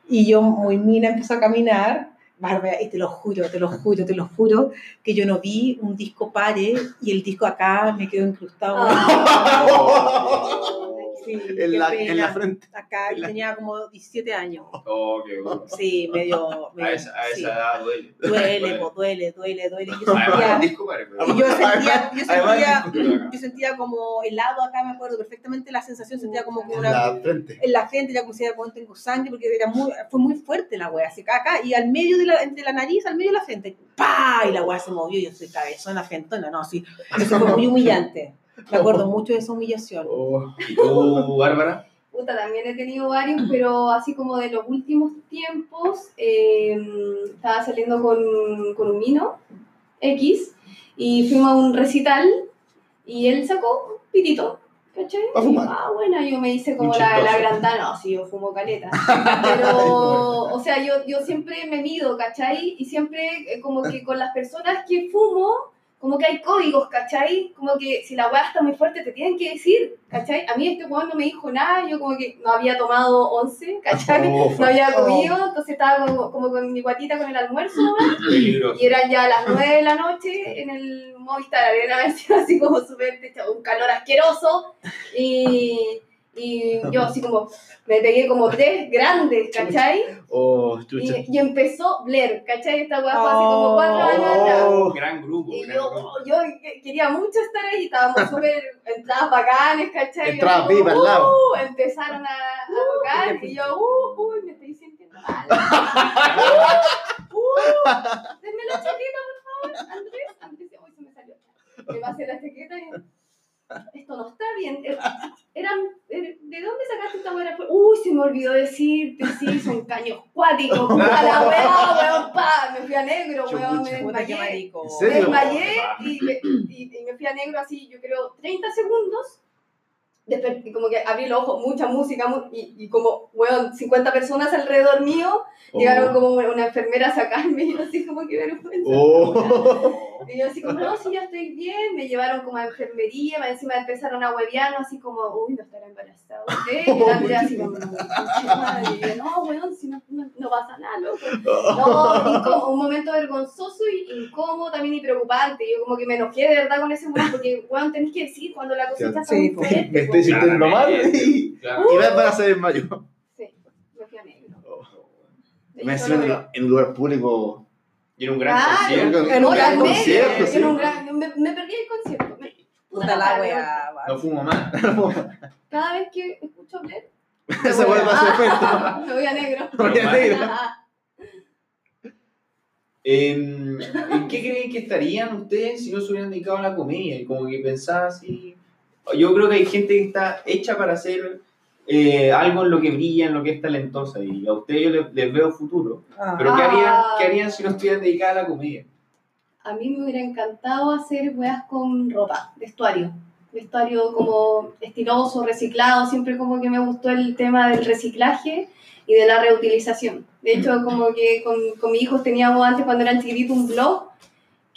Y 0.08 0.26
yo, 0.26 0.40
muy 0.40 0.78
mina, 0.78 1.08
empezó 1.10 1.34
a 1.34 1.40
caminar, 1.40 2.10
Bárbara, 2.38 2.80
y 2.80 2.88
te 2.88 2.98
lo 2.98 3.08
juro, 3.08 3.50
te 3.50 3.58
lo 3.58 3.68
juro, 3.68 4.04
te 4.06 4.14
lo 4.14 4.28
juro, 4.36 4.70
que 5.02 5.12
yo 5.12 5.26
no 5.26 5.40
vi 5.40 5.78
un 5.82 5.96
disco 5.96 6.30
pare 6.32 6.74
y 7.02 7.10
el 7.10 7.22
disco 7.24 7.44
acá 7.46 7.92
me 7.98 8.08
quedó 8.08 8.26
incrustado. 8.26 8.86
Sí, 11.28 11.42
En 11.58 11.78
la, 11.78 11.90
pena. 11.90 12.12
en 12.12 12.16
la 12.18 12.32
frente. 12.32 12.66
Acá 12.72 13.10
En 13.10 13.20
la- 13.20 13.26
tenía 13.28 13.54
como 13.56 13.88
17 13.88 14.32
años. 14.34 14.66
Oh, 14.72 15.22
qué 15.26 15.40
bueno. 15.40 15.64
Sí, 15.76 16.08
medio. 16.12 16.68
A 16.70 16.72
medio 16.74 16.90
esa, 16.94 17.10
a 17.10 17.24
sí. 17.34 17.40
esa 17.42 17.54
edad 17.54 17.80
duele. 17.84 18.14
Duele, 18.18 18.74
po, 18.80 18.90
duele, 18.94 19.32
duele, 19.32 19.68
duele. 19.68 19.92
Y 19.92 20.04
Yo 20.04 20.14
sentía, 20.14 20.60
y 20.62 21.38
yo 21.38 21.46
sentía, 21.46 22.10
yo 22.14 22.24
sentía, 22.24 23.30
yo 23.32 23.38
sentía 23.38 23.76
como 23.76 24.22
helado 24.22 24.62
acá, 24.62 24.82
me 24.84 24.90
acuerdo 24.92 25.18
perfectamente 25.18 25.70
la 25.72 25.82
sensación, 25.82 26.20
sentía 26.20 26.44
como 26.44 26.66
que 26.66 26.72
En 26.74 26.78
una, 26.80 26.90
la 26.90 27.16
frente. 27.20 27.58
en 27.60 27.72
la 27.72 27.88
frente, 27.88 28.12
ya 28.12 28.20
como 28.22 28.32
si 28.32 28.44
era 28.44 28.54
cuando 28.54 28.74
tengo 28.74 28.94
sangre, 28.94 29.30
porque 29.30 29.46
era 29.54 29.66
muy, 29.66 29.90
fue 30.10 30.20
muy 30.20 30.34
fuerte 30.34 30.76
la 30.78 30.90
wea, 30.90 31.08
así 31.08 31.24
que 31.24 31.30
acá, 31.30 31.60
y 31.64 31.74
al 31.74 31.88
medio 31.88 32.18
de 32.18 32.26
la, 32.26 32.42
entre 32.42 32.64
la 32.64 32.72
nariz, 32.72 33.06
al 33.06 33.16
medio 33.16 33.30
de 33.32 33.38
la 33.38 33.44
frente, 33.44 33.76
¡pa! 33.96 34.42
Y 34.48 34.52
la 34.52 34.62
wea 34.62 34.78
se 34.78 34.90
movió, 34.90 35.18
y 35.18 35.24
yo 35.24 35.32
soy 35.32 35.48
cabezona, 35.48 36.02
frentona, 36.04 36.50
no, 36.50 36.64
sí, 36.64 36.84
eso 37.18 37.38
fue 37.38 37.48
muy 37.56 37.66
humillante. 37.66 38.34
Me 38.70 38.78
acuerdo 38.78 39.06
mucho 39.06 39.32
de 39.32 39.38
esa 39.38 39.52
humillación. 39.52 40.06
Oh. 40.10 40.54
¿Y 40.68 40.74
tú, 40.74 41.36
Bárbara? 41.36 41.86
Puta, 42.10 42.36
también 42.36 42.66
he 42.66 42.74
tenido 42.74 43.08
varios, 43.08 43.42
pero 43.48 43.90
así 43.90 44.14
como 44.14 44.36
de 44.36 44.50
los 44.50 44.64
últimos 44.66 45.12
tiempos, 45.28 46.08
eh, 46.16 46.76
estaba 47.26 47.64
saliendo 47.64 48.02
con, 48.02 48.74
con 48.74 48.90
un 48.90 49.00
vino 49.00 49.36
X 50.00 50.54
y 50.96 51.28
fuimos 51.28 51.52
a 51.52 51.54
un 51.54 51.74
recital 51.74 52.28
y 53.06 53.28
él 53.28 53.46
sacó 53.46 53.86
un 53.86 54.10
pitito, 54.12 54.58
¿cachai? 54.94 55.22
Ah, 55.34 55.90
bueno, 55.94 56.20
yo 56.22 56.40
me 56.40 56.52
hice 56.52 56.76
como 56.76 56.92
la, 56.92 57.20
la 57.20 57.38
grandana, 57.38 57.90
no, 57.90 57.96
sí, 57.96 58.12
yo 58.12 58.26
fumo 58.26 58.52
caleta. 58.52 58.90
Pero, 59.42 60.42
o 60.42 60.60
sea, 60.60 60.84
yo, 60.84 61.06
yo 61.06 61.20
siempre 61.20 61.66
me 61.66 61.82
mido, 61.82 62.16
¿cachai? 62.16 62.74
Y 62.78 62.84
siempre 62.84 63.54
eh, 63.54 63.60
como 63.60 63.82
que 63.82 64.02
con 64.02 64.18
las 64.18 64.32
personas 64.32 64.84
que 64.88 65.08
fumo, 65.10 65.54
como 65.98 66.16
que 66.16 66.26
hay 66.26 66.40
códigos, 66.40 66.88
¿cachai? 66.88 67.52
Como 67.56 67.76
que 67.76 68.04
si 68.06 68.14
la 68.14 68.28
weá 68.28 68.42
está 68.42 68.62
muy 68.62 68.74
fuerte 68.74 69.02
te 69.02 69.10
tienen 69.10 69.36
que 69.36 69.54
decir, 69.54 69.96
¿cachai? 70.08 70.46
A 70.46 70.56
mí 70.56 70.68
este 70.68 70.84
weón 70.84 71.08
no 71.08 71.16
me 71.16 71.24
dijo 71.24 71.50
nada, 71.50 71.88
yo 71.88 71.98
como 71.98 72.16
que 72.16 72.38
no 72.44 72.52
había 72.52 72.78
tomado 72.78 73.28
once, 73.30 73.80
¿cachai? 73.82 74.30
Oh, 74.32 74.54
No 74.56 74.66
había 74.66 74.92
comido, 74.92 75.36
entonces 75.36 75.72
estaba 75.72 76.06
como, 76.06 76.30
como 76.30 76.50
con 76.50 76.72
mi 76.72 76.82
guatita 76.82 77.18
con 77.18 77.28
el 77.28 77.36
almuerzo, 77.36 77.80
y 78.30 78.86
eran 78.86 79.10
ya 79.10 79.28
las 79.28 79.48
nueve 79.48 79.76
de 79.76 79.82
la 79.82 79.96
noche 79.96 80.62
en 80.62 80.70
el 80.70 81.14
Movistar 81.18 81.64
Arena, 81.64 81.96
así 82.42 82.58
como 82.60 82.80
súper 82.80 83.18
un 83.54 83.62
calor 83.62 83.90
asqueroso, 83.90 84.76
y, 85.16 86.00
y 86.38 86.80
yo 86.90 87.02
así 87.02 87.20
como, 87.20 87.48
me 87.86 88.00
pegué 88.00 88.26
como 88.28 88.48
tres 88.48 88.90
grandes, 88.90 89.50
¿cachai? 89.54 90.04
Oh. 90.30 90.78
Y, 90.90 91.26
y 91.34 91.38
empezó 91.38 92.04
Blair, 92.04 92.44
¿cachai? 92.46 92.80
Esta 92.82 93.00
weá 93.00 93.16
fue 93.16 93.28
así 93.30 93.38
como 93.44 93.74
cuatro 93.74 93.96
años 94.02 94.30
atrás. 94.40 94.62
Oh. 94.68 94.90
Gran 94.92 95.22
grupo. 95.22 95.52
Y 95.52 95.62
gran 95.64 95.76
yo, 95.76 95.90
grupo. 95.90 96.12
yo 96.26 96.34
que- 96.62 96.80
quería 96.82 97.08
mucho 97.08 97.40
estar 97.40 97.64
ahí, 97.66 97.84
estábamos 97.86 98.16
súper 98.30 98.62
entradas 98.84 99.30
bacanes, 99.30 99.90
¿cachai? 99.92 100.30
Entradas 100.30 100.68
VIP 100.68 100.86
al 100.88 101.02
lado. 101.04 101.32
"Uh", 101.32 101.56
empezaron 101.56 102.24
a, 102.26 102.28
a 102.30 102.66
tocar 102.94 103.44
y 103.44 103.54
yo, 103.54 103.76
uh, 103.78 104.14
uy, 104.22 104.42
me 104.42 104.52
estoy 104.52 104.74
sintiendo 104.74 105.18
mal. 105.20 105.46
uh, 107.32 107.38
uh, 107.38 108.38
denme 108.42 108.64
la 108.68 108.74
chaqueta, 108.74 109.18
por 109.62 109.72
favor, 109.74 109.92
Andrés. 109.92 110.28
Andrés, 110.40 110.70
uy, 110.84 110.92
se 110.94 111.02
me 111.02 111.12
salió. 111.12 111.34
Me 111.88 111.98
pasé 112.00 112.26
la 112.26 112.34
chaqueta 112.34 112.78
y 112.78 113.17
esto 113.94 114.16
no 114.16 114.28
está 114.28 114.44
bien. 114.58 114.82
Eh, 114.84 114.98
Eran, 115.54 115.78
er- 116.08 116.38
¿De 116.40 116.60
dónde 116.62 116.84
sacaste 116.90 117.18
esta 117.18 117.32
buena? 117.32 117.56
Uy, 117.68 117.96
se 118.02 118.12
me 118.12 118.20
olvidó 118.22 118.52
decirte, 118.52 119.24
sí, 119.38 119.58
son 119.60 119.84
caños 119.84 120.20
cuáticos. 120.32 120.78
Puta 120.88 121.22
la 121.22 121.48
weá, 121.48 122.20
weón, 122.20 122.32
pa. 122.32 122.70
Me 122.74 122.86
fui 122.86 122.94
a 122.94 123.02
negro, 123.04 123.44
weón, 123.50 123.82
me 123.82 123.90
desmayé. 123.90 124.36
marico. 124.36 124.86
¿En 125.02 125.08
Me 125.08 125.14
desmayé 125.16 125.76
y 126.00 126.18
me, 126.24 126.32
y- 126.42 126.98
y 126.98 127.04
me 127.04 127.16
fui 127.16 127.26
a 127.26 127.34
negro 127.34 127.58
así, 127.60 127.88
yo 127.88 128.00
creo, 128.00 128.34
30 128.40 128.70
segundos. 128.72 129.40
Como 130.72 130.88
que 130.88 131.02
abrí 131.06 131.26
los 131.26 131.40
ojos, 131.40 131.66
mucha 131.66 131.86
música, 131.86 132.28
mu- 132.28 132.48
y, 132.52 132.74
y 132.78 132.88
como, 132.88 133.30
weón, 133.32 133.74
50 133.74 134.12
personas 134.12 134.52
alrededor 134.52 135.00
mío, 135.02 135.42
Oh. 135.70 135.78
llegaron 135.80 136.14
como 136.14 136.28
una 136.28 136.66
enfermera 136.68 137.08
a 137.08 137.14
sacarme, 137.14 137.62
y 137.64 137.74
yo 137.74 137.82
así 137.82 138.06
como 138.06 138.26
que 138.26 138.38
vergüenza. 138.38 138.90
Oh. 138.90 140.24
Y 140.26 140.38
yo 140.38 140.46
así 140.46 140.62
como, 140.62 140.78
no, 140.80 140.96
sí, 140.96 141.10
ya 141.12 141.24
estoy 141.24 141.54
bien. 141.54 141.94
Me 141.94 142.08
llevaron 142.08 142.42
como 142.44 142.56
a 142.56 142.64
enfermería, 142.66 143.38
más 143.38 143.50
encima 143.50 143.74
empezaron 143.74 144.22
a 144.24 144.34
huevearnos 144.34 144.80
así 144.86 144.98
como, 144.98 145.20
uy, 145.46 145.54
no 145.54 145.62
estará 145.62 145.86
embarazada 145.86 146.42
usted. 146.48 146.86
Y 146.86 146.98
la 146.98 147.16
Andrea 147.16 147.40
así 147.40 147.56
como, 147.58 147.76
no, 147.78 149.42
weón, 149.44 149.74
si 149.74 149.88
no, 149.88 150.00
no, 150.08 150.30
no 150.38 150.50
pasa 150.50 150.78
nada, 150.78 150.98
loco. 151.00 151.18
No, 151.44 152.68
un 152.70 152.78
momento 152.78 153.12
vergonzoso 153.12 153.84
y 153.88 154.24
incómodo 154.24 154.70
también 154.72 154.94
y 154.94 155.00
preocupante. 155.00 155.64
Yo 155.70 155.84
como 155.84 155.96
que 155.96 156.06
me 156.06 156.16
enojé 156.16 156.48
de 156.48 156.54
verdad 156.56 156.80
con 156.80 156.92
ese 156.92 157.08
weón, 157.08 157.30
porque, 157.30 157.66
weón, 157.68 157.92
tenés 157.92 158.12
que 158.12 158.22
decir 158.24 158.54
cuando 158.54 158.74
la 158.74 158.88
cosita 158.88 159.08
está 159.10 159.24
Sí, 159.24 159.34
muy 159.36 159.50
pues. 159.50 159.68
fuerte. 159.68 160.08
Po. 160.20 160.24
sintiendo 160.24 160.66
mal 160.68 160.92
y, 161.14 161.58
Claro. 161.58 161.86
y 161.92 161.96
va 161.96 162.22
a 162.24 162.28
hacer 162.28 162.50
en 162.52 162.60
mayo. 162.60 162.82
Sí, 163.36 163.44
me 163.98 164.06
fui 164.06 164.18
a 164.18 164.24
negro. 164.24 164.56
Me 165.74 165.92
encima 165.92 166.24
en, 166.24 166.62
en 166.62 166.68
lugar 166.68 166.92
público. 166.94 167.64
Y 168.16 168.24
en 168.24 168.30
un 168.32 168.38
gran 168.40 168.56
Claro, 168.56 168.78
concierto. 168.78 169.30
En 169.32 169.42
No, 169.42 169.48
un 169.50 169.54
gran 169.54 169.78
medio, 169.78 169.84
concierto, 169.92 170.46
sí. 170.46 170.58
era 170.58 170.68
un 170.68 170.76
gran- 170.76 171.04
me, 171.18 171.28
me 171.36 171.52
perdí 171.52 171.72
el 171.74 171.88
concierto. 171.88 172.36
Me- 172.40 172.54
puta 172.88 173.16
la 173.16 173.40
wea. 173.40 173.84
No 174.08 174.18
fumo 174.18 174.42
más. 174.42 174.72
Cada 175.68 175.98
vez 175.98 176.08
que 176.12 176.38
escucho 176.40 176.78
hablar, 176.78 177.02
Se 177.48 177.84
vuelve 177.84 178.04
a 178.10 178.20
hacer 178.20 178.34
efecto. 178.46 179.06
me 179.06 179.12
voy 179.14 179.26
a 179.26 179.32
negro. 179.34 179.68
Me 179.78 179.88
voy 179.90 179.98
a 180.00 180.12
negro. 180.12 180.38
Em, 183.04 183.78
¿En 183.80 184.28
qué 184.28 184.40
creen 184.40 184.70
que 184.70 184.78
estarían 184.78 185.34
ustedes 185.36 185.82
si 185.84 185.90
no 185.92 186.00
se 186.00 186.10
hubieran 186.12 186.30
dedicado 186.30 186.58
a 186.58 186.62
la 186.62 186.74
comedia? 186.76 187.18
Y 187.20 187.24
como 187.24 187.46
que 187.48 187.58
pensaba 187.60 188.08
así. 188.08 188.54
Yo 189.16 189.32
creo 189.34 189.48
que 189.48 189.56
hay 189.56 189.66
gente 189.66 189.94
que 189.94 190.04
está 190.04 190.42
hecha 190.46 190.76
para 190.76 190.92
hacer 190.94 191.40
eh, 191.86 192.30
algo 192.32 192.64
en 192.64 192.70
lo 192.70 192.80
que 192.80 192.90
brilla, 192.90 193.26
en 193.26 193.34
lo 193.34 193.42
que 193.42 193.52
es 193.52 193.62
talentosa. 193.62 194.22
Y 194.22 194.46
a 194.46 194.52
ustedes 194.52 194.82
yo 194.82 194.90
les, 194.90 195.14
les 195.14 195.32
veo 195.32 195.50
futuro. 195.52 196.02
Ah. 196.18 196.34
Pero 196.36 196.54
¿qué 196.54 196.62
harían, 196.62 196.84
Ah. 196.86 197.14
¿qué 197.18 197.24
harían 197.24 197.50
si 197.50 197.62
no 197.62 197.70
estuvieran 197.70 198.02
dedicadas 198.02 198.36
a 198.36 198.42
la 198.42 198.48
comedia? 198.48 198.84
A 199.64 199.74
mí 199.74 199.90
me 199.90 200.04
hubiera 200.04 200.20
encantado 200.20 200.92
hacer 200.92 201.32
weas 201.34 201.64
con 201.68 202.10
ropa, 202.10 202.52
vestuario. 202.56 203.12
Vestuario 203.52 204.12
como 204.12 204.72
estiloso, 204.80 205.44
reciclado. 205.44 206.06
Siempre 206.06 206.36
como 206.36 206.60
que 206.60 206.70
me 206.70 206.78
gustó 206.78 207.10
el 207.10 207.34
tema 207.36 207.70
del 207.70 207.84
reciclaje 207.84 208.68
y 209.06 209.14
de 209.14 209.26
la 209.26 209.40
reutilización. 209.42 210.26
De 210.42 210.52
hecho, 210.52 210.84
como 210.84 211.14
que 211.14 211.42
con, 211.42 211.56
con 211.80 211.92
mis 211.92 212.02
hijos 212.02 212.22
teníamos 212.22 212.64
antes, 212.64 212.84
cuando 212.84 213.02
eran 213.04 213.20
chiquititos, 213.20 213.56
un 213.56 213.66
blog 213.66 214.08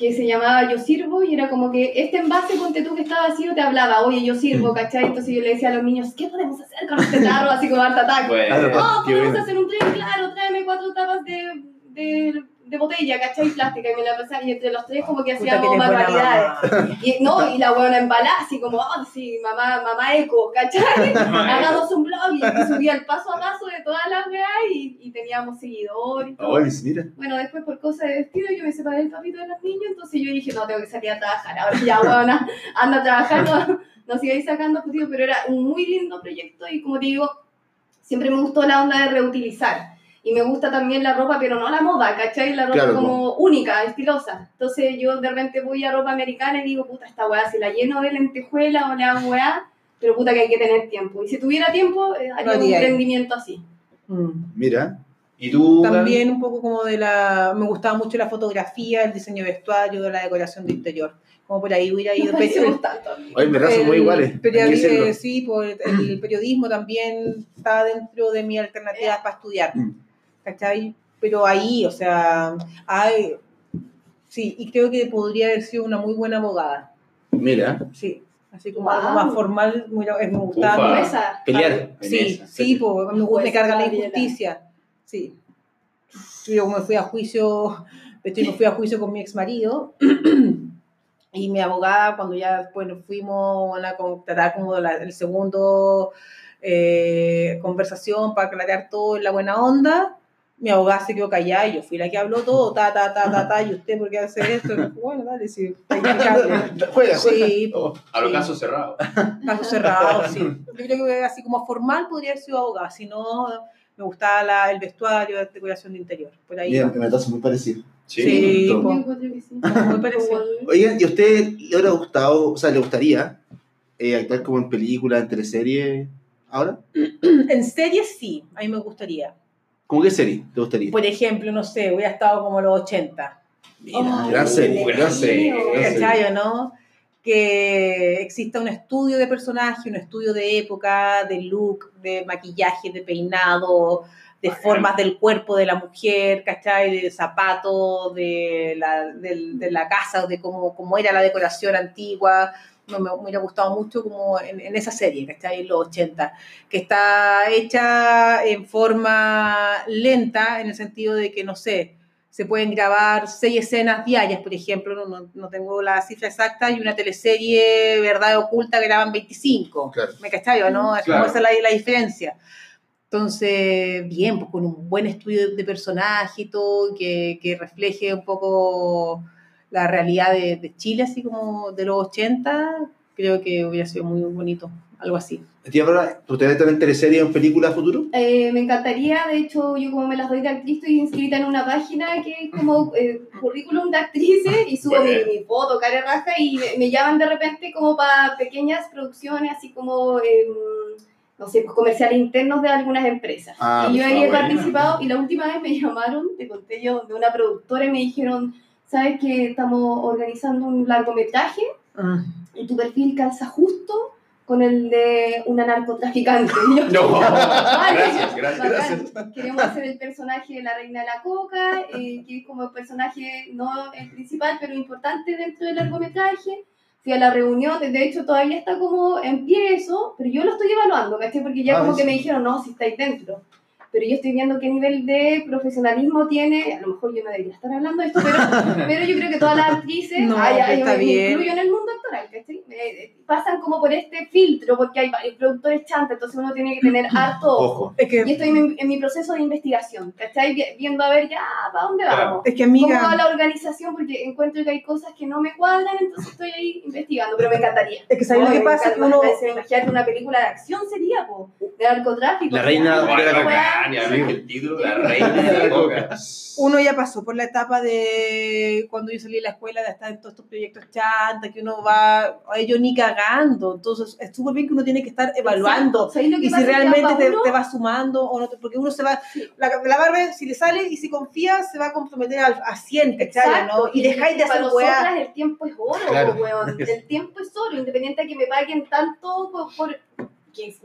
que 0.02 0.14
se 0.14 0.26
llamaba 0.26 0.70
Yo 0.70 0.78
Sirvo 0.80 1.24
y 1.24 1.36
era 1.36 1.48
como 1.50 1.72
que 1.72 1.94
este 1.96 2.18
envase, 2.18 2.58
ponte 2.58 2.82
tú 2.82 2.96
que 2.96 3.04
está 3.04 3.28
vacío, 3.30 3.54
te 3.54 3.62
hablaba, 3.62 4.02
oye, 4.02 4.24
yo 4.26 4.34
sirvo, 4.36 4.74
¿cachai? 4.74 5.06
Entonces 5.06 5.34
yo 5.36 5.42
le 5.42 5.50
decía 5.50 5.70
a 5.70 5.76
los 5.76 5.84
niños, 5.84 6.14
¿qué 6.18 6.28
podemos 6.28 6.60
hacer 6.60 6.90
con 6.90 7.00
este 7.00 7.22
tarro? 7.22 7.52
Así 7.52 7.70
como 7.70 7.82
Art 7.82 7.98
Attack. 7.98 8.28
Bueno, 8.28 8.56
Oh, 8.56 9.04
Qué 9.06 9.12
podemos 9.14 9.30
bueno. 9.32 9.44
hacer 9.44 9.58
un 9.58 9.68
tren, 9.68 9.94
claro, 9.94 10.34
tráeme 10.34 10.66
cuatro 10.66 10.92
tapas 10.94 11.24
de, 11.24 11.64
de, 11.92 12.44
de 12.72 12.78
botella, 12.78 13.20
¿cachai? 13.20 13.50
Plástica, 13.50 13.92
y 13.92 13.96
me 13.98 14.04
la 14.04 14.16
pasaba, 14.16 14.42
y 14.44 14.52
entre 14.52 14.72
los 14.72 14.86
tres 14.86 15.04
como 15.04 15.26
que 15.26 15.34
hacíamos 15.34 15.72
que 15.72 15.78
manualidades. 15.78 16.98
Y, 17.04 17.22
no, 17.22 17.54
y 17.54 17.58
la 17.58 17.74
buena 17.74 17.98
embalada, 17.98 18.38
así 18.40 18.62
como, 18.62 18.78
oh, 18.78 19.06
sí, 19.14 19.38
mamá, 19.44 19.82
mamá 19.82 20.16
eco, 20.16 20.54
¿cachai? 20.54 21.14
Hagamos 21.16 21.92
un 21.92 22.04
blog, 22.04 22.34
y, 22.34 22.40
subía 22.68 22.94
el 22.94 23.06
paso 23.06 23.36
a 23.36 23.40
paso 23.42 23.66
de 23.66 23.84
todas 23.84 24.08
las 24.10 24.26
weas, 24.28 24.48
y, 24.74 24.98
y 25.02 25.12
teníamos 25.12 25.60
seguidores 25.60 26.82
y 26.82 26.88
mira. 26.88 27.08
Bueno, 27.18 27.36
después 27.36 27.66
por 27.66 27.78
cosas 27.82 28.08
de 28.08 28.16
vestido 28.20 28.48
yo 28.58 28.64
me 28.64 28.72
separé 28.72 29.00
del 29.00 29.12
papito 29.12 29.40
de 29.40 29.48
los 29.50 29.62
niños, 29.62 29.84
entonces 29.90 30.22
yo 30.22 30.32
dije, 30.32 30.54
no, 30.54 30.66
tengo 30.66 30.80
que 30.80 30.88
salir 30.88 31.12
a 31.12 31.20
trabajar. 31.20 31.60
Ahora 31.60 31.78
ya, 31.86 32.00
bueno, 32.00 32.40
anda 32.76 32.98
a 33.00 33.04
trabajar, 33.04 33.44
no, 33.44 33.80
no 34.08 34.18
sigáis 34.18 34.46
sacando 34.46 34.82
pero 34.86 35.24
era 35.26 35.36
un 35.50 35.66
muy 35.66 35.86
lindo 35.86 36.22
proyecto 36.22 36.66
y 36.70 36.82
como 36.82 37.00
te 37.00 37.08
digo, 37.08 37.30
siempre 38.02 38.30
me 38.30 38.42
gustó 38.42 38.64
la 38.64 38.82
onda 38.82 38.98
de 39.00 39.10
reutilizar. 39.10 40.00
Y 40.24 40.34
me 40.34 40.44
gusta 40.44 40.70
también 40.70 41.02
la 41.02 41.16
ropa, 41.16 41.38
pero 41.40 41.60
no 41.60 41.70
la 41.70 41.82
moda, 41.82 42.16
¿cachai? 42.16 42.54
La 42.54 42.68
ropa 42.68 42.74
Claro, 42.78 42.94
como 42.96 43.34
única, 43.36 43.84
estilosa. 43.84 44.50
Entonces 44.54 44.96
yo 45.00 45.20
de 45.20 45.30
repente 45.30 45.62
voy 45.62 45.84
a 45.84 45.92
ropa 45.92 46.12
americana 46.12 46.62
y 46.62 46.66
digo, 46.68 46.86
puta, 46.86 47.08
esta 47.08 47.28
weá, 47.28 47.50
si 47.50 47.58
la 47.58 47.72
lleno 47.72 48.02
de 48.02 48.12
lentejuela 48.12 48.92
o 48.92 48.96
la 48.96 49.12
hago 49.14 49.30
weá, 49.30 49.66
pero 50.00 50.16
puta 50.16 50.34
que 50.34 50.42
hay 50.42 50.50
que 50.50 50.60
tener 50.60 50.90
tiempo. 50.90 51.24
Y 51.24 51.28
si 51.28 51.40
tuviera 51.40 51.72
tiempo, 51.72 52.16
eh, 52.16 52.30
haría 52.32 52.54
Lo 52.54 52.60
un 52.60 52.64
haría. 52.66 52.78
emprendimiento 52.78 53.34
así. 53.36 53.62
Mm. 54.08 54.30
Mira. 54.56 55.00
¿Y 55.40 55.50
tú? 55.50 55.82
Gaby? 55.82 55.96
También 55.96 56.30
un 56.30 56.40
poco 56.40 56.62
como 56.62 56.84
de 56.84 57.00
la... 57.00 57.56
Me 57.58 57.66
gustaba 57.66 57.98
mucho 57.98 58.16
la 58.20 58.30
fotografía, 58.30 59.04
el 59.04 59.14
diseño 59.14 59.44
de 59.44 59.52
vestuario, 59.54 60.08
la 60.08 60.22
decoración 60.22 60.68
de 60.68 60.74
interior. 60.74 61.16
Como 61.48 61.62
por 61.62 61.74
ahí 61.74 61.92
hubiera 61.92 62.16
ido... 62.16 62.26
Nos 62.26 62.34
parecemos 62.34 62.80
tanto. 62.80 63.10
Verdad 63.36 63.72
son 63.72 63.88
muy 63.88 63.96
El 63.96 64.02
iguales. 64.04 64.34
eh, 64.44 65.14
sí, 65.16 65.42
pues, 65.42 65.78
el 65.84 66.20
periodismo 66.20 66.70
también 66.70 67.48
está 67.58 67.84
dentro 67.84 68.30
de 68.32 68.44
mis 68.44 68.60
alternativas 68.60 69.18
para 69.18 69.36
estudiar. 69.36 69.76
Mm. 69.76 69.96
¿Cachai? 70.44 70.96
Pero 71.20 71.46
ahí, 71.46 71.86
o 71.86 71.92
sea, 71.92 72.56
hay... 72.88 73.36
Sí, 74.28 74.56
y 74.58 74.72
creo 74.72 74.90
que 74.90 75.08
podría 75.08 75.48
haber 75.48 75.62
sido 75.62 75.84
una 75.84 75.98
muy 75.98 76.14
buena 76.14 76.38
abogada. 76.38 76.94
Mira. 77.32 77.80
Sí, 77.94 78.24
así 78.52 78.72
como 78.74 78.90
Wow. 78.90 79.00
algo 79.00 79.10
más 79.12 79.34
formal, 79.34 79.86
muy- 79.92 80.06
me 80.06 80.38
gustaba. 80.38 81.02
Ufa. 81.02 81.42
Pelear. 81.46 81.92
Sí, 82.02 82.42
sí, 82.48 82.76
pues, 82.78 83.08
me, 83.14 83.22
gusta, 83.24 83.44
me 83.44 83.52
carga 83.52 83.76
la 83.76 83.86
injusticia. 83.94 84.62
Sí. 85.06 85.36
Yo 86.48 86.66
me 86.68 86.80
fui 86.82 86.96
a 86.96 87.04
juicio, 87.04 87.86
de 88.24 88.30
hecho 88.30 88.42
me 88.42 88.54
fui 88.58 88.66
a 88.66 88.72
juicio 88.72 89.00
con 89.00 89.12
mi 89.12 89.22
ex 89.22 89.36
marido 89.36 89.94
y 91.34 91.50
mi 91.50 91.60
abogada 91.62 92.16
cuando 92.16 92.36
ya 92.36 92.64
después 92.64 92.88
nos 92.88 93.04
fuimos 93.06 93.78
a 93.84 93.96
tratar 94.26 94.56
como 94.56 94.78
la, 94.80 94.96
el 94.96 95.14
segundo 95.14 96.12
eh, 96.62 97.60
conversación 97.62 98.34
para 98.36 98.48
aclarar 98.48 98.88
todo 98.90 99.18
en 99.18 99.24
la 99.24 99.32
buena 99.32 99.62
onda, 99.62 100.18
mi 100.62 100.70
abogada 100.70 101.06
se 101.06 101.14
quedó 101.16 101.28
callada 101.28 101.68
y 101.68 101.76
yo 101.76 101.84
fui 101.84 101.98
la 101.98 102.10
que 102.10 102.18
habló 102.18 102.42
todo, 102.44 102.72
ta, 102.72 102.94
ta, 102.94 103.14
ta, 103.14 103.30
ta, 103.32 103.48
ta, 103.48 103.64
y 103.64 103.74
usted 103.74 103.98
por 103.98 104.10
qué 104.10 104.20
hace 104.20 104.54
esto, 104.56 104.76
bueno, 105.02 105.26
dale, 105.26 105.48
sí. 105.48 105.76
Juega. 106.94 107.18
Sí, 107.18 107.72
Oh. 107.76 107.94
A 108.14 108.22
los 108.22 108.30
Sí. 108.32 108.38
casos 108.38 108.60
cerrados. 108.60 108.96
Caso 109.46 109.64
cerrado, 109.64 110.24
sí. 110.30 110.40
Yo 110.40 110.74
creo 110.74 111.06
que 111.06 111.24
así 111.24 111.42
como 111.44 111.66
formal 111.66 112.08
podría 112.10 112.32
haber 112.32 112.44
sido 112.44 112.60
abogada, 112.60 112.90
si 112.92 113.06
no 113.08 113.48
me 113.98 114.04
gustaba 114.06 114.44
la- 114.44 114.72
el 114.72 114.80
vestuario, 114.80 115.36
la 115.36 115.46
decoración 115.46 115.94
de 115.94 116.00
interior. 116.00 116.32
Por 116.48 116.60
ahí. 116.60 116.72
Me 116.72 117.10
muy 117.30 117.40
parecido. 117.40 117.84
Sí, 118.06 118.22
sí. 118.24 118.70
muy 118.74 120.00
parecido. 120.00 120.44
Oigan, 120.68 120.98
¿y 121.00 121.04
a 121.04 121.08
usted 121.08 121.50
le 121.58 121.76
hubiera 121.76 121.90
gustado, 121.92 122.52
o 122.52 122.58
sea, 122.58 122.70
le 122.72 122.80
gustaría 122.80 123.40
eh, 123.98 124.16
actuar 124.16 124.44
como 124.44 124.58
en 124.58 124.70
película, 124.70 125.18
en 125.20 125.28
teleserie 125.28 126.08
ahora? 126.50 126.78
En 126.94 127.64
series 127.64 128.18
sí, 128.18 128.44
a 128.56 128.62
mí 128.62 128.68
me 128.68 128.78
gustaría. 128.80 129.34
¿Cómo 129.92 130.04
qué 130.04 130.10
serie 130.12 130.46
te 130.54 130.62
gustaría? 130.62 130.90
Por 130.90 131.06
ejemplo, 131.06 131.52
no 131.52 131.66
sé, 131.66 131.92
hubiera 131.94 132.12
estado 132.12 132.46
como 132.46 132.62
los 132.62 132.80
80. 132.84 133.42
Mira, 133.82 134.00
Oh, 134.00 134.30
gran 134.30 134.48
serie, 134.48 134.86
Dios 134.86 134.98
gran 134.98 135.12
serie. 135.12 135.52
mío. 135.52 135.64
gran 135.74 135.84
serie. 135.84 136.00
¿Cachai 136.00 136.24
o 136.24 136.34
no? 136.34 136.72
Que 137.22 138.22
exista 138.22 138.62
un 138.62 138.70
estudio 138.70 139.18
de 139.18 139.28
personaje, 139.28 139.90
un 139.90 139.98
estudio 139.98 140.32
de 140.34 140.60
época, 140.60 141.26
de 141.26 141.42
look, 141.42 141.92
de 142.02 142.24
maquillaje, 142.26 142.90
de 142.94 143.02
peinado, 143.02 144.04
de 144.42 144.52
formas 144.52 144.96
del 144.96 145.18
cuerpo 145.20 145.58
de 145.58 145.66
la 145.66 145.76
mujer, 145.76 146.46
¿cachai? 146.46 147.02
De 147.02 147.12
zapatos, 147.12 148.16
de 148.16 148.76
la, 148.78 149.08
de 149.08 149.68
la 149.72 149.90
casa, 149.90 150.26
de 150.26 150.40
cómo, 150.40 150.74
cómo 150.74 150.98
era 150.98 151.12
la 151.12 151.22
decoración 151.22 151.76
antigua. 151.76 152.54
Me, 153.00 153.10
me 153.10 153.22
hubiera 153.22 153.40
gustado 153.40 153.76
mucho 153.76 154.04
como 154.04 154.40
en, 154.40 154.60
en 154.60 154.76
esa 154.76 154.92
serie, 154.92 155.26
¿cachai? 155.26 155.62
En 155.62 155.68
los 155.68 155.88
80, 155.88 156.34
que 156.70 156.78
está 156.78 157.50
hecha 157.50 158.46
en 158.46 158.66
forma 158.68 159.84
lenta, 159.88 160.62
en 160.62 160.68
el 160.68 160.76
sentido 160.76 161.16
de 161.16 161.32
que, 161.32 161.44
no 161.44 161.56
sé, 161.56 161.96
se 162.30 162.46
pueden 162.46 162.72
grabar 162.74 163.28
seis 163.28 163.60
escenas 163.60 164.06
diarias, 164.06 164.40
por 164.42 164.54
ejemplo, 164.54 164.96
no, 164.96 165.06
no, 165.06 165.30
no 165.34 165.50
tengo 165.50 165.82
la 165.82 166.02
cifra 166.02 166.30
exacta, 166.30 166.72
y 166.72 166.80
una 166.80 166.96
teleserie 166.96 168.00
Verdad 168.00 168.38
Oculta 168.38 168.80
graban 168.80 169.12
25. 169.12 169.92
Claro. 169.92 170.14
¿Me 170.22 170.30
cachai 170.30 170.62
o 170.62 170.70
no? 170.70 170.96
Es 170.96 171.04
Claro. 171.04 171.24
como 171.26 171.30
esa 171.30 171.40
es 171.40 171.62
la, 171.62 171.70
la 171.70 171.76
diferencia. 171.76 172.38
Entonces, 173.12 174.08
bien, 174.08 174.40
pues 174.40 174.50
con 174.50 174.66
un 174.66 174.88
buen 174.90 175.06
estudio 175.06 175.54
de 175.54 175.64
personaje 175.66 176.44
y 176.44 176.46
todo, 176.46 176.96
que, 176.96 177.38
que 177.42 177.58
refleje 177.58 178.14
un 178.14 178.24
poco 178.24 179.26
la 179.72 179.88
realidad 179.88 180.32
de, 180.34 180.58
de 180.58 180.76
Chile, 180.76 181.04
así 181.04 181.24
como 181.24 181.72
de 181.72 181.86
los 181.86 182.08
80, 182.08 182.90
creo 183.16 183.42
que 183.42 183.66
hubiera 183.66 183.88
sido 183.88 184.04
muy 184.06 184.22
bonito, 184.22 184.70
algo 185.00 185.16
así. 185.16 185.42
Tía 185.70 185.86
¿tú 186.26 186.38
te 186.40 186.48
ves 186.48 186.58
también 186.58 186.82
en 186.82 187.32
película 187.32 187.70
a 187.70 187.72
futuro? 187.72 188.06
Eh, 188.14 188.52
me 188.52 188.62
encantaría, 188.62 189.28
de 189.30 189.38
hecho, 189.38 189.78
yo 189.78 189.92
como 189.92 190.08
me 190.08 190.18
las 190.18 190.28
doy 190.28 190.42
de 190.42 190.50
actriz, 190.50 190.78
estoy 190.78 191.00
inscrita 191.00 191.38
en 191.38 191.46
una 191.46 191.64
página 191.66 192.24
que 192.24 192.32
es 192.46 192.52
como 192.52 192.92
eh, 192.96 193.22
currículum 193.40 193.92
de 193.92 193.98
actrices 193.98 194.66
y 194.68 194.76
subo 194.78 195.00
mi, 195.04 195.12
Bueno. 195.12 195.26
mi 195.32 195.44
foto, 195.44 195.80
cara 195.80 196.02
raja, 196.02 196.32
y 196.40 196.58
me, 196.58 196.78
me 196.80 196.90
llaman 196.90 197.20
de 197.20 197.28
repente 197.28 197.72
como 197.72 197.96
para 197.96 198.36
pequeñas 198.40 198.88
producciones, 198.92 199.52
así 199.56 199.72
como, 199.72 200.20
eh, 200.20 200.48
no 201.38 201.48
sé, 201.48 201.62
pues, 201.62 201.76
comerciales 201.76 202.18
internos 202.18 202.64
de 202.64 202.70
algunas 202.70 203.06
empresas. 203.06 203.56
Ah, 203.60 203.88
y 203.92 203.98
yo 203.98 204.04
ahí 204.04 204.24
he 204.24 204.28
buena. 204.30 204.48
participado 204.48 205.00
y 205.02 205.06
la 205.08 205.18
última 205.20 205.46
vez 205.46 205.62
me 205.62 205.80
llamaron, 205.80 206.30
te 206.40 206.48
conté 206.48 206.82
yo, 206.82 207.02
de 207.02 207.14
una 207.14 207.32
productora 207.32 207.86
y 207.86 207.92
me 207.92 208.00
dijeron, 208.00 208.56
¿sabes 208.92 209.20
que 209.22 209.52
estamos 209.52 210.04
organizando 210.04 210.66
un 210.68 210.88
largometraje? 210.88 211.62
y 212.54 212.68
tu 212.68 212.76
perfil 212.76 213.16
calza 213.16 213.46
justo 213.46 213.94
con 214.46 214.62
el 214.62 214.90
de 214.90 215.44
una 215.46 215.66
narcotraficante. 215.66 216.52
Yo, 216.76 217.10
No, 217.10 217.20
Vale, 217.20 218.00
gracias, 218.36 218.36
gracias. 218.36 219.14
bacán. 219.14 219.32
Queremos 219.34 219.64
hacer 219.64 219.84
el 219.86 219.98
personaje 219.98 220.56
de 220.56 220.64
la 220.64 220.74
reina 220.76 221.00
de 221.02 221.06
la 221.06 221.22
coca, 221.24 221.82
eh, 221.94 222.24
que 222.28 222.38
es 222.40 222.46
como 222.48 222.64
el 222.64 222.72
personaje 222.72 223.50
no 223.54 223.94
el 223.94 224.12
principal, 224.12 224.58
pero 224.60 224.74
importante 224.74 225.38
dentro 225.38 225.66
del 225.68 225.76
largometraje. 225.78 226.66
Fui 227.04 227.14
a 227.14 227.18
la 227.18 227.32
reunión, 227.32 227.80
de 227.80 228.04
hecho 228.04 228.26
todavía 228.26 228.58
está 228.60 228.78
como 228.78 229.20
en 229.24 229.46
pie 229.46 229.74
eso, 229.76 230.14
pero 230.18 230.30
yo 230.30 230.44
lo 230.44 230.52
estoy 230.52 230.72
evaluando, 230.72 231.18
¿cachai? 231.18 231.42
Porque 231.42 231.64
ya 231.64 231.78
Ah, 231.78 231.80
como 231.82 231.94
sí. 231.94 232.02
que 232.02 232.06
me 232.06 232.14
dijeron, 232.14 232.44
no, 232.44 232.62
si 232.62 232.72
estáis 232.72 232.96
dentro. 232.98 233.42
Pero 233.92 234.06
yo 234.06 234.16
estoy 234.16 234.32
viendo 234.32 234.58
qué 234.60 234.70
nivel 234.70 235.06
de 235.06 235.44
profesionalismo 235.48 236.28
tiene, 236.28 236.76
a 236.76 236.82
lo 236.82 236.88
mejor 236.94 237.14
yo 237.14 237.24
no 237.24 237.30
debería 237.32 237.54
estar 237.54 237.72
hablando 237.74 238.02
de 238.02 238.08
esto, 238.08 238.22
pero, 238.24 238.38
pero 238.88 239.06
yo 239.06 239.18
creo 239.18 239.30
que 239.30 239.38
todas 239.38 239.58
las 239.58 239.72
actrices, 239.72 240.20
No, 240.22 240.36
ay, 240.38 240.56
ay, 240.64 240.80
está 240.80 240.96
bien. 240.96 241.32
incluyo 241.32 241.52
en 241.52 241.60
el 241.60 241.72
mundo 241.72 241.92
actoral, 241.98 242.26
¿cachai? 242.32 242.56
Eh, 242.70 243.04
eh, 243.04 243.16
pasan 243.32 243.62
como 243.62 243.80
por 243.80 243.94
este 243.94 244.26
filtro, 244.28 244.76
porque 244.76 245.00
hay 245.00 245.10
varios 245.10 245.36
productores 245.36 245.86
chanta, 245.86 246.16
entonces 246.16 246.38
uno 246.38 246.52
tiene 246.54 246.76
que 246.76 246.82
tener 246.82 247.06
harto 247.16 247.48
ojo. 247.48 247.64
Ojo. 247.64 247.94
Es 247.98 248.10
que, 248.10 248.24
Y 248.26 248.32
estoy 248.34 248.50
en, 248.50 248.76
en 248.78 248.88
mi 248.90 248.98
proceso 248.98 249.34
de 249.34 249.42
investigación, 249.42 250.12
¿cachai? 250.18 250.54
Vi- 250.54 250.66
Viendo 250.78 251.02
a 251.04 251.10
ver 251.10 251.30
ya 251.30 251.40
para 251.72 251.86
dónde 251.86 252.04
Claro. 252.04 252.26
vamos. 252.26 252.42
es 252.46 252.54
que 252.56 252.64
¿Cómo 252.66 252.90
va 252.90 252.98
amiga, 252.98 253.16
la 253.16 253.28
organización? 253.30 253.94
Porque 253.94 254.24
encuentro 254.26 254.64
que 254.66 254.70
hay 254.72 254.82
cosas 254.84 255.14
que 255.18 255.26
no 255.26 255.40
me 255.40 255.56
cuadran, 255.56 255.96
entonces 256.00 256.34
estoy 256.34 256.52
ahí 256.52 256.82
investigando, 256.84 257.38
pero 257.38 257.50
me 257.50 257.56
encantaría. 257.56 258.02
es 258.10 258.18
que 258.20 258.26
¿sabes 258.26 258.44
lo 258.44 258.52
que 258.52 258.60
me 258.60 258.66
pasa? 258.66 258.94
Que 258.94 259.02
uno, 259.02 259.22
imagínate, 259.54 259.90
una 259.90 260.04
película 260.06 260.40
de 260.40 260.46
acción 260.48 260.82
sería, 260.90 261.26
po, 261.26 261.50
de 261.60 261.86
narcotráfico. 261.86 262.54
La 262.56 262.62
reina 262.64 263.00
de 263.02 263.08
la 263.08 264.30
el 264.30 264.46
título, 264.46 264.80
la 264.80 264.96
reina 264.96 265.30
de 265.30 265.70
la 265.70 265.70
coca. 265.70 266.10
uno 266.58 266.80
ya 266.80 266.96
pasó 266.96 267.24
por 267.24 267.36
la 267.36 267.44
etapa 267.46 267.82
de 267.82 268.88
cuando 268.90 269.12
yo 269.12 269.20
salí 269.20 269.36
de 269.36 269.42
la 269.42 269.50
escuela, 269.52 269.82
de 269.82 269.90
estar 269.90 270.10
en 270.12 270.18
todos 270.20 270.34
estos 270.34 270.46
proyectos 270.48 270.90
chanta, 270.92 271.52
que 271.54 271.62
uno 271.62 271.82
va 271.84 272.22
a 272.24 272.58
ello 272.58 272.78
ni 272.80 272.94
cagando. 273.26 273.76
Entonces, 273.76 274.18
es 274.20 274.36
súper 274.36 274.54
bien 274.54 274.68
que 274.68 274.74
uno 274.74 274.84
tiene 274.84 275.02
que 275.04 275.10
estar 275.10 275.32
evaluando. 275.36 276.00
Exacto. 276.08 276.14
¿Sabéis 276.14 276.32
lo 276.32 276.40
que 276.40 276.46
Y 276.46 276.50
si 276.50 276.64
realmente 276.64 277.14
a 277.14 277.18
te, 277.18 277.32
te 277.44 277.52
va 277.52 277.64
sumando 277.70 278.24
o 278.24 278.40
no, 278.40 278.50
te- 278.50 278.58
porque 278.58 278.78
uno 278.78 278.92
se 278.92 279.04
va, 279.04 279.22
Sí. 279.34 279.44
la, 279.58 279.70
la 279.86 279.98
barba, 279.98 280.34
si 280.34 280.46
le 280.46 280.54
sale 280.56 280.84
y 280.88 280.98
si 280.98 281.10
confía, 281.10 281.64
se 281.64 281.78
va 281.78 281.88
a 281.88 281.94
comprometer 281.94 282.40
al, 282.40 282.62
a 282.66 282.76
100, 282.76 283.12
¿cachai? 283.18 283.28
Exacto, 283.28 283.78
¿no? 283.78 283.90
Y 283.94 284.02
dejáis 284.04 284.38
de 284.38 284.44
hacer 284.44 284.62
el 285.18 285.34
tiempo 285.34 285.66
es 285.66 285.74
oro, 285.78 286.00
Claro. 286.10 286.34
weón. 286.40 286.78
El 286.80 287.08
tiempo 287.08 287.40
es 287.40 287.52
oro, 287.56 287.78
independiente 287.78 288.22
de 288.24 288.28
que 288.28 288.36
me 288.36 288.48
paguen 288.48 288.86
tanto 288.90 289.50
por... 289.52 289.76
por- 289.76 290.00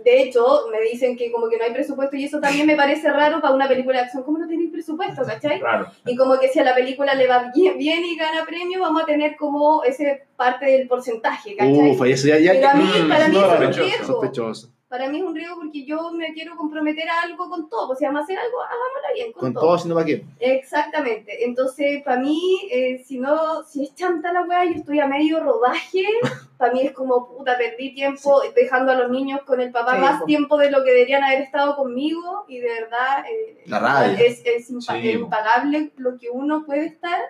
de 0.05 0.23
hecho, 0.23 0.67
me 0.71 0.81
dicen 0.81 1.17
que 1.17 1.33
como 1.33 1.49
que 1.49 1.57
no 1.57 1.65
hay 1.65 1.73
presupuesto 1.73 2.17
y 2.17 2.25
eso 2.25 2.41
también 2.41 2.67
me 2.67 2.77
parece 2.77 3.11
raro 3.11 3.41
para 3.41 3.55
una 3.55 3.69
película 3.69 3.99
de 3.99 4.05
acción. 4.05 4.23
¿Cómo 4.23 4.39
no 4.39 4.47
tenéis 4.47 4.71
presupuesto, 4.71 5.23
cachai? 5.25 5.61
Y 6.07 6.17
como 6.17 6.39
que 6.39 6.49
si 6.49 6.61
a 6.61 6.65
la 6.65 6.75
película 6.75 7.15
le 7.15 7.27
va 7.27 7.51
bien, 7.55 7.77
bien 7.79 8.05
y 8.05 8.17
gana 8.17 8.45
premio, 8.47 8.81
vamos 8.81 9.03
a 9.03 9.07
tener 9.07 9.37
como 9.37 9.83
ese 9.85 10.27
parte 10.37 10.67
del 10.67 10.87
porcentaje, 10.87 11.57
¿cachai? 11.57 11.91
Uf, 11.91 12.03
eso 12.07 12.29
ya, 12.29 12.39
ya, 12.39 12.53
Pero 12.53 12.69
a 12.69 12.75
mí, 12.75 12.85
para 13.09 13.29
mí 13.29 13.35
no, 13.35 13.41
es 13.41 13.47
un 13.47 13.51
sospechoso, 13.51 13.83
riesgo. 13.83 14.07
sospechoso. 14.07 14.76
Para 14.97 15.11
mí 15.11 15.19
es 15.19 15.25
un 15.25 15.35
riesgo 15.35 15.57
porque 15.57 15.85
yo 15.85 16.11
me 16.13 16.33
quiero 16.33 16.57
comprometer 16.57 17.07
a 17.09 17.23
algo 17.25 17.51
con 17.51 17.69
todo. 17.69 17.89
Pues 17.89 17.99
si 17.99 18.07
vamos 18.07 18.21
a 18.21 18.25
hacer 18.25 18.39
algo, 18.39 18.63
hagámoslo 18.63 19.15
bien, 19.15 19.33
con, 19.33 19.41
Con 19.43 19.53
todo. 19.53 19.65
todo, 19.65 19.79
sino 19.79 19.95
para 19.95 20.07
qué. 20.07 20.25
Exactamente. 20.41 21.45
Entonces, 21.45 22.03
para 22.03 22.21
mí, 22.21 22.41
eh, 22.73 23.03
si 23.07 23.19
no, 23.19 23.63
si 23.65 23.85
es 23.85 23.95
chanta 23.95 24.33
la 24.33 24.43
weá, 24.43 24.65
yo 24.65 24.73
estoy 24.73 25.01
a 25.01 25.07
medio 25.07 25.41
rodaje, 25.41 26.03
para 26.57 26.73
mí 26.73 26.81
es 26.81 26.93
como, 26.93 27.29
puta, 27.29 27.59
perdí 27.59 27.95
tiempo 27.95 28.41
dejando 28.55 28.93
a 28.93 28.95
los 28.95 29.11
niños 29.11 29.41
con 29.47 29.61
el 29.61 29.71
papá 29.71 29.97
Sí, 29.97 30.01
más 30.01 30.21
po. 30.21 30.25
tiempo 30.27 30.57
de 30.57 30.71
lo 30.71 30.83
que 30.83 30.91
deberían 30.93 31.23
haber 31.25 31.43
estado 31.43 31.77
conmigo 31.77 32.45
y 32.49 32.59
de 32.61 32.69
verdad 32.69 33.25
eh, 33.31 33.63
La 33.67 33.79
rabia. 33.79 34.19
es, 34.19 34.41
es 34.47 34.71
impa- 34.71 35.01
Sí, 35.03 35.19
po. 35.19 35.25
impagable 35.25 35.93
lo 35.99 36.17
que 36.19 36.31
uno 36.31 36.65
puede 36.65 36.87
estar 36.87 37.21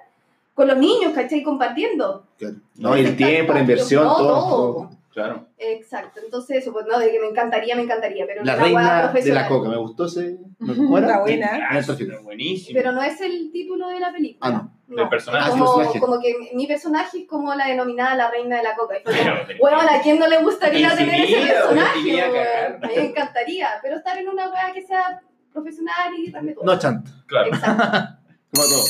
con 0.55 0.69
los 0.69 0.79
niños, 0.79 1.13
¿cachai? 1.15 1.43
Compartiendo. 1.43 2.25
No, 2.77 2.97
y 2.97 3.05
el 3.05 3.17
tiempo, 3.17 3.53
la 3.53 3.61
inversión, 3.61 4.05
todo. 4.05 4.91
Todo. 5.17 5.25
Claro. 5.25 5.47
Exacto. 5.59 6.21
Entonces, 6.23 6.59
eso, 6.59 6.73
pues 6.73 6.87
no, 6.87 6.99
de 6.99 7.11
que 7.11 7.19
me 7.19 7.27
encantaría, 7.29 7.75
me 7.75 7.83
encantaría, 7.83 8.27
pero 8.27 8.45
La 8.45 8.55
una 8.55 8.63
reina 8.63 8.97
de 8.97 9.03
profesional. 9.09 9.43
la 9.43 9.49
coca, 9.49 9.69
me 9.71 9.77
gustó 9.79 10.05
ese. 10.07 10.39
Está 10.61 11.21
buena. 11.21 11.51
Ah, 11.71 11.81
Ah, 11.81 12.21
buenísimo. 12.23 12.77
Pero 12.79 12.93
no 12.93 13.03
es 13.03 13.21
el 13.21 13.51
título 13.51 13.89
de 13.89 13.99
la 14.01 14.13
película. 14.13 14.49
Ah, 14.49 14.71
no. 14.87 14.97
Del 14.97 15.09
personaje. 15.09 15.45
Ah, 15.47 15.51
como, 15.51 15.65
personaje. 15.77 16.01
como 16.01 16.21
que 16.21 16.35
mi- 16.55 16.67
personaje 16.67 17.19
es 17.23 17.27
como 17.29 17.55
la 17.55 17.67
denominada 17.67 18.15
la 18.15 18.31
reina 18.31 18.59
de 18.59 18.63
la 18.63 18.75
coca. 18.77 18.99
Y 18.99 19.03
fue 19.03 19.13
como, 19.19 19.35
Pero, 19.47 19.59
Weón, 19.65 19.89
¿a 19.89 20.01
quién 20.03 20.19
no 20.19 20.29
le 20.29 20.39
gustaría 20.43 20.95
tener 20.95 21.25
ese 21.25 21.47
personaje? 21.53 22.23
a 22.23 22.79
mí 22.87 22.95
me 22.95 23.05
encantaría, 23.07 23.69
pero 23.83 23.97
estar 23.97 24.17
en 24.19 24.29
una 24.29 24.49
weá 24.51 24.73
que 24.73 24.83
sea 24.87 25.21
profesional 25.53 26.13
y 26.19 26.31
respetuosa. 26.31 26.67
No 26.67 26.79
chanta. 26.79 27.11
Claro. 27.27 27.49
Exacto. 27.49 27.83
Como 28.55 28.69
todo. 28.69 28.85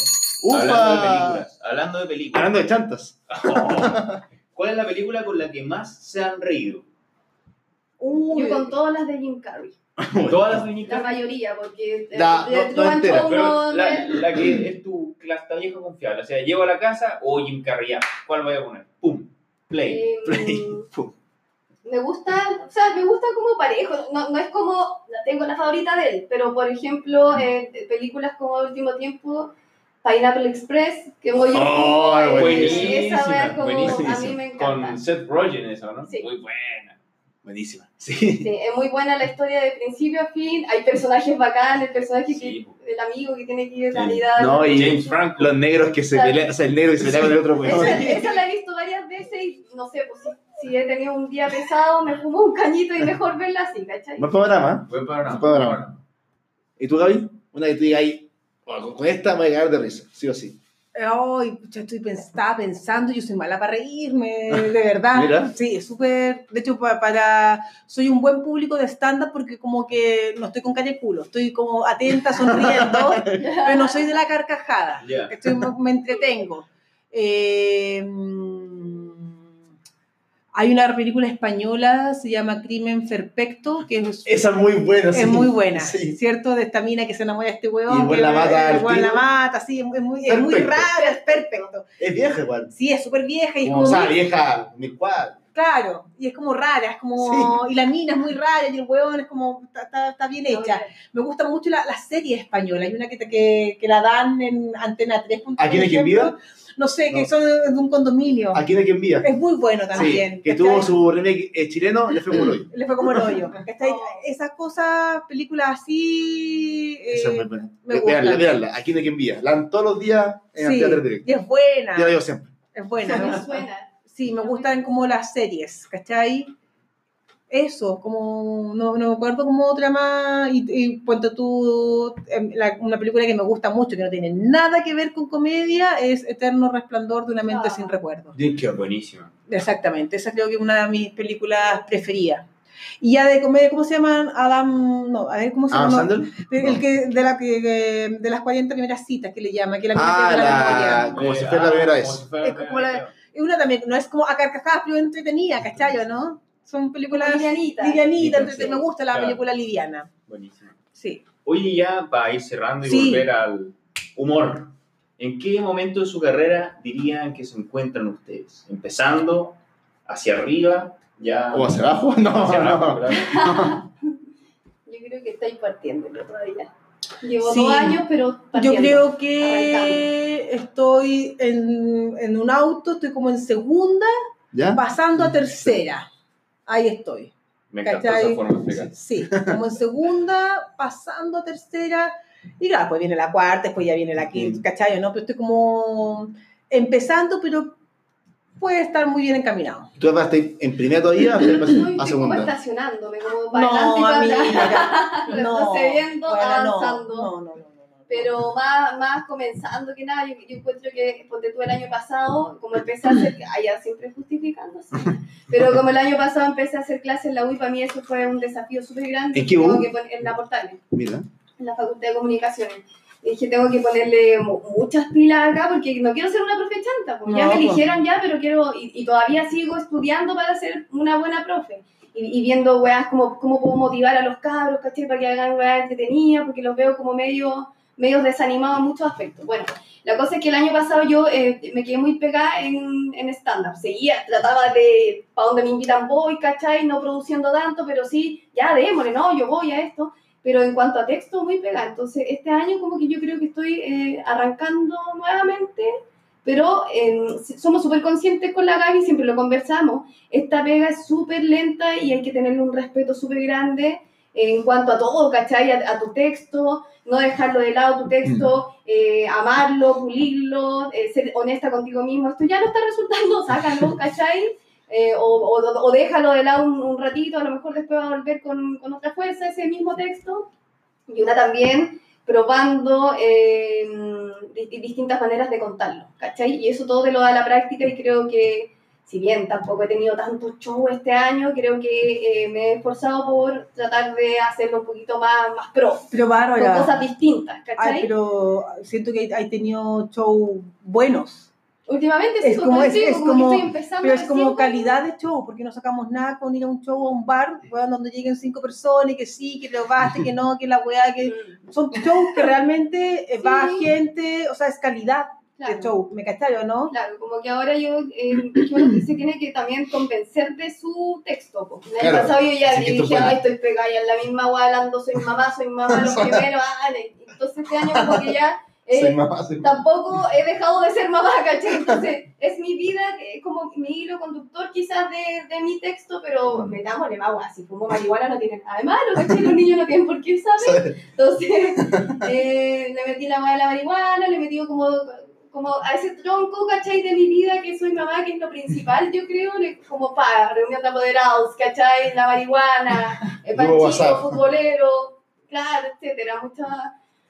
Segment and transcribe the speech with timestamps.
[0.60, 1.02] Hablando de ¡Ufa!
[1.18, 1.60] películas.
[1.64, 2.36] Hablando de películas.
[2.38, 3.22] Hablando de chantas.
[4.56, 6.82] ¿Cuál es la película con la que más se han reído?
[7.98, 9.70] Uy, Yo con todas las de Jim Carrey.
[10.30, 11.02] Todas las La niñitas.
[11.02, 15.14] mayoría, porque La- el no- no entera, Show Pero no- la, la que es tu
[15.24, 16.22] la vieja confiable.
[16.22, 17.90] O sea, llego a la casa o Jim Carrey.
[17.90, 18.86] ya, ¿Cuál voy a poner?
[19.00, 19.26] ¡Pum!
[19.68, 19.94] Play.
[19.94, 20.68] eh, Play.
[20.94, 21.12] Pum.
[21.84, 22.34] me gusta,
[22.66, 24.74] o sea, me gusta como parejo, no, no es como,
[25.08, 29.52] la tengo la favorita de él, pero por ejemplo, eh, de películas como Último Tiempo,
[30.06, 34.18] Pineapple Express, que voy Oh, eh, buenísima, esa como, a buenísima.
[34.20, 34.86] mí me encanta.
[34.88, 36.06] Con Seth Rogen, eso, ¿no?
[36.06, 36.20] Sí.
[36.22, 37.00] Muy buena.
[37.42, 37.88] Buenísima.
[37.96, 38.12] Sí.
[38.14, 42.34] Sí, es muy buena la historia de principio a fin, hay personajes bacanes, el personaje
[42.34, 42.66] Sí.
[42.84, 44.40] que, el amigo que tiene que ir a realidad.
[44.42, 45.36] No, y James Franco.
[45.42, 47.54] los negros que se pelean, o sea, el negro que se pelea con el otro
[47.56, 47.86] weón.
[47.86, 50.22] Esa, esa la he visto varias veces y no sé, pues
[50.60, 53.84] si, si he tenido un día pesado, me fumo un cañito y mejor verla así,
[53.86, 54.18] ¿cachai?
[54.18, 54.86] Buen panorama.
[54.88, 55.36] Buen panorama.
[55.38, 56.04] Buen panorama.
[56.78, 57.28] ¿Y tú, Gaby?
[57.52, 58.25] Una que tú digas ahí, "Oh,
[58.66, 60.60] con esta me voy a cagar de risa, sí o sí.
[60.98, 65.20] Ay, pucha, estoy pens- estaba pensando, yo soy mala para reírme, de verdad.
[65.20, 65.52] Mira.
[65.54, 69.86] Sí, es súper, de hecho, pa- para, soy un buen público de stand-up porque como
[69.86, 74.14] que no estoy con cara de culo, estoy como atenta, sonriendo, pero no soy de
[74.14, 75.26] la carcajada, Ya.
[75.26, 76.66] estoy, me entretengo.
[77.12, 77.75] Eh,
[80.58, 85.20] hay una película española, se llama Crimen Perfecto, que es, Esa es muy buena, sí.
[85.20, 86.16] es muy buena, Sí.
[86.16, 86.54] ¿cierto?
[86.54, 88.08] De esta mina que se enamora de este Y huevón.
[88.08, 91.18] que la mata el al buen la mata, sí, es muy, es muy rara, es
[91.18, 91.84] perfecto.
[92.00, 92.72] Es vieja igual.
[92.72, 95.36] Sí, es súper vieja y es Como, como o sea, muy- vieja, mi cual.
[95.52, 98.86] claro, y es como rara, es como, y la mina es muy rara y el
[98.86, 100.80] huevón es como, está, está- está bien hecha.
[101.12, 104.72] Me gusta mucho la, la serie española, hay una que, que, que la dan en
[104.74, 105.40] Antena 3.
[105.42, 106.24] por ¿A quién es quien ejemplo.
[106.32, 106.38] viva?
[106.76, 107.26] No sé, que No.
[107.28, 108.54] son de un condominio.
[108.56, 109.20] ¿A quién es quien envía?
[109.20, 110.42] Es muy bueno Sí, también.
[110.42, 110.56] que ¿cachai?
[110.56, 112.64] tuvo su remake eh, chileno, le fue como el hoyo.
[112.74, 113.50] Le fue como el hoyo.
[113.66, 113.94] ¿cachai?
[114.24, 116.94] Esas cosas, películas así...
[117.00, 117.70] eh, Esa es muy buena.
[117.84, 118.76] me Ve- Veanla, veanla.
[118.76, 119.40] ¿A quién es quien envía?
[119.42, 121.30] La dan todos los días en sí, 3 Directo.
[121.30, 121.94] y es buena.
[121.96, 122.50] Yo la digo siempre.
[122.74, 123.16] Es buena.
[123.16, 123.76] Me me- suena.
[124.04, 126.46] Sí, me gustan como las series, ¿cachai?
[127.48, 132.76] Eso, como, no, no me acuerdo como otra más, y, y cuando tú, em, la-
[132.80, 136.24] una película que me gusta mucho, que no tiene nada que ver con comedia, es
[136.24, 137.70] Eterno Resplandor de una mente Ah.
[137.70, 138.32] sin recuerdo.
[138.36, 138.76] Carrey.
[138.76, 139.30] Buenísima.
[139.48, 142.44] Exactamente, esa creo que es una de mis películas preferidas.
[143.00, 144.28] Y ya de comedia, ¿cómo se llaman?
[144.34, 146.08] Adam, no, a ver, ¿cómo se ¿Adam llama?
[146.08, 146.32] Sandler?
[146.50, 146.80] El No.
[146.80, 149.94] que, de, la, que, que- de las 40 primeras citas que le llama, que la
[149.96, 151.14] Ah, pierde la la- memoria.
[151.14, 152.48] Como si fuera la primera como vez.
[152.58, 153.08] Es como la-
[153.38, 156.06] una también, no es como a carcajadas, pero entretenida, ¿cachai?
[156.08, 156.40] ¿no?
[156.66, 157.86] Son películas Livianitas.
[157.86, 159.26] livianitas, entonces me gusta la claro.
[159.28, 160.10] película liviana.
[160.26, 160.70] Buenísimo.
[160.92, 161.24] Sí.
[161.44, 163.10] Oye, ya para ir cerrando y Sí.
[163.10, 163.72] volver al
[164.16, 164.66] humor,
[165.16, 168.66] ¿en qué momento de su carrera dirían que se encuentran ustedes?
[168.68, 169.54] ¿Empezando
[170.08, 170.96] hacia arriba?
[171.20, 172.14] ¿Ya ¿O hacia abajo?
[172.18, 173.00] No, hacia abajo?
[173.00, 173.92] no.
[174.86, 176.72] Yo creo que estáis partiendo todavía.
[177.22, 177.60] Llevo Sí.
[177.62, 178.80] dos años, pero Yo partiendo.
[178.80, 184.06] creo que estoy en, en un auto, estoy como en segunda,
[184.50, 184.74] ¿Ya?
[184.74, 186.10] pasando a tercera.
[186.66, 187.32] Ahí estoy.
[187.70, 188.94] Me encantó esa forma de explicar.
[188.94, 192.12] Sí, como en segunda, pasando a tercera.
[192.60, 195.00] Y claro, después viene la cuarta, después ya viene la quinta, ¿cachai?
[195.00, 195.12] ¿no?
[195.12, 196.28] Pero estoy como
[196.70, 197.74] empezando, pero
[198.58, 199.90] puede estar muy bien encaminado.
[199.98, 202.38] ¿Tú estar en primera todavía o Estoy, a estoy como segunda?
[202.38, 205.42] estacionándome, como para adelante y No, para atrás.
[205.42, 207.16] No, bueno, no, avanzando.
[207.16, 207.75] No, no, no, no, no.
[208.08, 212.56] Pero más, más comenzando que nada, yo, yo encuentro que, ponte tú el año pasado,
[212.60, 214.94] como empecé a hacer, ah, ya siempre justificándose,
[215.50, 218.00] pero como el año pasado empecé a hacer clases en la UI, para mí eso
[218.02, 219.40] fue un desafío súper grande.
[219.40, 219.80] ¿En qué U?
[219.80, 221.20] que en la Portales, Mira.
[221.58, 222.76] en la Facultad de Comunicaciones.
[223.22, 226.76] Y dije, tengo que ponerle mu- muchas pilas acá porque no quiero ser una profe
[226.76, 227.56] chanta, ya No, me pues.
[227.56, 231.82] eligieron ya, pero quiero, y, y todavía sigo estudiando para ser una buena profe.
[232.14, 235.08] Y, y viendo weas como cómo puedo motivar a los cabros, ¿cachai?
[235.08, 239.44] Para que hagan weas entretenidas, porque los veo como medio, medio desanimados en muchos aspectos.
[239.46, 239.64] Bueno,
[240.04, 243.28] la cosa es que el año pasado yo eh, me quedé muy pegada en, en
[243.30, 243.76] stand-up.
[243.76, 246.86] Seguía, trataba de, para donde me invitan voy, ¿cachai?
[246.86, 250.12] No produciendo tanto, pero sí, ya démosle, no, yo voy a esto.
[250.42, 251.88] Pero en cuanto a texto, muy pegada.
[251.88, 255.82] Entonces, este año como que yo creo que estoy eh, arrancando nuevamente,
[256.44, 257.26] pero eh,
[257.58, 260.08] somos súper conscientes con la Gaby, siempre lo conversamos.
[260.30, 264.00] Esta pega es súper lenta y hay que tenerle un respeto súper grande
[264.36, 265.72] en cuanto a todo, ¿cachai?
[265.72, 271.32] A, a tu texto, no dejarlo de lado tu texto, eh, amarlo, pulirlo, eh, ser
[271.34, 272.28] honesta contigo mismo.
[272.28, 274.58] Esto ya no está resultando, sácalo, ¿cachai?
[274.88, 278.06] Eh, o, o, o déjalo de lado un, un ratito, a lo mejor después va
[278.06, 280.50] a volver con, con otra fuerza ese mismo texto.
[281.08, 283.88] Y una también probando eh,
[284.54, 286.56] di- distintas maneras de contarlo, ¿cachai?
[286.56, 288.75] Y eso todo te lo da la práctica y creo que,
[289.06, 293.24] si bien tampoco he tenido tanto show este año, creo que eh, me he esforzado
[293.26, 297.76] por tratar de hacerlo un poquito más, más pro, Pero con Bárbara, cosas distintas, ay,
[297.76, 298.00] ¿cachai?
[298.02, 301.52] pero siento que hay tenido shows buenos.
[301.88, 304.44] Últimamente sí, es como- es- digo, es como, como- que estoy empezando Pero es como
[304.46, 304.56] pues.
[304.56, 307.60] calidad de show, porque no sacamos nada con ir a un show a un bar,
[307.70, 310.78] weón, donde lleguen cinco personas, y que sí, que lo baste, que no, que la
[310.84, 311.32] weá, que.
[311.70, 313.84] Son shows que realmente eh, va Sí.
[313.84, 315.26] gente, o sea, es calidad
[315.56, 315.74] claro.
[315.76, 316.90] de show, ¿me cacharon, o no?
[316.90, 318.52] Claro, como que ahora yo, eh,
[319.06, 321.68] se tiene que también convencer de su texto.
[321.68, 321.80] po.
[321.84, 325.14] El Claro, pasado yo ya dije, ay, estoy pegada ya en la misma hablando, soy
[325.14, 326.88] mamá, soy mamá, los primeros, ah,
[327.28, 329.74] entonces este año como que ya eh, Soy mamá, soy mamá.
[329.74, 331.74] tampoco he dejado de ser mamá, ¿cachai?
[331.74, 333.02] Entonces es mi vida,
[333.34, 337.64] es como mi hilo conductor quizás de, de mi texto, pero metámosle más weá, si
[337.64, 339.40] fumo marihuana no tiene nada de malo, ¿cachai?
[339.40, 340.96] Los niños no tienen por qué saber.
[341.10, 341.50] Entonces,
[342.30, 344.86] eh, le metí la weá de la marihuana, le metí como,
[345.56, 347.00] como a ese tronco, ¿cachai?
[347.00, 349.52] De mi vida, que soy mamá, que es lo principal, yo creo,
[349.88, 352.14] como para reunión de apoderados, ¿cachai?
[352.14, 356.68] La marihuana, el panchito, futbolero, claro, etcétera, muchas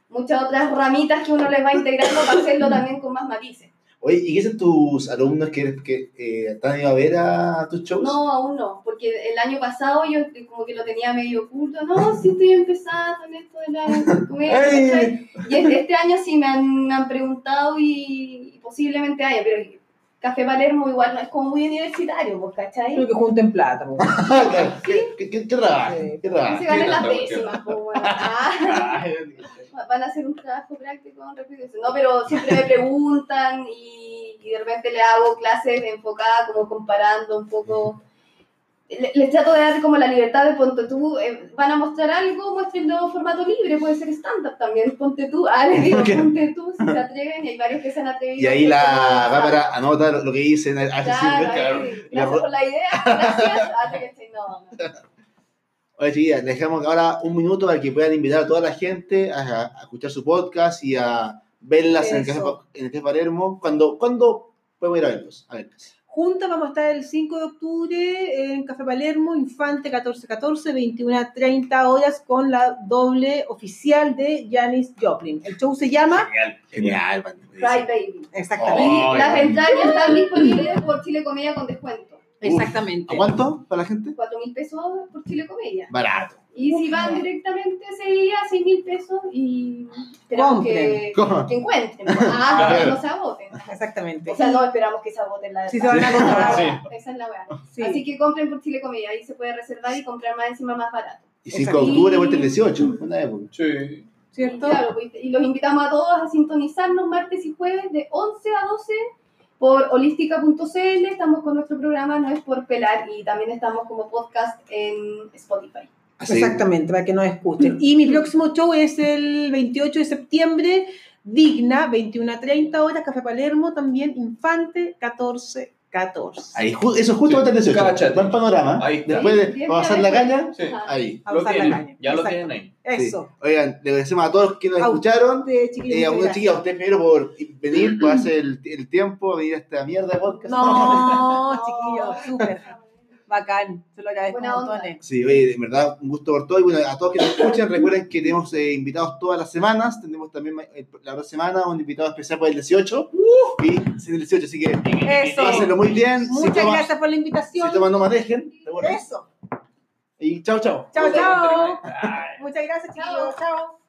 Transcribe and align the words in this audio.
muchas 0.09 0.43
otras 0.43 0.73
ramitas 0.73 1.25
que 1.25 1.35
uno 1.35 1.49
les 1.49 1.65
va 1.65 1.73
integrando 1.73 2.21
para 2.27 2.41
hacerlo 2.41 2.69
también 2.69 2.99
con 2.99 3.13
más 3.13 3.29
matices. 3.29 3.71
Oye, 4.07 4.19
¿y 4.19 4.27
qué 4.27 4.41
dicen 4.41 4.57
tus 4.57 5.11
alumnos 5.11 5.51
que, 5.51 5.83
que 5.83 6.13
eh, 6.17 6.59
te 6.63 6.69
han 6.69 6.79
ido 6.79 6.91
a 6.91 6.95
ver 6.95 7.17
a 7.17 7.67
tus 7.69 7.83
shows? 7.83 8.05
No, 8.05 8.31
aún 8.31 8.55
no, 8.55 8.81
porque 8.85 9.09
el 9.09 9.37
año 9.37 9.59
pasado 9.59 10.05
yo 10.09 10.21
como 10.49 10.65
que 10.65 10.77
lo 10.77 10.85
tenía 10.85 11.13
medio 11.13 11.47
oculto, 11.47 11.85
no, 11.85 12.15
sí 12.15 12.29
estoy 12.29 12.53
empezando 12.53 13.25
en 13.27 13.35
esto 13.35 13.59
de 13.67 13.73
la 13.73 14.27
comedia. 14.29 15.27
Y 15.51 15.55
este, 15.57 15.81
este 15.81 15.95
año 15.97 16.15
sí 16.25 16.37
me 16.37 16.47
han, 16.47 16.87
me 16.87 16.95
han 16.95 17.09
preguntado 17.09 17.81
y, 17.81 18.53
y 18.55 18.61
posiblemente 18.61 19.25
haya, 19.25 19.43
pero 19.43 19.77
Café 20.21 20.45
Palermo 20.45 20.89
igual 20.89 21.15
no 21.15 21.21
es 21.21 21.29
como 21.29 21.51
muy 21.51 21.67
universitario, 21.67 22.41
pues, 22.41 22.55
¿cachai? 22.55 22.95
Creo 22.95 23.09
que 23.09 23.15
junten 23.15 23.51
plata. 23.51 23.89
Claro, 24.29 24.73
¿Qué, 24.85 25.01
qué, 25.19 25.31
qué, 25.31 25.49
qué 25.49 25.57
trabajo? 25.57 25.97
Sí. 26.01 26.19
¿Qué 26.23 26.31
trabajo? 26.31 26.59
se 26.59 26.65
ganan 26.65 26.91
las 26.91 27.09
décimas, 27.09 27.61
pues, 27.65 27.77
bueno. 27.77 28.03
Van 29.89 30.03
a 30.03 30.07
hacer 30.07 30.27
un 30.27 30.35
trabajo 30.37 30.75
práctico 30.77 31.23
con 31.23 31.37
respecto. 31.37 31.79
No, 31.83 31.93
pero 31.93 32.27
siempre 32.29 32.55
me 32.57 32.63
preguntan 32.63 33.67
y, 33.69 34.37
y 34.41 34.51
de 34.51 34.59
repente 34.59 34.91
le 34.91 35.01
hago 35.03 35.37
clases 35.37 35.83
enfocadas 35.85 36.51
como 36.53 36.69
comparando 36.69 37.39
un 37.39 37.49
poco. 37.49 38.03
Le- 38.89 39.11
Les 39.17 39.31
trato 39.31 39.53
de 39.53 39.59
dar 39.61 39.83
como 39.83 39.97
la 39.97 40.07
libertad 40.07 40.45
de 40.45 40.55
ponte 40.55 40.85
tú, 40.87 41.19
eh, 41.19 41.51
van 41.57 41.73
a 41.73 41.77
mostrar 41.77 42.09
algo, 42.09 42.55
muéstrenlo 42.55 43.07
en 43.07 43.13
formato 43.13 43.45
libre, 43.45 43.79
puede 43.79 43.97
ser 43.97 44.09
stand-up 44.11 44.57
también, 44.59 44.97
ponte 44.97 45.29
tú, 45.29 45.45
ah, 45.49 45.67
les 45.67 45.83
digo, 45.83 45.99
Ok. 46.03 46.09
ponte 46.17 46.53
tú, 46.55 46.73
si 46.79 46.85
se 46.85 46.97
atreven, 46.99 47.45
y 47.45 47.49
hay 47.49 47.59
varios 47.59 47.83
que 47.83 47.91
se 47.91 47.99
han 48.01 48.07
atrevido. 48.07 48.41
Y 48.43 48.47
ahí 48.47 48.67
la 48.69 49.27
Bárbara 49.29 49.75
anota 49.75 50.13
lo, 50.13 50.33
que 50.33 50.39
dicen, 50.39 50.79
hace 50.79 51.03
Claro, 51.03 51.81
gracias 52.13 52.41
por 52.41 52.49
la 52.51 52.65
idea, 52.65 52.89
gracias. 53.05 53.71
Ah, 53.77 53.93
no, 54.33 54.61
no. 54.61 54.93
Oye, 55.99 56.13
chiquillas, 56.13 56.45
les 56.45 56.59
dejamos 56.59 56.85
ahora 56.85 57.21
un 57.23 57.35
minuto 57.35 57.67
para 57.67 57.81
que 57.81 57.91
puedan 57.91 58.13
invitar 58.13 58.43
a 58.43 58.47
toda 58.47 58.61
la 58.61 58.73
gente 58.73 59.33
a, 59.33 59.73
a 59.75 59.81
escuchar 59.83 60.11
su 60.11 60.23
podcast 60.23 60.85
y 60.85 60.97
a 60.97 61.43
verlas 61.61 62.11
en 62.11 62.19
el, 62.19 62.27
Café, 62.27 62.41
en 62.75 62.85
el 62.85 62.93
Café 62.93 63.03
Palermo. 63.03 63.59
¿Cuándo, 63.61 63.99
¿Cuándo 63.99 64.53
podemos 64.79 64.99
ir 64.99 65.05
a 65.05 65.09
verlos? 65.09 65.47
A 65.49 65.57
ver. 65.57 65.71
Juntas 66.05 66.49
vamos 66.49 66.67
a 66.67 66.69
estar 66.69 66.97
el 66.97 67.05
5 67.05 67.39
de 67.39 67.45
octubre 67.45 68.53
en 68.55 68.65
Café 68.65 68.85
Palermo, 68.85 69.35
Infante 69.35 69.91
1414, 69.91 70.73
21 70.73 71.19
a 71.19 71.33
30 71.33 71.89
horas 71.91 72.23
con 72.27 72.51
la 72.51 72.79
doble 72.87 73.45
oficial 73.49 74.17
de 74.17 74.49
Janis 74.51 74.95
Joplin. 74.99 75.43
El 75.45 75.59
show 75.59 75.75
se 75.75 75.91
llama... 75.91 76.27
Genial. 76.71 77.23
Genial. 77.23 77.25
Cry 77.53 77.87
Baby. 77.87 78.29
Exactamente. 78.33 78.83
Y 78.83 79.01
Ay, 79.01 79.19
las 79.19 79.41
entradas 79.41 79.73
están 79.85 80.15
disponibles 80.15 80.81
por 80.83 81.03
Chile 81.03 81.23
Comedia 81.23 81.55
con 81.55 81.67
descuento. 81.67 82.16
Exactamente. 82.47 83.15
¿A 83.15 83.17
cuánto 83.17 83.65
para 83.69 83.83
la 83.83 83.89
gente? 83.89 84.15
4 84.15 84.39
mil 84.39 84.55
pesos 84.55 84.81
por 85.13 85.25
Chile 85.25 85.47
Comedia. 85.47 85.89
Barato. 85.91 86.37
Y 86.55 86.73
si 86.73 86.91
van 86.91 87.15
directamente 87.15 87.85
ese 87.93 88.11
día, 88.11 88.37
6 88.49 88.65
mil 88.65 88.83
pesos 88.83 89.21
y 89.31 89.87
esperamos 90.23 90.65
que, 90.65 91.13
encuentren. 91.51 92.07
Ah, 92.19 92.79
que 92.79 92.91
no 92.91 93.01
se 93.01 93.07
agoten. 93.07 93.49
Exactamente. 93.71 94.31
O 94.31 94.35
sea, 94.35 94.51
no 94.51 94.65
esperamos 94.65 95.03
que 95.03 95.11
se 95.11 95.21
agoten 95.21 95.53
la 95.53 95.69
Sí, 95.69 95.79
se 95.79 95.87
van 95.87 96.03
a 96.03 96.09
agotar. 96.09 96.57
Sí. 96.57 96.97
Esa 96.97 97.11
es 97.11 97.19
la 97.19 97.29
weá. 97.29 97.47
Sí. 97.71 97.83
Así 97.83 98.05
que 98.05 98.17
compren 98.17 98.49
por 98.49 98.63
Chile 98.63 98.81
Comedia, 98.81 99.11
ahí 99.11 99.23
se 99.23 99.35
puede 99.35 99.55
reservar 99.55 99.97
y 99.97 100.03
comprar 100.03 100.37
más 100.37 100.49
encima 100.49 100.75
más 100.75 100.91
barato. 100.91 101.27
Y 101.45 101.51
5 101.51 101.71
de 101.71 101.79
octubre, 101.79 102.17
vuelta 102.17 102.37
el 102.37 102.43
18. 102.43 102.97
Una 103.01 103.21
época. 103.21 103.45
Sí. 103.51 104.07
¿Cierto? 104.33 104.69
Claro, 104.69 104.95
pues, 104.95 105.13
y 105.15 105.31
los 105.31 105.43
invitamos 105.43 105.87
a 105.87 105.91
todos 105.91 106.23
a 106.23 106.29
sintonizarnos 106.29 107.07
martes 107.07 107.45
y 107.47 107.55
jueves 107.55 107.91
de 107.93 108.09
11 108.11 108.51
a 108.51 108.67
12 108.67 108.93
por 109.59 109.89
holística.cl. 109.91 111.07
Estamos 111.11 111.43
con 111.43 111.55
nuestro 111.55 111.79
programa 111.79 112.19
No 112.19 112.31
es 112.31 112.41
por 112.41 112.67
pelar 112.67 113.07
y 113.17 113.25
también 113.25 113.51
estamos 113.51 113.87
como 113.89 114.09
podcast 114.11 114.61
en 114.71 114.95
Spotify. 115.35 115.89
Así. 116.19 116.35
Exactamente, 116.35 116.93
para 116.93 117.05
que 117.05 117.13
nos 117.13 117.27
escuchen. 117.27 117.77
Y 117.79 117.97
mi 117.97 118.07
próximo 118.07 118.55
show 118.55 118.73
es 118.73 118.99
el 118.99 119.53
28 119.53 119.99
de 119.99 120.05
septiembre, 120.05 120.87
Digna, 121.23 121.89
21 121.89 122.33
a 122.33 122.41
30 122.41 122.83
horas, 122.83 123.03
Café 123.05 123.21
Palermo, 123.21 123.75
también 123.75 124.15
Infante, 124.17 124.97
14, 124.99 125.76
14. 125.91 126.41
Ahí, 126.57 126.73
ju- 126.75 126.97
eso 126.97 127.13
es 127.13 127.19
justo 127.19 127.39
antes 127.39 127.55
del 127.55 127.63
18. 127.65 127.87
Cáchate. 127.89 128.15
Buen 128.15 128.31
panorama. 128.31 128.79
Ahí 128.83 128.97
está. 128.99 129.15
Después 129.15 129.37
de 129.37 129.47
Bien, 129.47 129.69
pasar 129.69 129.99
bien, 129.99 130.03
la 130.03 130.11
caña, 130.19 130.49
Sí. 130.57 130.65
Ahí. 130.87 131.23
A 131.25 131.33
Lo 131.33 131.41
usar 131.41 131.53
la 131.57 131.61
tienen, 131.63 131.79
caña. 131.87 131.97
ya 132.01 132.11
lo 132.13 132.19
Exacto. 132.21 132.37
tienen 132.37 132.51
ahí. 132.51 132.73
Eso. 132.85 133.29
Sí. 133.31 133.35
Oigan, 133.49 133.81
le 133.83 133.91
agradecemos 133.91 134.25
a 134.27 134.31
todos 134.33 134.51
los 134.51 134.59
que 134.59 134.69
nos 134.69 134.81
A 134.81 134.85
escucharon. 134.87 135.45
De 135.45 135.71
Eh, 135.85 136.05
a 136.07 136.11
unos 136.11 136.27
chiquillos, 136.29 136.55
a 136.55 136.59
ustedes 136.59 136.77
primero 136.77 136.99
por 136.99 137.35
venir, 137.61 137.99
por 137.99 138.11
hacer 138.13 138.35
el, 138.35 138.61
el 138.65 138.89
tiempo, 138.89 139.37
venir 139.37 139.55
a 139.55 139.59
esta 139.59 139.85
mierda 139.85 140.09
de 140.15 140.19
podcast. 140.19 140.51
No, 140.51 141.61
chiquillos, 141.67 142.17
súper. 142.27 142.61
Bacán, 143.41 143.85
se 143.95 144.03
lo 144.03 144.11
agradezco 144.11 144.41
Buena 144.41 144.59
un 144.59 144.67
montón. 144.67 144.97
Sí, 145.01 145.25
oye, 145.25 145.47
de 145.47 145.57
verdad, 145.59 145.99
un 146.01 146.09
gusto 146.09 146.33
por 146.33 146.47
todo. 146.47 146.59
Y 146.59 146.63
bueno, 146.63 146.79
a 146.87 146.97
todos 146.97 147.13
que 147.13 147.19
nos 147.19 147.29
escuchan, 147.29 147.69
recuerden 147.69 148.09
que 148.09 148.21
tenemos 148.21 148.53
eh, 148.55 148.73
invitados 148.73 149.19
todas 149.19 149.39
las 149.39 149.51
semanas. 149.51 150.01
Tenemos 150.01 150.33
también 150.33 150.57
eh, 150.75 150.87
la 151.03 151.13
otra 151.13 151.25
semana 151.25 151.67
un 151.67 151.79
invitado 151.79 152.09
especial 152.09 152.39
para 152.39 152.49
el 152.49 152.55
18. 152.55 153.11
Y 153.65 153.97
es 153.97 154.09
el 154.09 154.19
18, 154.19 154.47
así 154.47 154.61
que 154.61 154.71
Eso. 155.25 155.43
pásenlo 155.43 155.77
muy 155.77 155.89
bien. 155.89 156.29
Muchas 156.29 156.65
si 156.65 156.71
gracias 156.71 156.99
por 156.99 157.09
la 157.09 157.17
invitación. 157.17 157.69
Si 157.69 157.75
toman, 157.75 157.93
no 157.93 157.99
manejen. 157.99 158.53
Eso. 158.91 159.29
Y 160.19 160.43
chao, 160.43 160.59
chao. 160.59 160.89
Chao, 160.93 161.13
chao. 161.13 161.81
Muchas 162.41 162.65
gracias, 162.65 162.95
chiquillos. 162.95 163.37
Chao. 163.37 163.86